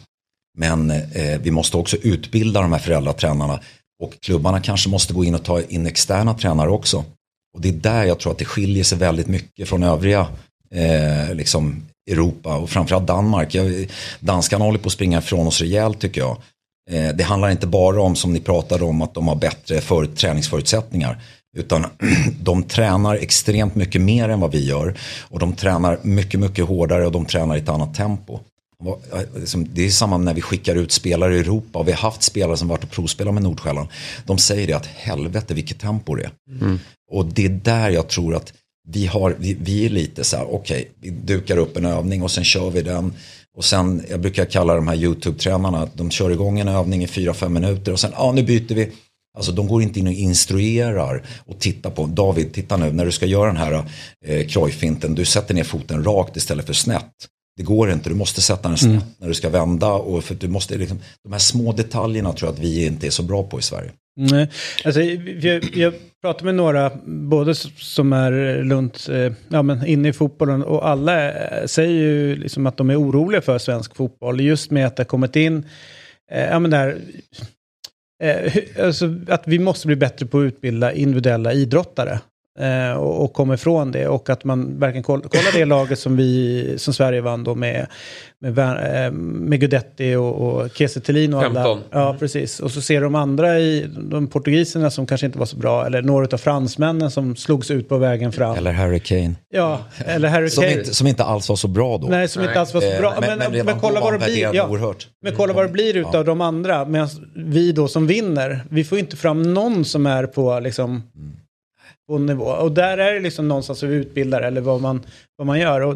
Men 0.57 0.91
eh, 0.91 1.39
vi 1.41 1.51
måste 1.51 1.77
också 1.77 1.97
utbilda 1.97 2.61
de 2.61 2.71
här 2.71 2.79
föräldratränarna. 2.79 3.59
Och 4.03 4.13
klubbarna 4.21 4.61
kanske 4.61 4.89
måste 4.89 5.13
gå 5.13 5.23
in 5.23 5.35
och 5.35 5.43
ta 5.43 5.61
in 5.61 5.87
externa 5.87 6.33
tränare 6.33 6.69
också. 6.69 7.05
Och 7.53 7.61
det 7.61 7.69
är 7.69 7.73
där 7.73 8.03
jag 8.03 8.19
tror 8.19 8.31
att 8.31 8.37
det 8.37 8.45
skiljer 8.45 8.83
sig 8.83 8.97
väldigt 8.97 9.27
mycket 9.27 9.69
från 9.69 9.83
övriga 9.83 10.27
eh, 10.73 11.35
liksom 11.35 11.83
Europa 12.11 12.57
och 12.57 12.69
framförallt 12.69 13.07
Danmark. 13.07 13.55
Jag, 13.55 13.87
danskarna 14.19 14.65
håller 14.65 14.79
på 14.79 14.87
att 14.87 14.93
springa 14.93 15.19
ifrån 15.19 15.47
oss 15.47 15.61
rejält 15.61 15.99
tycker 15.99 16.21
jag. 16.21 16.37
Eh, 16.91 17.15
det 17.15 17.23
handlar 17.23 17.49
inte 17.49 17.67
bara 17.67 18.01
om, 18.01 18.15
som 18.15 18.33
ni 18.33 18.39
pratade 18.39 18.83
om, 18.83 19.01
att 19.01 19.13
de 19.13 19.27
har 19.27 19.35
bättre 19.35 19.81
för, 19.81 20.05
träningsförutsättningar. 20.05 21.21
Utan 21.57 21.85
de 22.41 22.63
tränar 22.63 23.15
extremt 23.15 23.75
mycket 23.75 24.01
mer 24.01 24.29
än 24.29 24.39
vad 24.39 24.51
vi 24.51 24.65
gör. 24.65 24.97
Och 25.21 25.39
de 25.39 25.53
tränar 25.53 25.99
mycket, 26.01 26.39
mycket 26.39 26.65
hårdare 26.65 27.05
och 27.05 27.11
de 27.11 27.25
tränar 27.25 27.55
i 27.55 27.59
ett 27.59 27.69
annat 27.69 27.95
tempo. 27.95 28.39
Liksom, 29.35 29.67
det 29.73 29.85
är 29.85 29.89
samma 29.89 30.17
när 30.17 30.33
vi 30.33 30.41
skickar 30.41 30.75
ut 30.75 30.91
spelare 30.91 31.35
i 31.35 31.39
Europa 31.39 31.79
och 31.79 31.87
vi 31.87 31.91
har 31.91 31.99
haft 31.99 32.23
spelare 32.23 32.57
som 32.57 32.67
varit 32.67 32.83
och 32.83 32.91
provspelat 32.91 33.33
med 33.33 33.43
Nordsjälland. 33.43 33.87
De 34.25 34.37
säger 34.37 34.67
det 34.67 34.73
att 34.73 34.85
helvete 34.85 35.53
vilket 35.53 35.79
tempo 35.79 36.15
det 36.15 36.23
är. 36.23 36.31
Mm. 36.61 36.79
Och 37.11 37.25
det 37.25 37.45
är 37.45 37.49
där 37.49 37.89
jag 37.89 38.07
tror 38.07 38.35
att 38.35 38.53
vi, 38.87 39.05
har, 39.05 39.35
vi, 39.39 39.57
vi 39.59 39.85
är 39.85 39.89
lite 39.89 40.23
så 40.23 40.37
här, 40.37 40.45
okej, 40.53 40.55
okay, 40.55 40.85
vi 40.99 41.09
dukar 41.09 41.57
upp 41.57 41.77
en 41.77 41.85
övning 41.85 42.23
och 42.23 42.31
sen 42.31 42.43
kör 42.43 42.69
vi 42.69 42.81
den. 42.81 43.13
Och 43.57 43.65
sen, 43.65 44.05
jag 44.09 44.19
brukar 44.19 44.45
kalla 44.45 44.75
de 44.75 44.87
här 44.87 44.95
YouTube-tränarna, 44.95 45.89
de 45.93 46.11
kör 46.11 46.29
igång 46.29 46.59
en 46.59 46.67
övning 46.67 47.03
i 47.03 47.05
4-5 47.05 47.49
minuter 47.49 47.91
och 47.91 47.99
sen, 47.99 48.11
ja 48.15 48.31
nu 48.31 48.43
byter 48.43 48.75
vi. 48.75 48.91
Alltså 49.37 49.51
de 49.51 49.67
går 49.67 49.81
inte 49.81 49.99
in 49.99 50.07
och 50.07 50.13
instruerar 50.13 51.23
och 51.45 51.59
tittar 51.59 51.89
på, 51.89 52.05
David, 52.05 52.53
titta 52.53 52.77
nu 52.77 52.91
när 52.91 53.05
du 53.05 53.11
ska 53.11 53.25
göra 53.25 53.47
den 53.47 53.57
här 53.57 53.85
eh, 54.25 54.47
krojfinten, 54.47 55.15
du 55.15 55.25
sätter 55.25 55.53
ner 55.53 55.63
foten 55.63 56.03
rakt 56.03 56.37
istället 56.37 56.65
för 56.65 56.73
snett. 56.73 57.11
Det 57.57 57.63
går 57.63 57.91
inte, 57.91 58.09
du 58.09 58.15
måste 58.15 58.41
sätta 58.41 58.69
den 58.69 58.77
snett 58.77 58.91
mm. 58.91 59.03
när 59.17 59.27
du 59.27 59.33
ska 59.33 59.49
vända. 59.49 59.93
Och 59.93 60.23
för 60.23 60.35
du 60.35 60.47
måste, 60.47 60.77
liksom, 60.77 60.99
de 61.23 61.31
här 61.31 61.39
små 61.39 61.71
detaljerna 61.71 62.33
tror 62.33 62.47
jag 62.47 62.53
att 62.53 62.63
vi 62.63 62.85
inte 62.85 63.07
är 63.07 63.11
så 63.11 63.23
bra 63.23 63.43
på 63.43 63.59
i 63.59 63.61
Sverige. 63.61 63.91
Nej, 64.15 64.49
alltså, 64.85 65.01
jag, 65.01 65.63
jag 65.75 65.93
pratar 66.21 66.45
med 66.45 66.55
några, 66.55 66.91
både 67.05 67.55
som 67.55 68.13
är 68.13 68.31
runt, 68.63 69.09
eh, 69.09 69.33
ja, 69.49 69.61
men 69.61 69.85
inne 69.85 70.09
i 70.09 70.13
fotbollen 70.13 70.63
och 70.63 70.87
alla 70.87 71.31
säger 71.67 71.91
ju 71.91 72.35
liksom 72.35 72.65
att 72.65 72.77
de 72.77 72.89
är 72.89 73.01
oroliga 73.01 73.41
för 73.41 73.57
svensk 73.57 73.95
fotboll. 73.95 74.41
Just 74.41 74.71
med 74.71 74.87
att 74.87 74.95
det 74.95 75.03
har 75.03 75.05
kommit 75.05 75.35
in 75.35 75.65
eh, 76.31 76.43
ja 76.43 76.59
men 76.59 76.71
där, 76.71 77.01
eh, 78.23 78.53
alltså, 78.85 79.15
att 79.27 79.43
vi 79.47 79.59
måste 79.59 79.87
bli 79.87 79.95
bättre 79.95 80.25
på 80.25 80.39
att 80.39 80.43
utbilda 80.43 80.93
individuella 80.93 81.53
idrottare. 81.53 82.19
Eh, 82.59 82.97
och, 82.97 83.23
och 83.23 83.33
komma 83.33 83.53
ifrån 83.53 83.91
det 83.91 84.07
och 84.07 84.29
att 84.29 84.43
man 84.43 84.79
verkligen 84.79 85.03
koll, 85.03 85.21
kolla 85.21 85.43
det 85.53 85.65
laget 85.65 85.99
som 85.99 86.15
vi 86.17 86.73
som 86.77 86.93
Sverige 86.93 87.21
vann 87.21 87.43
då 87.43 87.55
med 87.55 87.87
med, 88.39 88.57
eh, 89.05 89.11
med 89.11 89.59
Guidetti 89.59 90.15
och, 90.15 90.35
och 90.41 90.69
Kiese 90.75 90.99
Thelin 91.01 91.33
och 91.33 91.41
15. 91.43 91.61
alla. 91.63 91.79
Ja, 91.91 92.15
precis. 92.19 92.59
Och 92.59 92.71
så 92.71 92.81
ser 92.81 93.01
de 93.01 93.15
andra 93.15 93.59
i 93.59 93.85
de 93.97 94.27
portugiserna 94.27 94.91
som 94.91 95.05
kanske 95.05 95.25
inte 95.25 95.39
var 95.39 95.45
så 95.45 95.57
bra 95.57 95.85
eller 95.85 96.01
några 96.01 96.27
av 96.33 96.37
fransmännen 96.37 97.11
som 97.11 97.35
slogs 97.35 97.71
ut 97.71 97.89
på 97.89 97.97
vägen 97.97 98.31
fram. 98.31 98.55
Eller 98.57 98.71
Harry 98.71 98.99
Kane. 98.99 99.33
Ja, 99.49 99.79
eller 100.05 100.27
Harry 100.27 100.49
Som 100.49 100.63
Kane. 100.63 100.73
inte, 100.79 100.93
som 100.95 101.07
inte 101.07 101.23
alls 101.23 101.49
var 101.49 101.55
så 101.55 101.67
bra 101.67 101.97
då. 101.97 102.07
Nej, 102.07 102.27
som 102.27 102.43
inte 102.43 102.59
alls 102.59 102.73
var 102.73 102.81
så 102.81 102.87
Eh, 102.91 102.99
bra. 102.99 103.13
men- 103.19 103.29
Men, 103.29 103.29
men 103.39 103.51
men, 103.51 103.53
redan 103.65 103.79
kolla 103.79 103.99
vad 103.99 104.13
det 104.13 104.19
blir. 104.25 104.49
Ja. 104.55 104.67
oerhört. 104.67 105.07
Men 105.21 105.35
kolla 105.35 105.53
vad 105.53 105.65
det 105.65 105.69
blir 105.71 105.97
utav 105.97 106.13
Ja. 106.15 106.23
de 106.23 106.41
andra. 106.41 106.85
Medan 106.85 107.09
vi 107.35 107.71
då 107.71 107.87
som 107.87 108.07
vinner, 108.07 108.63
vi 108.69 108.83
får 108.83 108.99
inte 108.99 109.15
fram 109.17 109.53
någon 109.53 109.85
som 109.85 110.05
är 110.05 110.25
på 110.25 110.59
liksom 110.59 111.03
på 112.07 112.17
nivå. 112.17 112.45
Och 112.45 112.71
där 112.71 112.97
är 112.97 113.13
det 113.13 113.19
liksom 113.19 113.47
någonstans 113.47 113.83
hur 113.83 113.87
vi 113.87 113.95
utbildar 113.95 114.41
eller 114.41 114.61
vad 114.61 114.81
man, 114.81 115.05
vad 115.37 115.47
man 115.47 115.59
gör. 115.59 115.81
Och 115.81 115.95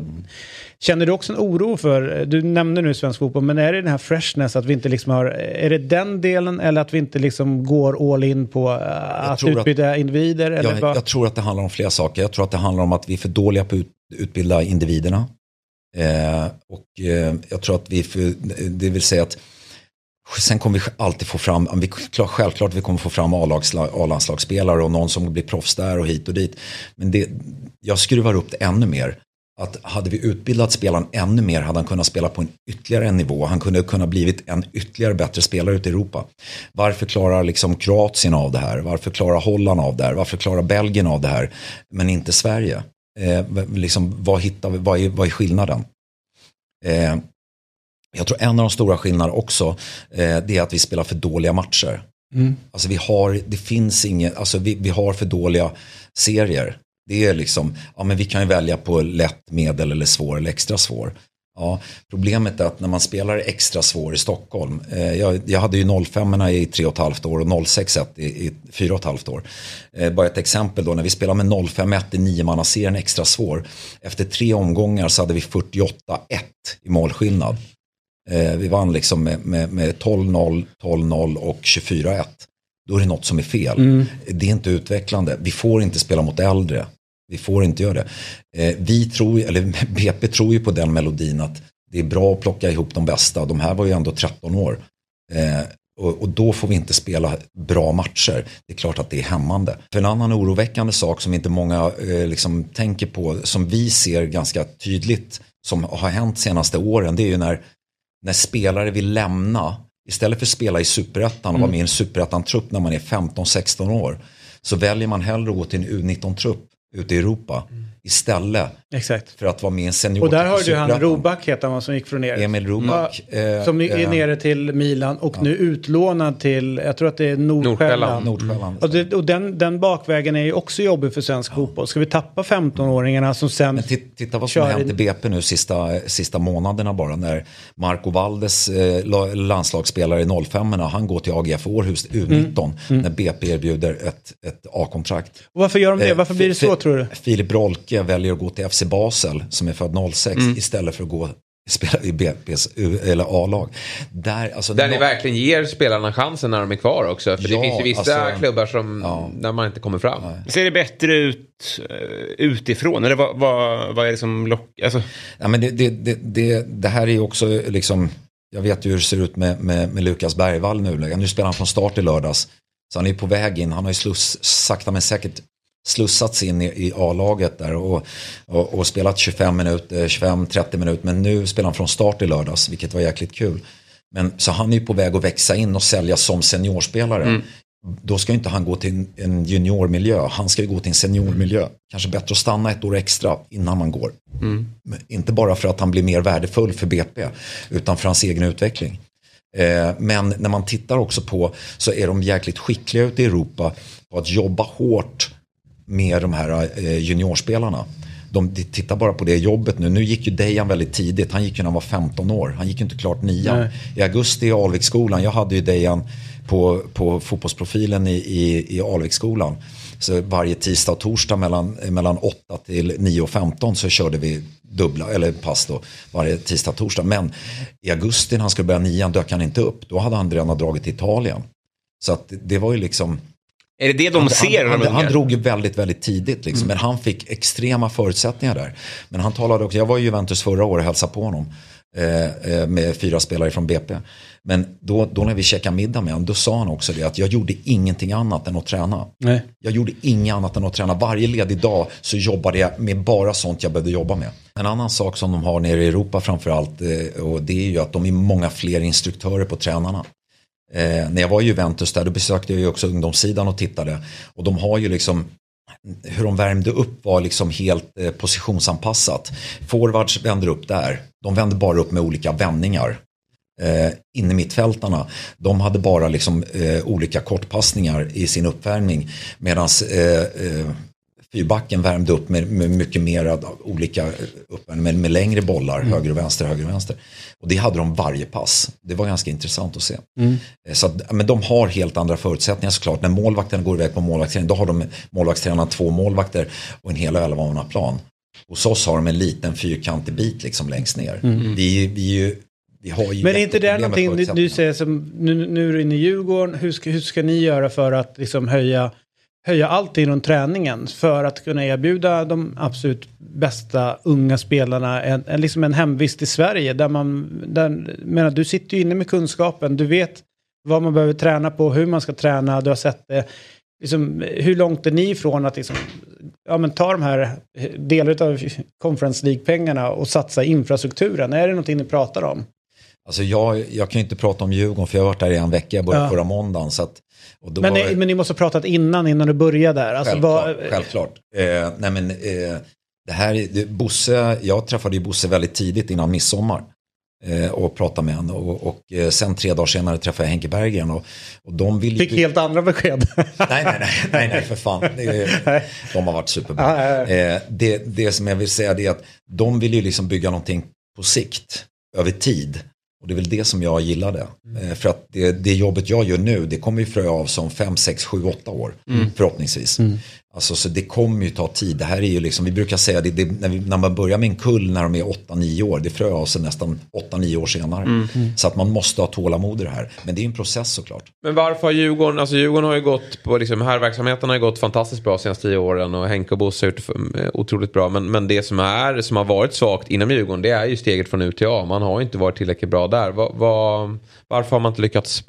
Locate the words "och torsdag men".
226.71-227.33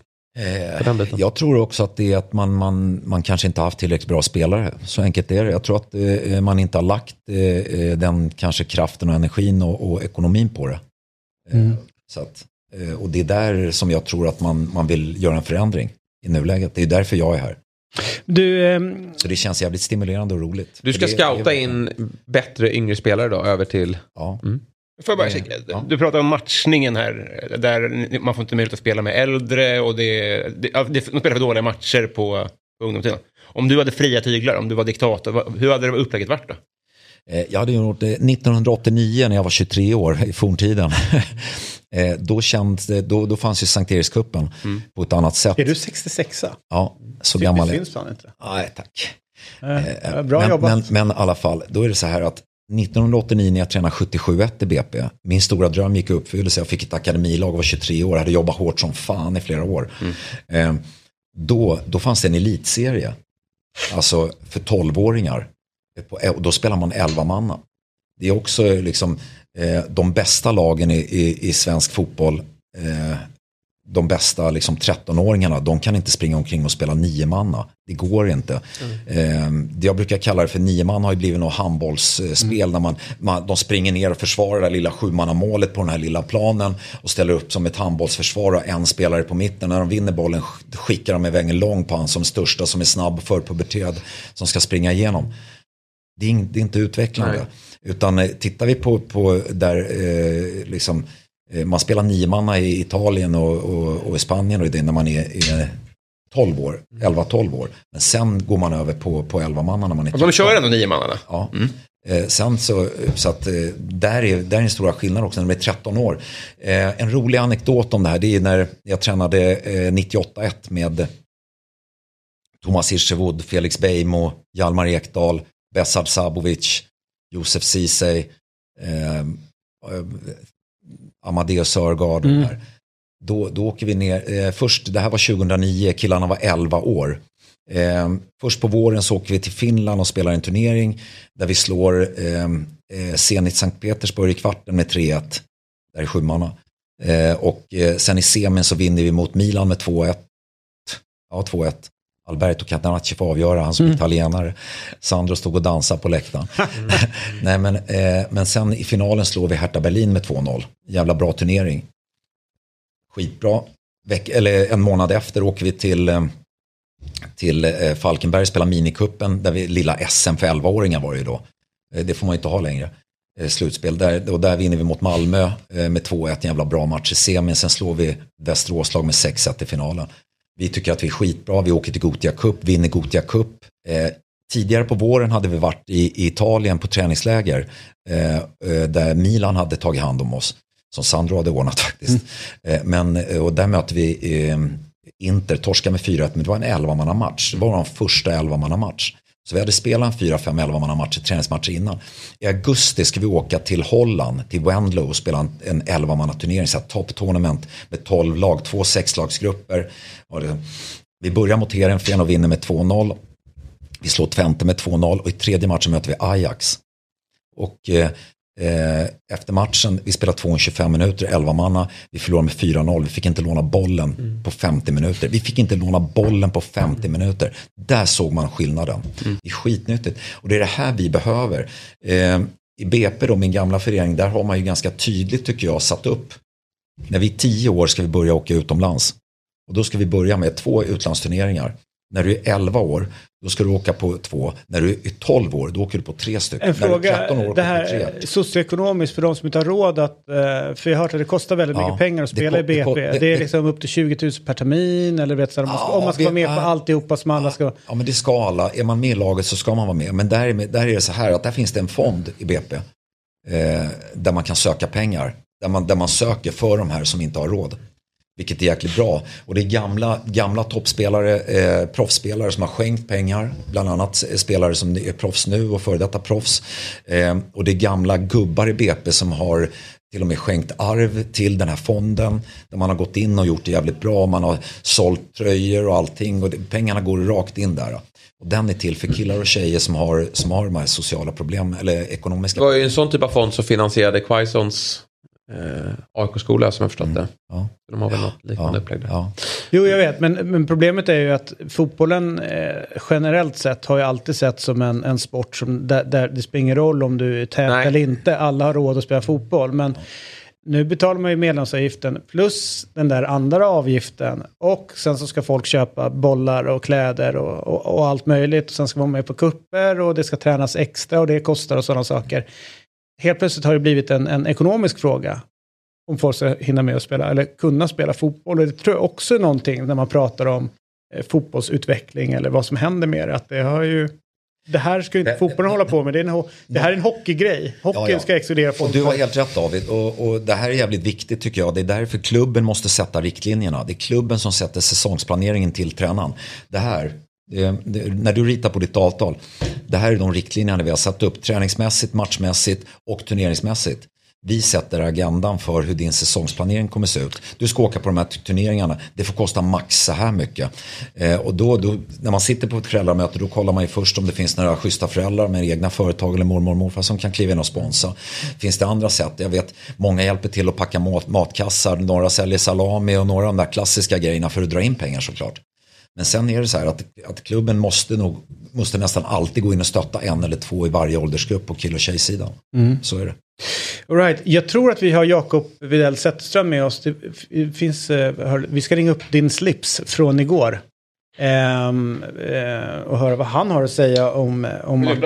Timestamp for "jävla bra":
160.88-161.32, 176.40-176.86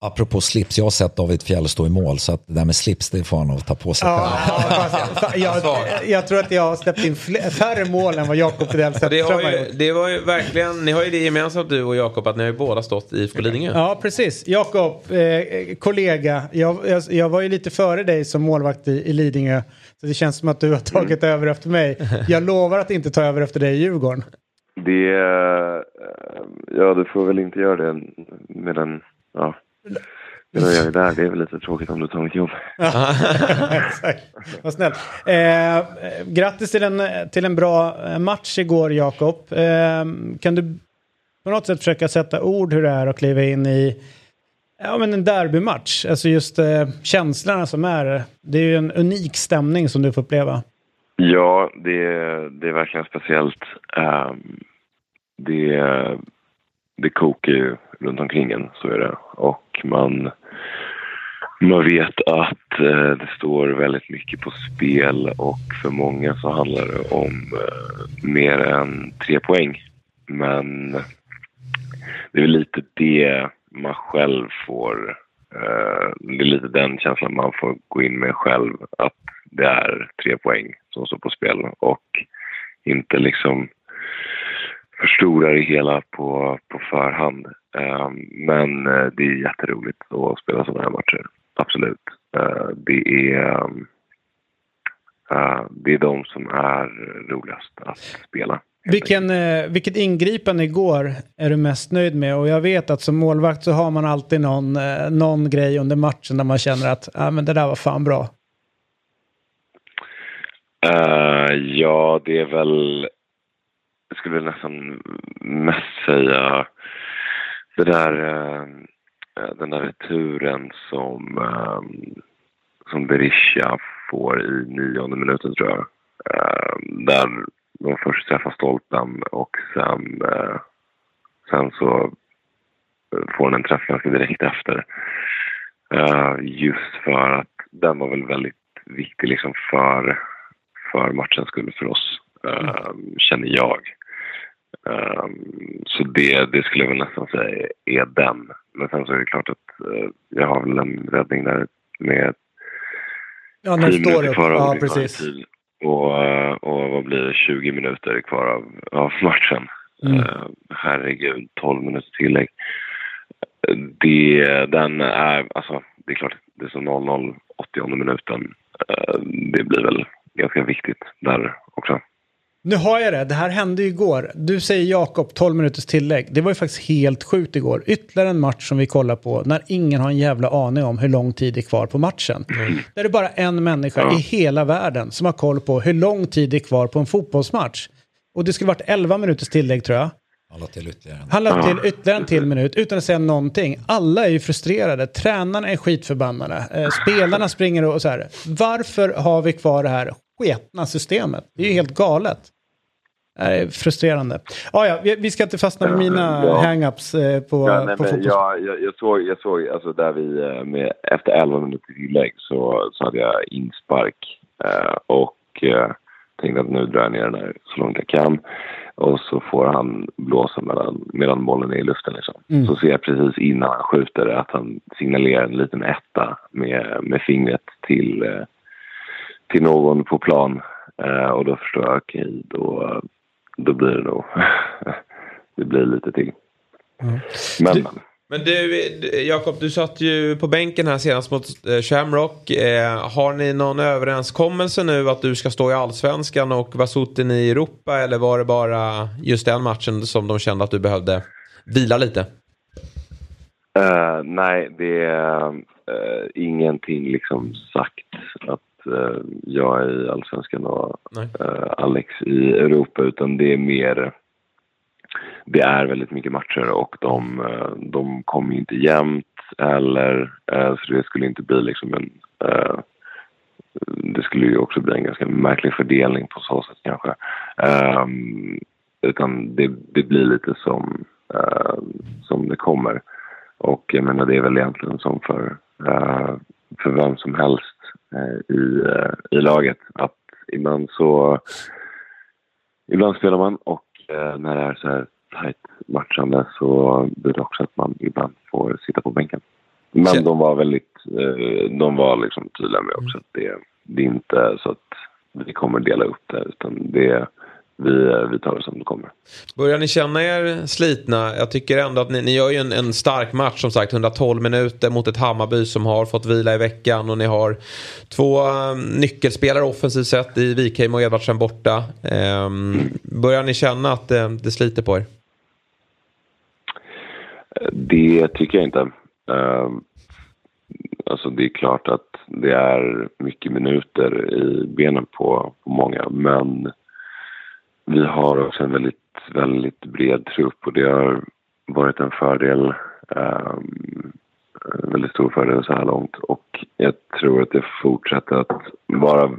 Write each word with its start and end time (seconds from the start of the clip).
Apropå 0.00 0.40
slips, 0.40 0.78
jag 0.78 0.84
har 0.84 0.90
sett 0.90 1.16
David 1.16 1.42
Fjäll 1.42 1.68
stå 1.68 1.86
i 1.86 1.88
mål 1.88 2.18
så 2.18 2.32
att 2.34 2.46
det 2.46 2.54
där 2.54 2.64
med 2.64 2.76
slips 2.76 3.10
det 3.10 3.24
får 3.24 3.38
han 3.38 3.46
nog 3.46 3.66
ta 3.66 3.74
på 3.74 3.94
sig 3.94 4.08
Ja, 4.08 4.18
själv. 4.18 4.90
ja, 5.36 5.52
fa- 5.54 5.82
jag, 6.00 6.08
jag 6.08 6.26
tror 6.26 6.38
att 6.38 6.50
jag 6.50 6.62
har 6.62 6.76
släppt 6.76 7.04
in 7.04 7.16
fler, 7.16 7.40
färre 7.50 7.84
mål 7.90 8.18
än 8.18 8.26
vad 8.28 8.36
Jakob 8.36 8.72
Widell 8.72 8.92
Det, 8.92 8.98
Zetterström 8.98 9.40
har 9.44 9.50
ju, 9.50 9.72
det 9.72 9.92
var 9.92 10.08
ju 10.08 10.20
verkligen, 10.24 10.84
ni 10.84 10.92
har 10.92 11.04
ju 11.04 11.10
det 11.10 11.18
gemensamt 11.18 11.68
du 11.68 11.82
och 11.82 11.96
Jakob 11.96 12.26
att 12.26 12.36
ni 12.36 12.42
har 12.42 12.50
ju 12.50 12.56
båda 12.58 12.82
stått 12.82 13.12
i 13.12 13.16
IFK 13.22 13.40
Lidingö. 13.40 13.70
Ja, 13.74 13.98
precis. 14.02 14.44
Jakob, 14.48 15.02
eh, 15.10 15.74
kollega. 15.78 16.42
Jag, 16.52 16.76
jag, 16.88 17.02
jag 17.10 17.28
var 17.28 17.40
ju 17.40 17.48
lite 17.48 17.70
före 17.70 18.02
dig 18.02 18.24
som 18.24 18.42
målvakt 18.42 18.88
i, 18.88 18.90
i 18.90 19.12
Lidingö. 19.12 19.62
Så 20.00 20.06
det 20.06 20.14
känns 20.14 20.36
som 20.36 20.48
att 20.48 20.60
du 20.60 20.72
har 20.72 20.80
tagit 20.80 21.24
över 21.24 21.46
efter 21.46 21.68
mig. 21.68 21.98
Jag 22.28 22.42
lovar 22.42 22.78
att 22.78 22.90
inte 22.90 23.10
ta 23.10 23.22
över 23.22 23.40
efter 23.40 23.60
dig 23.60 23.74
i 23.74 23.76
Djurgården. 23.78 24.24
Det... 24.84 25.08
eh, 25.14 25.82
Ja, 26.76 26.94
du 26.94 27.04
får 27.12 27.26
väl 27.26 27.38
inte 27.38 27.58
göra 27.60 27.92
det 27.92 28.00
medan... 28.48 29.00
Ja. 29.34 29.54
Medan 30.52 30.74
jag 30.74 30.86
är 30.86 30.90
där. 30.90 31.12
Det 31.14 31.22
är 31.22 31.30
väl 31.30 31.38
lite 31.38 31.58
tråkigt 31.58 31.90
om 31.90 32.00
du 32.00 32.06
tar 32.06 32.22
mitt 32.22 32.34
jobb. 32.34 32.50
Exakt. 33.86 34.24
Vad 34.62 34.72
snällt. 34.72 34.98
Eh, 35.26 35.86
grattis 36.26 36.70
till 36.70 36.82
en, 36.82 37.02
till 37.32 37.44
en 37.44 37.56
bra 37.56 37.96
eh, 38.06 38.18
match 38.18 38.58
igår, 38.58 38.92
Jakob. 38.92 39.36
Eh, 39.50 40.04
kan 40.40 40.54
du 40.54 40.78
på 41.44 41.50
något 41.50 41.66
sätt 41.66 41.78
försöka 41.78 42.08
sätta 42.08 42.42
ord 42.42 42.72
hur 42.72 42.82
det 42.82 42.90
är 42.90 43.06
att 43.06 43.18
kliva 43.18 43.42
in 43.42 43.66
i 43.66 44.02
ja, 44.82 44.98
men 44.98 45.12
en 45.12 45.24
derbymatch? 45.24 46.06
Alltså 46.06 46.28
just 46.28 46.58
eh, 46.58 46.88
känslorna 47.02 47.66
som 47.66 47.84
är. 47.84 48.22
Det 48.42 48.58
är 48.58 48.62
ju 48.62 48.76
en 48.76 48.92
unik 48.92 49.36
stämning 49.36 49.88
som 49.88 50.02
du 50.02 50.12
får 50.12 50.22
uppleva. 50.22 50.62
Ja, 51.16 51.70
det, 51.74 52.00
det 52.48 52.68
är 52.68 52.72
verkligen 52.72 53.06
speciellt. 53.06 53.62
Ehm, 53.96 54.60
det, 55.38 55.82
det 56.96 57.10
kokar 57.10 57.52
ju 57.52 57.76
runt 58.00 58.20
omkring 58.20 58.52
en, 58.52 58.70
så 58.74 58.88
är 58.88 58.98
det. 58.98 59.14
Och 59.32 59.62
man, 59.84 60.30
man 61.60 61.84
vet 61.84 62.20
att 62.26 62.80
eh, 62.80 63.10
det 63.10 63.28
står 63.36 63.68
väldigt 63.68 64.10
mycket 64.10 64.40
på 64.40 64.50
spel 64.50 65.34
och 65.38 65.58
för 65.82 65.90
många 65.90 66.34
så 66.34 66.50
handlar 66.50 66.86
det 66.86 67.14
om 67.14 67.52
eh, 67.52 68.28
mer 68.30 68.58
än 68.58 69.12
tre 69.26 69.40
poäng. 69.40 69.82
Men 70.26 70.92
det 72.32 72.38
är 72.38 72.42
väl 72.42 72.50
lite 72.50 72.82
det 72.94 73.48
man 73.70 73.94
själv 73.94 74.48
får... 74.66 75.16
Eh, 75.54 76.12
det 76.20 76.40
är 76.40 76.44
lite 76.44 76.68
den 76.68 76.98
känslan 76.98 77.34
man 77.34 77.52
får 77.60 77.76
gå 77.88 78.02
in 78.02 78.18
med 78.18 78.34
själv. 78.34 78.74
Att 78.98 79.12
det 79.44 79.64
är 79.64 80.10
tre 80.22 80.38
poäng 80.38 80.72
som 80.90 81.06
står 81.06 81.18
på 81.18 81.30
spel 81.30 81.64
och 81.78 82.02
inte 82.84 83.18
liksom 83.18 83.68
förstora 85.00 85.52
det 85.52 85.60
hela 85.60 86.02
på, 86.10 86.58
på 86.68 86.78
förhand. 86.90 87.46
Eh, 87.76 88.10
men 88.46 88.86
eh, 88.86 89.06
det 89.16 89.22
är 89.22 89.42
jätteroligt 89.42 89.98
att 90.12 90.38
spela 90.38 90.64
sådana 90.64 90.82
här 90.82 90.90
matcher. 90.90 91.26
Absolut. 91.54 92.00
Eh, 92.36 92.68
det 92.76 93.32
är... 93.34 93.62
eh, 95.30 95.66
det 95.70 95.94
är 95.94 95.98
de 95.98 96.24
som 96.24 96.48
är 96.48 96.86
roligast 97.30 97.72
att 97.80 97.98
spela. 98.28 98.60
Vilken, 98.90 99.28
vilket 99.72 99.96
ingripande 99.96 100.64
igår 100.64 101.10
är 101.36 101.50
du 101.50 101.56
mest 101.56 101.92
nöjd 101.92 102.16
med? 102.16 102.36
Och 102.36 102.48
jag 102.48 102.60
vet 102.60 102.90
att 102.90 103.00
som 103.00 103.16
målvakt 103.16 103.62
så 103.62 103.72
har 103.72 103.90
man 103.90 104.04
alltid 104.04 104.40
någon, 104.40 104.72
någon 105.10 105.50
grej 105.50 105.78
under 105.78 105.96
matchen 105.96 106.36
där 106.36 106.44
man 106.44 106.58
känner 106.58 106.92
att 106.92 107.08
ah, 107.14 107.30
men 107.30 107.44
det 107.44 107.52
där 107.52 107.66
var 107.66 107.74
fan 107.74 108.04
bra. 108.04 108.28
Eh, 110.86 111.54
ja, 111.54 112.20
det 112.24 112.38
är 112.38 112.44
väl... 112.44 113.08
Jag 114.08 114.18
skulle 114.18 114.40
nästan 114.40 115.02
mest 115.40 116.04
säga 116.06 116.66
det 117.78 117.84
där, 117.84 118.12
eh, 118.24 119.54
den 119.58 119.70
där 119.70 119.80
returen 119.80 120.70
som, 120.90 121.38
uh, 121.38 121.80
som 122.90 123.06
Berisha 123.06 123.78
får 124.10 124.42
i 124.42 124.64
nionde 124.66 125.16
minuten, 125.16 125.54
tror 125.54 125.68
jag. 125.68 125.86
Där 127.06 127.28
de 127.80 127.96
först 128.02 128.28
träffar 128.28 128.50
stolpen 128.50 129.22
och 129.22 129.56
sen, 129.74 130.22
sen 131.50 131.70
så 131.70 132.12
får 133.36 133.50
den 133.50 133.54
en 133.54 133.62
träff 133.62 133.86
ganska 133.86 134.10
direkt 134.10 134.42
efter. 134.42 134.84
just 136.40 136.94
för 137.04 137.30
att 137.30 137.56
den 137.70 137.98
var 137.98 138.08
väl 138.08 138.26
väldigt 138.26 138.54
viktig 138.86 139.28
liksom 139.28 139.52
för 139.70 140.18
för 140.92 141.12
matchens 141.12 141.48
skull 141.48 141.74
för 141.78 141.86
oss, 141.86 142.20
mm. 142.44 142.74
känner 143.18 143.48
jag. 143.48 143.78
Um, 144.88 145.82
så 145.86 146.02
det, 146.04 146.52
det 146.52 146.62
skulle 146.64 146.84
jag 146.84 146.90
väl 146.90 146.98
nästan 146.98 147.26
säga 147.26 147.68
är 147.84 148.06
den. 148.06 148.50
Men 148.74 148.88
sen 148.88 149.06
så 149.06 149.12
är 149.12 149.18
det 149.18 149.24
klart 149.24 149.48
att 149.48 149.86
uh, 149.86 150.08
jag 150.28 150.46
har 150.46 150.62
väl 150.62 150.78
en 150.78 151.08
räddning 151.12 151.44
där 151.44 151.66
med 151.98 152.34
ja, 153.62 153.76
när 153.76 153.90
10 153.90 154.00
minuter 154.00 154.34
kvar 154.34 154.50
av 154.50 154.74
ja, 154.74 154.76
precis. 154.80 155.18
tid. 155.18 155.44
Och, 155.84 156.22
uh, 156.22 156.52
och 156.52 156.90
vad 156.90 157.04
blir 157.04 157.18
det, 157.18 157.34
20 157.34 157.72
minuter 157.72 158.20
kvar 158.20 158.46
av, 158.46 158.64
av 158.92 159.12
matchen. 159.22 159.68
Mm. 160.02 160.18
Uh, 160.18 160.46
herregud, 160.70 161.48
12 161.54 161.82
minuter 161.82 162.10
tillägg. 162.18 162.48
Det, 164.00 164.66
den 164.66 165.00
är, 165.00 165.46
alltså, 165.54 165.82
det 166.06 166.12
är 166.12 166.16
klart, 166.16 166.36
det 166.54 166.64
är 166.64 166.68
så 166.68 166.78
0-0, 166.78 167.34
80 167.56 167.96
minuten. 167.96 168.54
det 169.52 169.64
blir 169.64 169.82
väl 169.82 170.04
ganska 170.34 170.64
viktigt 170.64 171.04
där 171.20 171.56
också. 171.74 172.00
Nu 172.64 172.76
har 172.76 173.00
jag 173.00 173.12
det. 173.12 173.24
Det 173.24 173.34
här 173.34 173.48
hände 173.48 173.82
ju 173.82 173.88
igår. 173.88 174.32
Du 174.34 174.60
säger 174.60 174.84
Jakob, 174.84 175.34
12 175.34 175.54
minuters 175.56 175.86
tillägg. 175.86 176.28
Det 176.30 176.40
var 176.40 176.50
ju 176.50 176.54
faktiskt 176.54 176.80
helt 176.80 177.24
sjukt 177.24 177.56
igår. 177.56 177.82
Ytterligare 177.86 178.30
en 178.30 178.40
match 178.40 178.68
som 178.68 178.78
vi 178.78 178.86
kollar 178.86 179.16
på 179.16 179.42
när 179.46 179.62
ingen 179.66 180.00
har 180.00 180.10
en 180.10 180.18
jävla 180.18 180.50
aning 180.50 180.84
om 180.84 180.98
hur 180.98 181.08
lång 181.08 181.32
tid 181.32 181.54
det 181.54 181.60
är 181.60 181.62
kvar 181.62 181.86
på 181.86 181.98
matchen. 181.98 182.44
Mm. 182.48 182.78
Där 182.94 183.02
det 183.02 183.08
är 183.08 183.12
bara 183.12 183.28
en 183.28 183.64
människa 183.64 184.00
ja. 184.00 184.18
i 184.18 184.20
hela 184.20 184.64
världen 184.64 185.10
som 185.10 185.26
har 185.26 185.32
koll 185.32 185.60
på 185.60 185.80
hur 185.80 185.92
lång 185.92 186.26
tid 186.26 186.50
det 186.50 186.56
är 186.56 186.60
kvar 186.60 186.86
på 186.86 186.98
en 186.98 187.06
fotbollsmatch. 187.06 187.88
Och 188.34 188.44
det 188.44 188.52
skulle 188.52 188.68
varit 188.68 188.82
11 188.84 189.18
minuters 189.18 189.48
tillägg 189.48 189.84
tror 189.84 189.98
jag. 189.98 190.10
Han 190.50 190.66
till 190.66 190.88
ytterligare 190.88 191.18
en. 191.22 191.30
Han 191.30 191.44
la 191.44 191.62
till 191.62 191.88
ytterligare 191.88 192.20
en 192.20 192.26
till 192.26 192.46
minut 192.46 192.76
utan 192.76 192.98
att 192.98 193.04
säga 193.04 193.18
någonting. 193.18 193.78
Alla 193.86 194.24
är 194.24 194.30
ju 194.30 194.40
frustrerade. 194.40 195.06
Tränarna 195.06 195.70
är 195.70 195.76
skitförbannade. 195.76 196.64
Eh, 196.74 196.88
spelarna 197.02 197.48
springer 197.48 197.84
och 197.84 198.02
så 198.02 198.08
här. 198.08 198.28
Varför 198.46 199.08
har 199.08 199.42
vi 199.42 199.52
kvar 199.52 199.82
det 199.82 199.88
här 199.88 200.12
sketna 200.38 200.86
systemet? 200.86 201.44
Det 201.54 201.62
är 201.62 201.66
ju 201.66 201.72
helt 201.72 201.94
galet. 201.94 202.38
Det 203.38 203.44
är 203.44 203.66
frustrerande. 203.66 204.40
Ah, 204.72 204.86
ja, 204.86 205.00
vi, 205.04 205.16
vi 205.16 205.30
ska 205.30 205.42
inte 205.42 205.58
fastna 205.58 205.88
med 205.88 205.98
mina 205.98 206.44
ja. 206.44 206.62
hang-ups 206.64 207.14
eh, 207.14 207.40
på, 207.40 207.68
ja, 207.68 207.84
nej, 207.84 207.96
på 207.96 208.04
fotboll. 208.04 208.24
Jag, 208.24 208.60
jag, 208.60 208.82
jag, 208.82 208.94
såg, 208.94 209.22
jag 209.22 209.40
såg 209.40 209.68
alltså 209.68 209.92
där 209.92 210.12
vi, 210.12 210.40
eh, 210.40 210.64
med, 210.64 210.92
efter 211.02 211.32
11 211.32 211.60
minuter 211.60 211.92
tillägg 211.92 212.34
så, 212.36 212.90
så 212.92 213.04
hade 213.04 213.18
jag 213.18 213.48
inspark. 213.50 214.40
Eh, 214.64 214.96
och 215.06 215.62
eh, 215.62 215.90
tänkte 216.42 216.60
att 216.60 216.70
nu 216.70 216.86
drar 216.86 217.02
jag 217.02 217.12
ner 217.12 217.24
den 217.24 217.34
här 217.34 217.56
så 217.64 217.80
långt 217.80 217.96
jag 217.96 218.06
kan. 218.06 218.38
Och 218.94 219.20
så 219.20 219.42
får 219.50 219.66
han 219.66 220.08
blåsa 220.16 220.60
medan, 220.60 221.04
medan 221.12 221.44
bollen 221.44 221.70
är 221.70 221.76
i 221.76 221.82
luften. 221.82 222.14
Liksom. 222.14 222.34
Mm. 222.50 222.66
Så 222.66 222.76
ser 222.76 222.88
jag 222.88 223.02
precis 223.02 223.38
innan 223.38 223.68
han 223.68 223.82
skjuter 223.82 224.26
att 224.26 224.50
han 224.50 224.80
signalerar 224.98 225.44
en 225.44 225.56
liten 225.56 225.82
etta 225.82 226.38
med, 226.50 226.98
med 227.02 227.22
fingret 227.22 227.64
till, 227.86 228.22
eh, 228.22 228.42
till 229.48 229.62
någon 229.62 230.04
på 230.04 230.18
plan. 230.18 230.60
Eh, 231.02 231.30
och 231.30 231.44
då 231.44 231.56
förstår 231.56 231.84
jag, 231.84 231.96
okej, 231.96 232.22
okay, 232.22 232.42
då, 232.44 233.00
då 233.56 233.72
blir 233.72 233.90
det 233.90 234.02
nog... 234.02 234.24
det 235.56 235.64
blir 235.64 235.86
lite 235.86 236.12
till. 236.12 236.32
Mm. 237.02 237.18
Men, 237.60 237.74
du, 237.74 237.84
men 238.28 238.44
du, 238.44 239.22
Jakob, 239.22 239.54
du 239.60 239.70
satt 239.70 240.00
ju 240.00 240.36
på 240.36 240.48
bänken 240.48 240.86
här 240.86 240.98
senast 240.98 241.30
mot 241.30 241.66
eh, 241.66 241.82
Shamrock. 241.82 242.50
Eh, 242.50 243.10
har 243.14 243.32
ni 243.32 243.52
någon 243.52 243.80
överenskommelse 243.80 244.84
nu 244.84 245.10
att 245.10 245.22
du 245.22 245.34
ska 245.34 245.50
stå 245.50 245.70
i 245.70 245.74
allsvenskan 245.74 246.52
och 246.52 246.76
vara 246.76 246.86
sutten 246.86 247.30
i 247.30 247.50
Europa? 247.50 247.98
Eller 247.98 248.18
var 248.18 248.38
det 248.38 248.44
bara 248.44 249.08
just 249.22 249.46
den 249.46 249.62
matchen 249.62 250.02
som 250.02 250.28
de 250.28 250.38
kände 250.38 250.64
att 250.64 250.70
du 250.70 250.78
behövde 250.78 251.22
vila 251.64 251.96
lite? 251.96 252.20
Uh, 253.78 254.22
nej, 254.24 254.74
det 254.78 255.04
är 255.04 255.48
uh, 255.48 255.64
ingenting 256.34 257.04
liksom 257.12 257.54
sagt 257.54 258.06
att 258.48 258.60
uh, 258.86 259.20
jag 259.42 259.82
är 259.82 260.04
i 260.04 260.08
Allsvenskan 260.08 260.66
och 260.66 260.96
Alex 261.78 262.22
i 262.26 262.52
Europa 262.52 263.02
utan 263.02 263.36
det 263.36 263.52
är 263.52 263.58
mer 263.58 264.12
det 265.44 265.60
är 265.60 265.86
väldigt 265.86 266.10
mycket 266.10 266.32
matcher 266.32 266.70
och 266.70 266.96
de, 267.00 267.40
eh, 267.40 267.70
de 267.76 268.22
kommer 268.22 268.54
inte 268.54 268.74
jämnt 268.74 269.26
eller 269.58 270.32
eh, 270.52 270.74
så 270.76 270.92
det 270.92 271.04
skulle 271.04 271.26
inte 271.26 271.42
bli 271.42 271.62
liksom 271.62 271.94
en 271.94 272.10
eh, 272.44 272.78
det 273.96 274.22
skulle 274.22 274.46
ju 274.46 274.58
också 274.58 274.80
bli 274.80 274.94
en 274.94 275.04
ganska 275.04 275.26
märklig 275.26 275.74
fördelning 275.74 276.26
på 276.26 276.40
så 276.40 276.62
sätt 276.62 276.78
kanske. 276.82 277.14
Um, 278.02 278.58
utan 279.02 279.54
det, 279.54 279.70
det, 279.94 280.02
blir 280.02 280.24
lite 280.24 280.54
som, 280.56 281.04
som 282.22 282.48
det 282.48 282.56
kommer. 282.56 283.02
Och 283.58 283.84
jag 283.92 284.04
menar 284.04 284.26
det 284.26 284.36
är 284.36 284.40
väl 284.40 284.56
egentligen 284.56 284.98
som 284.98 285.20
för, 285.26 285.56
för 286.82 286.90
vem 286.90 287.16
som 287.16 287.34
helst 287.34 287.77
i, 288.48 288.82
i 289.36 289.40
laget. 289.40 289.78
Att 289.94 290.16
ibland 290.52 290.88
så... 290.90 291.38
Ibland 292.92 293.16
spelar 293.16 293.38
man 293.38 293.56
och 293.56 293.84
när 294.38 294.56
det 294.56 294.62
är 294.62 294.74
så 294.74 294.88
här 294.88 295.06
tajt 295.34 295.56
matchande 295.86 296.46
så 296.58 297.08
blir 297.16 297.32
det 297.32 297.40
också 297.40 297.62
att 297.62 297.76
man 297.76 297.94
ibland 298.00 298.34
får 298.50 298.80
sitta 298.86 299.00
på 299.00 299.10
bänken. 299.10 299.40
Men 299.90 300.24
de 300.24 300.38
var 300.38 300.54
väldigt, 300.54 300.96
eh, 301.06 301.70
de 301.78 301.96
var 301.96 302.16
liksom 302.16 302.48
tydliga 302.58 302.82
med 302.82 302.96
också 302.96 303.18
att 303.18 303.26
det, 303.32 303.58
det 303.82 304.02
är 304.02 304.06
inte 304.06 304.56
så 304.58 304.70
att 304.70 304.92
vi 305.32 305.52
kommer 305.52 305.80
dela 305.80 306.04
upp 306.04 306.22
det 306.26 306.44
utan 306.46 306.90
det 306.90 307.26
vi, 307.82 307.90
vi 308.30 308.38
tar 308.38 308.56
det 308.56 308.62
som 308.62 308.78
det 308.78 308.84
kommer. 308.84 309.10
Börjar 309.56 309.78
ni 309.78 309.88
känna 309.88 310.22
er 310.22 310.66
slitna? 310.66 311.36
Jag 311.36 311.50
tycker 311.50 311.78
ändå 311.78 312.00
att 312.00 312.10
ni, 312.10 312.22
ni 312.22 312.34
gör 312.36 312.50
ju 312.50 312.56
en, 312.56 312.72
en, 312.72 312.92
stark 312.92 313.32
match 313.32 313.60
som 313.60 313.70
sagt. 313.70 313.92
112 313.92 314.42
minuter 314.42 314.90
mot 314.90 315.08
ett 315.08 315.16
Hammarby 315.16 315.64
som 315.64 315.86
har 315.86 316.06
fått 316.06 316.26
vila 316.26 316.54
i 316.54 316.58
veckan. 316.58 317.10
Och 317.10 317.18
ni 317.18 317.24
har 317.24 317.56
två 318.08 318.42
um, 318.42 318.80
nyckelspelare 318.80 319.64
offensivt 319.64 320.06
sett 320.06 320.38
i 320.38 320.54
Wikheim 320.54 320.94
och 320.94 321.02
Edvardsen 321.02 321.38
borta. 321.38 321.82
Um, 322.46 322.80
börjar 323.02 323.42
ni 323.42 323.54
känna 323.54 323.92
att 323.92 324.08
det, 324.08 324.28
det 324.28 324.50
sliter 324.50 324.82
på 324.82 324.96
er? 324.96 325.04
Det 327.72 328.28
tycker 328.28 328.58
jag 328.58 328.66
inte. 328.66 328.80
Uh, 329.30 329.70
alltså 331.06 331.30
det 331.30 331.44
är 331.44 331.48
klart 331.48 331.88
att 331.88 332.08
det 332.26 332.52
är 332.52 333.08
mycket 333.18 333.52
minuter 333.52 334.34
i 334.34 334.66
benen 334.66 335.06
på, 335.06 335.54
på 335.64 335.70
många 335.70 336.08
men 336.10 336.72
vi 337.88 338.04
har 338.04 338.46
också 338.46 338.64
en 338.64 338.72
väldigt, 338.72 338.96
väldigt 339.34 339.80
bred 339.80 340.24
trupp 340.26 340.66
och 340.66 340.72
det 340.72 340.88
har 340.88 341.24
varit 341.66 342.00
en 342.00 342.10
fördel. 342.10 342.74
Um, 343.08 344.12
en 344.82 344.90
väldigt 344.92 345.10
stor 345.10 345.30
fördel 345.30 345.64
så 345.64 345.72
här 345.72 345.84
långt 345.84 346.16
och 346.16 346.64
jag 346.76 346.94
tror 347.20 347.42
att 347.42 347.50
det 347.50 347.64
fortsätter 347.82 348.36
att 348.36 348.62
vara 348.86 349.30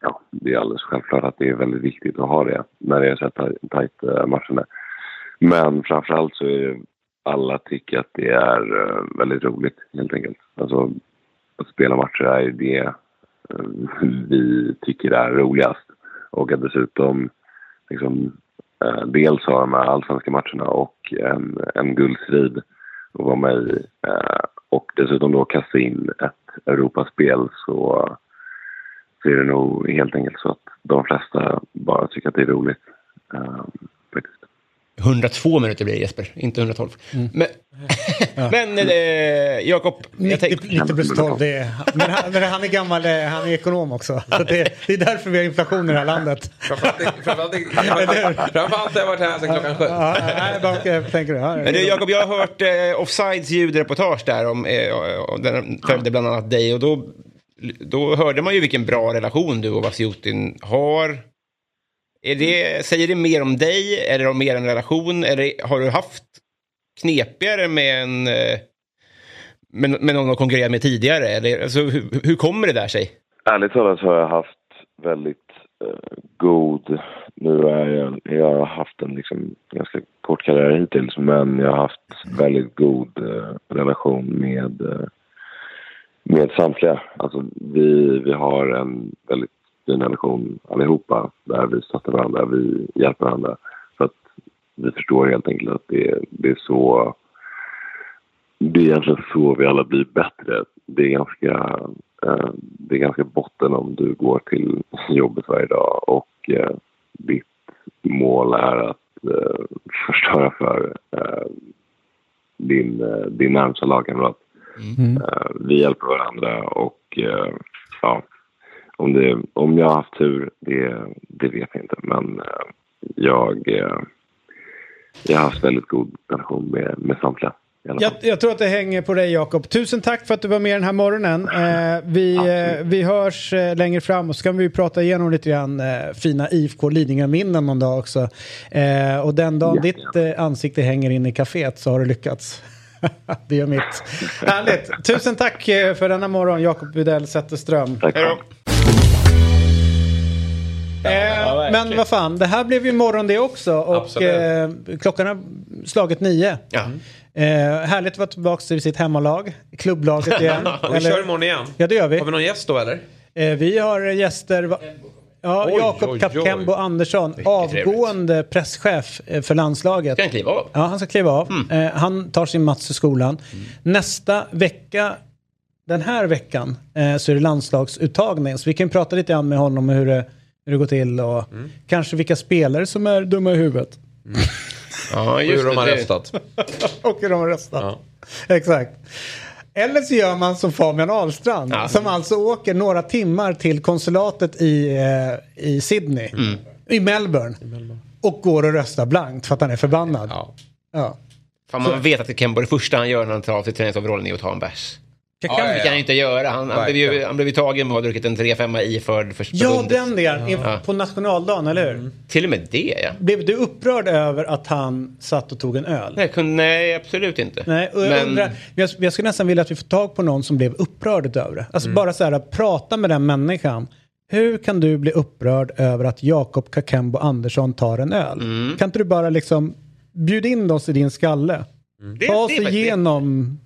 ja, 0.00 0.20
det 0.30 0.52
är 0.52 0.58
alldeles 0.58 0.82
självklart 0.82 1.24
att 1.24 1.38
det 1.38 1.48
är 1.48 1.54
väldigt 1.54 1.82
viktigt 1.82 2.18
att 2.18 2.28
ha 2.28 2.44
det 2.44 2.64
när 2.78 3.00
det 3.00 3.10
är 3.10 3.16
så 3.16 3.24
här 3.24 3.52
tajt 3.70 4.02
eh, 4.02 4.26
matcherna. 4.26 4.64
Men 5.38 5.82
framförallt 5.82 6.34
så 6.34 6.44
är 6.44 6.68
det 6.68 6.80
alla 7.22 7.58
tycker 7.58 7.98
att 7.98 8.10
det 8.12 8.28
är 8.28 8.60
uh, 8.60 9.18
väldigt 9.18 9.44
roligt 9.44 9.78
helt 9.92 10.14
enkelt. 10.14 10.38
Alltså 10.54 10.90
att 11.56 11.68
spela 11.68 11.96
matcher 11.96 12.24
är 12.24 12.40
ju 12.40 12.52
det 12.52 12.78
eh, 13.50 13.66
vi 14.28 14.74
tycker 14.80 15.10
är 15.10 15.30
roligast. 15.30 15.86
Och 16.30 16.52
att 16.52 16.60
dessutom 16.60 17.30
liksom, 17.90 18.36
eh, 18.84 19.06
dels 19.06 19.44
ha 19.44 19.60
de 19.60 19.72
här 19.72 19.84
allsvenska 19.84 20.30
matcherna 20.30 20.64
och 20.64 21.14
en, 21.20 21.58
en 21.74 21.94
guldstrid 21.94 22.58
att 23.12 23.24
vara 23.24 23.36
med 23.36 23.68
i. 23.68 23.86
Eh, 24.06 24.44
och 24.68 24.92
dessutom 24.96 25.32
då 25.32 25.44
kasta 25.44 25.78
in 25.78 26.10
ett 26.18 26.66
Europaspel 26.66 27.48
så, 27.66 28.08
så 29.22 29.28
är 29.28 29.36
det 29.36 29.44
nog 29.44 29.90
helt 29.90 30.14
enkelt 30.14 30.38
så 30.38 30.50
att 30.50 30.62
de 30.82 31.04
flesta 31.04 31.60
bara 31.72 32.06
tycker 32.06 32.28
att 32.28 32.34
det 32.34 32.42
är 32.42 32.46
roligt. 32.46 32.82
Eh, 33.34 33.64
faktiskt. 34.14 34.44
102 34.98 35.58
minuter 35.58 35.84
blir 35.84 35.94
det 35.94 36.00
Jesper, 36.00 36.32
inte 36.34 36.60
112. 36.60 36.90
Men, 37.32 37.48
men 38.50 38.78
eh, 38.78 39.68
Jakob, 39.68 39.94
jag 40.16 40.20
90, 40.20 40.38
tänkte... 40.38 40.68
90 40.68 40.94
plus 40.94 41.08
12, 41.08 41.38
det 41.38 41.46
är, 41.46 41.70
men, 41.94 42.10
han, 42.10 42.32
men 42.32 42.42
han 42.42 42.64
är 42.64 42.68
gammal, 42.68 43.04
eh, 43.04 43.22
han 43.22 43.48
är 43.48 43.52
ekonom 43.52 43.92
också. 43.92 44.22
Så 44.30 44.42
det, 44.42 44.72
det 44.86 44.92
är 44.92 44.96
därför 44.96 45.30
vi 45.30 45.38
har 45.38 45.44
inflation 45.44 45.90
i 45.90 45.92
det 45.92 45.98
här 45.98 46.06
landet. 46.06 46.50
Framförallt 46.58 48.94
har 48.94 49.00
jag 49.00 49.06
varit 49.06 49.20
här 49.20 49.38
sedan 49.38 49.48
klockan 49.48 49.76
sju. 49.76 49.84
Ja, 49.84 50.16
nej, 50.20 50.60
bara, 50.62 50.84
jag 50.84 51.10
tänker 51.10 51.34
det. 51.34 51.40
Ja, 51.40 51.56
Men 51.56 51.72
du, 51.72 51.82
Jakob, 51.82 52.10
jag 52.10 52.26
har 52.26 52.38
hört 52.38 52.62
eh, 52.62 53.00
Offsides 53.00 53.50
ljudreportage 53.50 54.22
där 54.26 54.46
om, 54.46 54.66
eh, 54.66 55.42
den 55.42 55.80
följde 55.86 56.10
bland 56.10 56.26
annat 56.26 56.50
dig 56.50 56.74
och 56.74 56.80
då, 56.80 57.06
då 57.80 58.16
hörde 58.16 58.42
man 58.42 58.54
ju 58.54 58.60
vilken 58.60 58.86
bra 58.86 59.14
relation 59.14 59.60
du 59.60 59.70
och 59.70 59.82
Vasjutin 59.82 60.58
har. 60.62 61.33
Är 62.26 62.34
det, 62.34 62.86
säger 62.86 63.08
det 63.08 63.14
mer 63.14 63.42
om 63.42 63.56
dig, 63.56 64.06
eller 64.08 64.28
om 64.28 64.42
er 64.42 64.54
relation, 64.54 65.24
eller 65.24 65.68
har 65.68 65.80
du 65.80 65.90
haft 65.90 66.24
knepigare 67.00 67.68
med 67.68 68.02
en 68.02 68.26
eh, 68.26 68.58
med, 69.72 69.90
med 70.02 70.14
någon 70.14 70.30
att 70.30 70.38
konkurrera 70.38 70.68
med 70.68 70.82
tidigare? 70.82 71.26
Eller, 71.26 71.62
alltså, 71.62 71.80
hur, 71.80 72.02
hur 72.28 72.36
kommer 72.36 72.66
det 72.66 72.72
där 72.72 72.88
sig? 72.88 73.10
Ärligt 73.44 73.72
talat 73.72 73.98
så 73.98 74.06
har 74.06 74.14
jag 74.14 74.28
haft 74.28 74.58
väldigt 75.02 75.50
eh, 75.84 76.18
god... 76.36 76.98
Nu 77.36 77.68
är 77.68 77.86
jag, 77.86 78.20
jag 78.24 78.54
har 78.54 78.66
haft 78.66 79.02
en 79.02 79.14
liksom 79.14 79.54
ganska 79.72 80.00
kort 80.20 80.42
karriär 80.42 80.80
hittills 80.80 81.16
men 81.16 81.58
jag 81.58 81.70
har 81.70 81.76
haft 81.76 82.38
väldigt 82.38 82.74
god 82.74 83.18
eh, 83.18 83.74
relation 83.76 84.24
med, 84.26 84.80
eh, 84.80 85.06
med 86.22 86.50
samtliga. 86.50 87.00
Alltså 87.16 87.44
vi, 87.74 88.18
vi 88.18 88.32
har 88.32 88.66
en 88.66 89.12
väldigt 89.28 89.53
fin 89.86 90.02
relation 90.02 90.58
allihopa 90.68 91.30
där 91.44 91.66
vi 91.66 91.82
stöttar 91.82 92.12
varandra, 92.12 92.44
vi 92.44 92.86
hjälper 92.94 93.24
varandra. 93.24 93.56
För 93.98 94.04
att 94.04 94.12
vi 94.74 94.90
förstår 94.90 95.26
helt 95.26 95.48
enkelt 95.48 95.70
att 95.70 95.88
det, 95.88 96.18
det 96.30 96.48
är 96.48 96.58
så 96.66 97.14
det 98.58 98.80
är 98.80 98.84
egentligen 98.84 99.24
så 99.32 99.54
vi 99.54 99.66
alla 99.66 99.84
blir 99.84 100.04
bättre. 100.04 100.64
Det 100.86 101.02
är 101.02 101.08
ganska, 101.08 101.78
eh, 102.22 102.50
det 102.60 102.94
är 102.94 102.98
ganska 102.98 103.24
botten 103.24 103.72
om 103.72 103.94
du 103.94 104.14
går 104.14 104.40
till 104.46 104.82
jobbet 105.08 105.48
varje 105.48 105.66
dag 105.66 106.08
och 106.08 106.50
eh, 106.50 106.76
ditt 107.12 107.44
mål 108.02 108.54
är 108.54 108.76
att 108.76 109.24
eh, 109.30 109.64
förstöra 110.06 110.50
för 110.50 110.96
eh, 111.10 111.46
din, 112.56 113.02
eh, 113.02 113.26
din 113.26 113.52
närmsta 113.52 113.86
lagkamrat. 113.86 114.36
Eh, 114.98 115.50
vi 115.60 115.80
hjälper 115.80 116.06
varandra 116.06 116.62
och 116.68 117.00
eh, 117.16 117.54
ja, 118.02 118.22
om, 119.04 119.12
det, 119.12 119.36
om 119.52 119.78
jag 119.78 119.88
har 119.88 119.94
haft 119.94 120.18
tur, 120.18 120.50
det, 120.60 121.04
det 121.28 121.48
vet 121.48 121.68
jag 121.72 121.82
inte. 121.82 121.96
Men 122.02 122.40
eh, 122.40 122.66
jag, 123.16 123.68
eh, 123.68 123.98
jag 125.22 125.38
har 125.38 125.44
haft 125.44 125.64
väldigt 125.64 125.88
god 125.88 126.14
relation 126.30 126.70
med, 126.70 126.94
med 126.98 127.16
samtliga. 127.20 127.52
Jag, 127.82 128.12
jag 128.22 128.40
tror 128.40 128.50
att 128.50 128.58
det 128.58 128.66
hänger 128.66 129.02
på 129.02 129.14
dig 129.14 129.32
Jakob. 129.32 129.68
Tusen 129.68 130.00
tack 130.00 130.26
för 130.26 130.34
att 130.34 130.42
du 130.42 130.48
var 130.48 130.58
med 130.58 130.76
den 130.76 130.84
här 130.84 130.92
morgonen. 130.92 131.48
Eh, 131.48 132.02
vi, 132.04 132.36
eh, 132.36 132.86
vi 132.86 133.02
hörs 133.02 133.52
eh, 133.52 133.76
längre 133.76 134.00
fram 134.00 134.28
och 134.28 134.36
så 134.36 134.42
kan 134.42 134.56
vi 134.56 134.70
prata 134.70 135.02
igenom 135.02 135.30
lite 135.30 135.50
grann 135.50 135.80
eh, 135.80 136.12
fina 136.14 136.48
IFK 136.50 136.88
Lidingö-minnen 136.88 137.66
någon 137.66 137.78
dag 137.78 137.98
också. 137.98 138.28
Eh, 138.70 139.20
och 139.24 139.34
den 139.34 139.58
dagen 139.58 139.82
ditt 139.82 140.16
eh, 140.16 140.42
ansikte 140.42 140.82
hänger 140.82 141.10
in 141.10 141.26
i 141.26 141.32
kaféet 141.32 141.78
så 141.78 141.90
har 141.90 142.00
du 142.00 142.06
lyckats. 142.06 142.62
det 143.48 143.60
är 143.60 143.66
mitt. 143.66 144.02
Härligt. 144.46 145.04
Tusen 145.04 145.36
tack 145.36 145.68
eh, 145.68 145.94
för 145.94 146.08
denna 146.08 146.28
morgon 146.28 146.62
Jakob 146.62 146.94
Widell 146.94 147.26
Zetterström. 147.26 148.00
Tack. 148.00 148.14
Hej 148.14 148.24
då. 148.24 148.53
Eh, 151.04 151.70
men 151.72 151.96
vad 151.96 152.08
fan, 152.08 152.38
det 152.38 152.46
här 152.46 152.64
blev 152.64 152.86
ju 152.86 152.92
morgon 152.92 153.26
det 153.26 153.38
också. 153.38 153.74
Och 153.74 154.22
eh, 154.22 154.70
klockan 155.00 155.26
har 155.26 155.38
slagit 155.86 156.20
nio. 156.20 156.58
Ja. 156.70 156.80
Eh, 157.34 157.44
härligt 157.80 158.12
att 158.12 158.18
vara 158.18 158.26
tillbaka 158.26 158.60
till 158.60 158.82
sitt 158.82 158.96
hemmalag. 158.96 159.56
Klubblaget 159.78 160.40
igen. 160.40 160.68
Vi 160.92 161.00
kör 161.00 161.22
imorgon 161.22 161.42
igen. 161.42 161.66
Ja, 161.76 161.86
det 161.86 161.94
gör 161.94 162.08
vi. 162.08 162.18
Har 162.18 162.24
vi 162.24 162.30
någon 162.30 162.42
gäst 162.42 162.68
då 162.68 162.78
eller? 162.78 162.98
Eh, 163.34 163.50
vi 163.50 163.78
har 163.78 164.00
gäster. 164.00 164.76
Ja, 165.42 165.64
Oj, 165.66 165.74
Jakob 165.78 166.20
Kapkembo. 166.20 166.72
Andersson, 166.72 167.34
avgående 167.44 168.42
presschef 168.42 169.20
eh, 169.26 169.42
för 169.42 169.54
landslaget. 169.54 170.12
Ska 170.14 170.22
han 170.22 170.30
kliva 170.30 170.50
av? 170.50 170.68
Ja, 170.72 170.80
han 170.80 170.98
ska 170.98 171.06
kliva 171.06 171.30
av. 171.30 171.48
Mm. 171.50 171.86
Eh, 171.86 171.92
han 171.92 172.30
tar 172.30 172.46
sin 172.46 172.64
Mats 172.64 172.90
i 172.90 172.94
skolan. 172.94 173.38
Nästa 173.82 174.44
vecka, 174.50 175.16
den 175.86 176.02
här 176.02 176.26
veckan, 176.26 176.76
eh, 176.94 177.16
så 177.16 177.30
är 177.30 177.34
det 177.34 177.40
landslagsuttagning. 177.40 178.58
Så 178.58 178.70
vi 178.70 178.74
kan 178.74 178.88
prata 178.88 179.16
lite 179.16 179.32
grann 179.32 179.48
med 179.48 179.58
honom 179.58 179.78
om 179.78 179.96
hur 179.96 180.06
det, 180.06 180.24
hur 180.66 180.72
det 180.72 180.78
går 180.78 180.86
till 180.86 181.20
och 181.20 181.52
Mm. 181.52 181.70
kanske 181.86 182.16
vilka 182.16 182.36
spelare 182.36 182.86
som 182.86 183.06
är 183.06 183.22
dumma 183.22 183.52
i 183.52 183.56
huvudet. 183.56 183.98
Ja, 185.12 185.34
Och 185.34 185.40
hur 185.40 185.64
de 185.64 185.76
har 185.76 185.86
det. 185.86 185.92
röstat. 185.96 186.32
och 187.02 187.18
hur 187.20 187.28
de 187.28 187.40
har 187.40 187.48
röstat. 187.48 187.82
Ja. 188.48 188.54
Exakt. 188.54 188.90
Eller 189.74 190.00
så 190.00 190.14
gör 190.14 190.36
man 190.36 190.56
som 190.56 190.72
Fabian 190.72 191.10
Ahlstrand 191.10 191.72
Ja. 191.74 191.88
som 191.88 192.06
alltså 192.06 192.34
åker 192.34 192.74
några 192.74 193.02
timmar 193.02 193.52
till 193.54 193.80
konsulatet 193.82 194.62
i, 194.62 194.96
eh, 194.96 195.64
i 195.66 195.80
Sydney, 195.80 196.30
i 196.88 197.00
Melbourne, 197.00 197.56
och 198.20 198.40
går 198.42 198.62
och 198.62 198.72
röstar 198.72 199.06
blankt 199.06 199.46
för 199.46 199.54
att 199.54 199.60
han 199.60 199.70
är 199.70 199.76
förbannad. 199.76 200.30
Ja. 200.32 200.54
Ja. 200.92 201.18
Fan, 201.70 201.82
man 201.82 202.02
vet 202.02 202.20
att 202.30 202.38
Kembo 202.38 202.60
det 202.60 202.66
första 202.66 202.96
han 202.96 203.08
gör 203.08 203.24
när 203.24 203.32
han 203.32 203.42
tar 203.42 203.52
av 203.52 203.62
sig 203.62 203.72
träningsoverallen 203.72 204.26
är 204.26 204.34
att 204.34 204.40
ta 204.40 204.52
en 204.52 204.58
bärs. 204.58 204.98
Kan- 205.40 205.54
Ja, 205.58 205.72
Det 205.72 205.78
kan 205.80 205.88
han 205.88 205.98
inte 205.98 206.12
göra. 206.12 206.48
Han, 206.48 206.70
han, 206.70 206.84
blev 206.84 206.96
ju, 206.96 207.24
han 207.24 207.36
blev 207.36 207.48
ju 207.48 207.54
tagen 207.54 207.88
med 207.88 207.96
att 207.96 208.02
ha 208.02 208.10
druckit 208.10 208.24
en 208.24 208.36
3-5 208.36 208.80
iförd 208.82 209.34
för 209.34 209.48
Ja, 209.52 209.68
förbundet. 209.68 209.90
den 209.90 210.16
delen. 210.16 210.48
Ja. 210.48 210.80
På 210.84 210.92
nationaldagen, 210.92 211.66
eller 211.66 211.94
hur? 211.94 212.10
Till 212.28 212.44
och 212.44 212.50
med 212.50 212.68
det, 212.70 212.94
ja. 213.02 213.10
Blev 213.18 213.44
du 213.46 213.54
upprörd 213.54 214.08
över 214.08 214.44
att 214.44 214.66
han 214.66 215.16
satt 215.20 215.52
och 215.52 215.58
tog 215.58 215.76
en 215.76 215.84
öl? 215.84 216.12
Nej, 216.16 216.28
kunde, 216.28 216.52
nej 216.52 216.94
absolut 216.94 217.38
inte. 217.38 217.62
Nej, 217.66 217.90
jag, 217.94 218.00
Men- 218.08 218.26
undrar, 218.28 218.50
jag, 218.74 218.90
jag 218.98 219.12
skulle 219.12 219.28
nästan 219.28 219.46
vilja 219.46 219.62
att 219.62 219.70
vi 219.70 219.74
får 219.74 219.84
tag 219.84 220.14
på 220.14 220.22
någon 220.22 220.42
som 220.42 220.56
blev 220.56 220.74
upprörd 220.74 221.36
över 221.36 221.56
det. 221.56 221.66
Alltså 221.72 221.88
bara 221.90 222.12
så 222.12 222.24
här, 222.24 222.38
prata 222.38 222.96
med 222.96 223.10
den 223.10 223.26
människan. 223.26 223.86
Hur 224.30 224.58
kan 224.58 224.80
du 224.80 224.98
bli 224.98 225.10
upprörd 225.10 225.72
över 225.76 226.04
att 226.04 226.22
Jakob 226.22 226.70
Kakembo 226.70 227.18
Andersson 227.18 227.72
tar 227.72 227.98
en 227.98 228.12
öl? 228.12 228.38
Kan 228.78 228.88
inte 228.88 228.98
du 228.98 229.04
bara 229.04 229.30
liksom 229.30 229.74
bjuda 230.12 230.48
in 230.48 230.70
oss 230.70 230.88
i 230.88 230.92
din 230.92 231.10
skalle? 231.10 231.64
Det- 232.20 232.26
Ta 232.26 232.32
det 232.32 232.38
oss 232.38 232.50
igenom... 232.74 233.60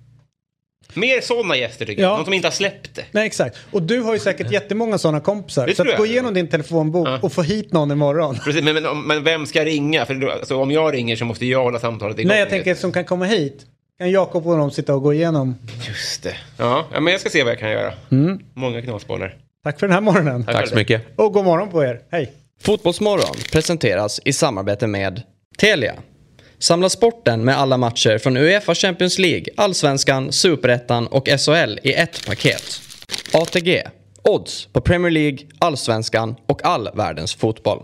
Mer 0.93 1.21
sådana 1.21 1.55
gäster 1.57 1.85
tycker 1.85 2.01
Ja. 2.01 2.07
jag. 2.09 2.15
Någon 2.15 2.25
som 2.25 2.33
inte 2.33 2.47
har 2.47 2.51
släppt 2.53 2.95
det. 2.95 3.03
Nej, 3.11 3.25
exakt. 3.27 3.57
Och 3.71 3.81
du 3.81 3.99
har 4.01 4.13
ju 4.13 4.19
säkert 4.19 4.51
jättemånga 4.51 4.97
sådana 4.97 5.19
kompisar. 5.19 5.67
Det 5.67 5.75
Så 5.75 5.83
tror 5.83 5.93
att 5.93 5.97
gå 5.99 6.05
jag. 6.05 6.11
igenom 6.11 6.33
din 6.33 6.47
telefonbok 6.49 7.07
Ja. 7.07 7.19
och 7.21 7.33
få 7.33 7.41
hit 7.41 7.73
någon 7.73 7.91
imorgon. 7.91 8.37
Precis, 8.43 8.63
men, 8.63 8.83
men, 8.83 9.01
men 9.01 9.23
vem 9.23 9.45
ska 9.45 9.65
ringa? 9.65 10.05
För 10.05 10.13
då, 10.13 10.31
alltså, 10.31 10.55
om 10.57 10.71
jag 10.71 10.93
ringer 10.93 11.15
så 11.15 11.25
måste 11.25 11.45
jag 11.45 11.63
hålla 11.63 11.79
samtalet 11.79 12.19
igång. 12.19 12.27
Nej, 12.27 12.39
jag 12.39 12.49
tänker 12.49 12.75
som 12.75 12.91
kan 12.91 13.05
komma 13.05 13.25
hit. 13.25 13.65
Kan 13.99 14.11
Jakob 14.11 14.47
och 14.47 14.57
de 14.57 14.71
sitta 14.71 14.95
och 14.95 15.01
gå 15.01 15.13
igenom? 15.13 15.55
Just 15.87 16.23
det. 16.23 16.35
Ja, 16.57 16.85
ja, 16.93 16.99
men 16.99 17.11
jag 17.11 17.21
ska 17.21 17.29
se 17.29 17.43
vad 17.43 17.51
jag 17.51 17.59
kan 17.59 17.71
göra. 17.71 17.93
Mm. 18.11 18.39
Många 18.53 18.81
knasbollar. 18.81 19.35
Tack 19.63 19.79
för 19.79 19.87
den 19.87 19.93
här 19.93 20.01
morgonen. 20.01 20.45
Tack 20.45 20.67
så 20.69 20.75
mycket. 20.75 21.01
Och 21.15 21.33
god 21.33 21.45
morgon 21.45 21.69
på 21.69 21.83
er. 21.83 21.99
Hej. 22.11 22.31
Fotbollsmorgon 22.61 23.35
presenteras 23.51 24.19
i 24.25 24.33
samarbete 24.33 24.87
med 24.87 25.21
Telia. 25.57 25.93
Samla 26.61 26.89
sporten 26.89 27.45
med 27.45 27.57
alla 27.57 27.77
matcher 27.77 28.17
från 28.17 28.37
Uefa 28.37 28.75
Champions 28.75 29.19
League, 29.19 29.45
Allsvenskan, 29.57 30.31
Superettan 30.31 31.07
och 31.07 31.27
SHL 31.27 31.79
i 31.83 31.93
ett 31.93 32.25
paket. 32.25 32.81
ATG. 33.33 33.83
Odds 34.23 34.65
på 34.65 34.81
Premier 34.81 35.11
League, 35.11 35.37
Allsvenskan 35.59 36.35
och 36.47 36.65
all 36.65 36.89
världens 36.93 37.35
fotboll. 37.35 37.83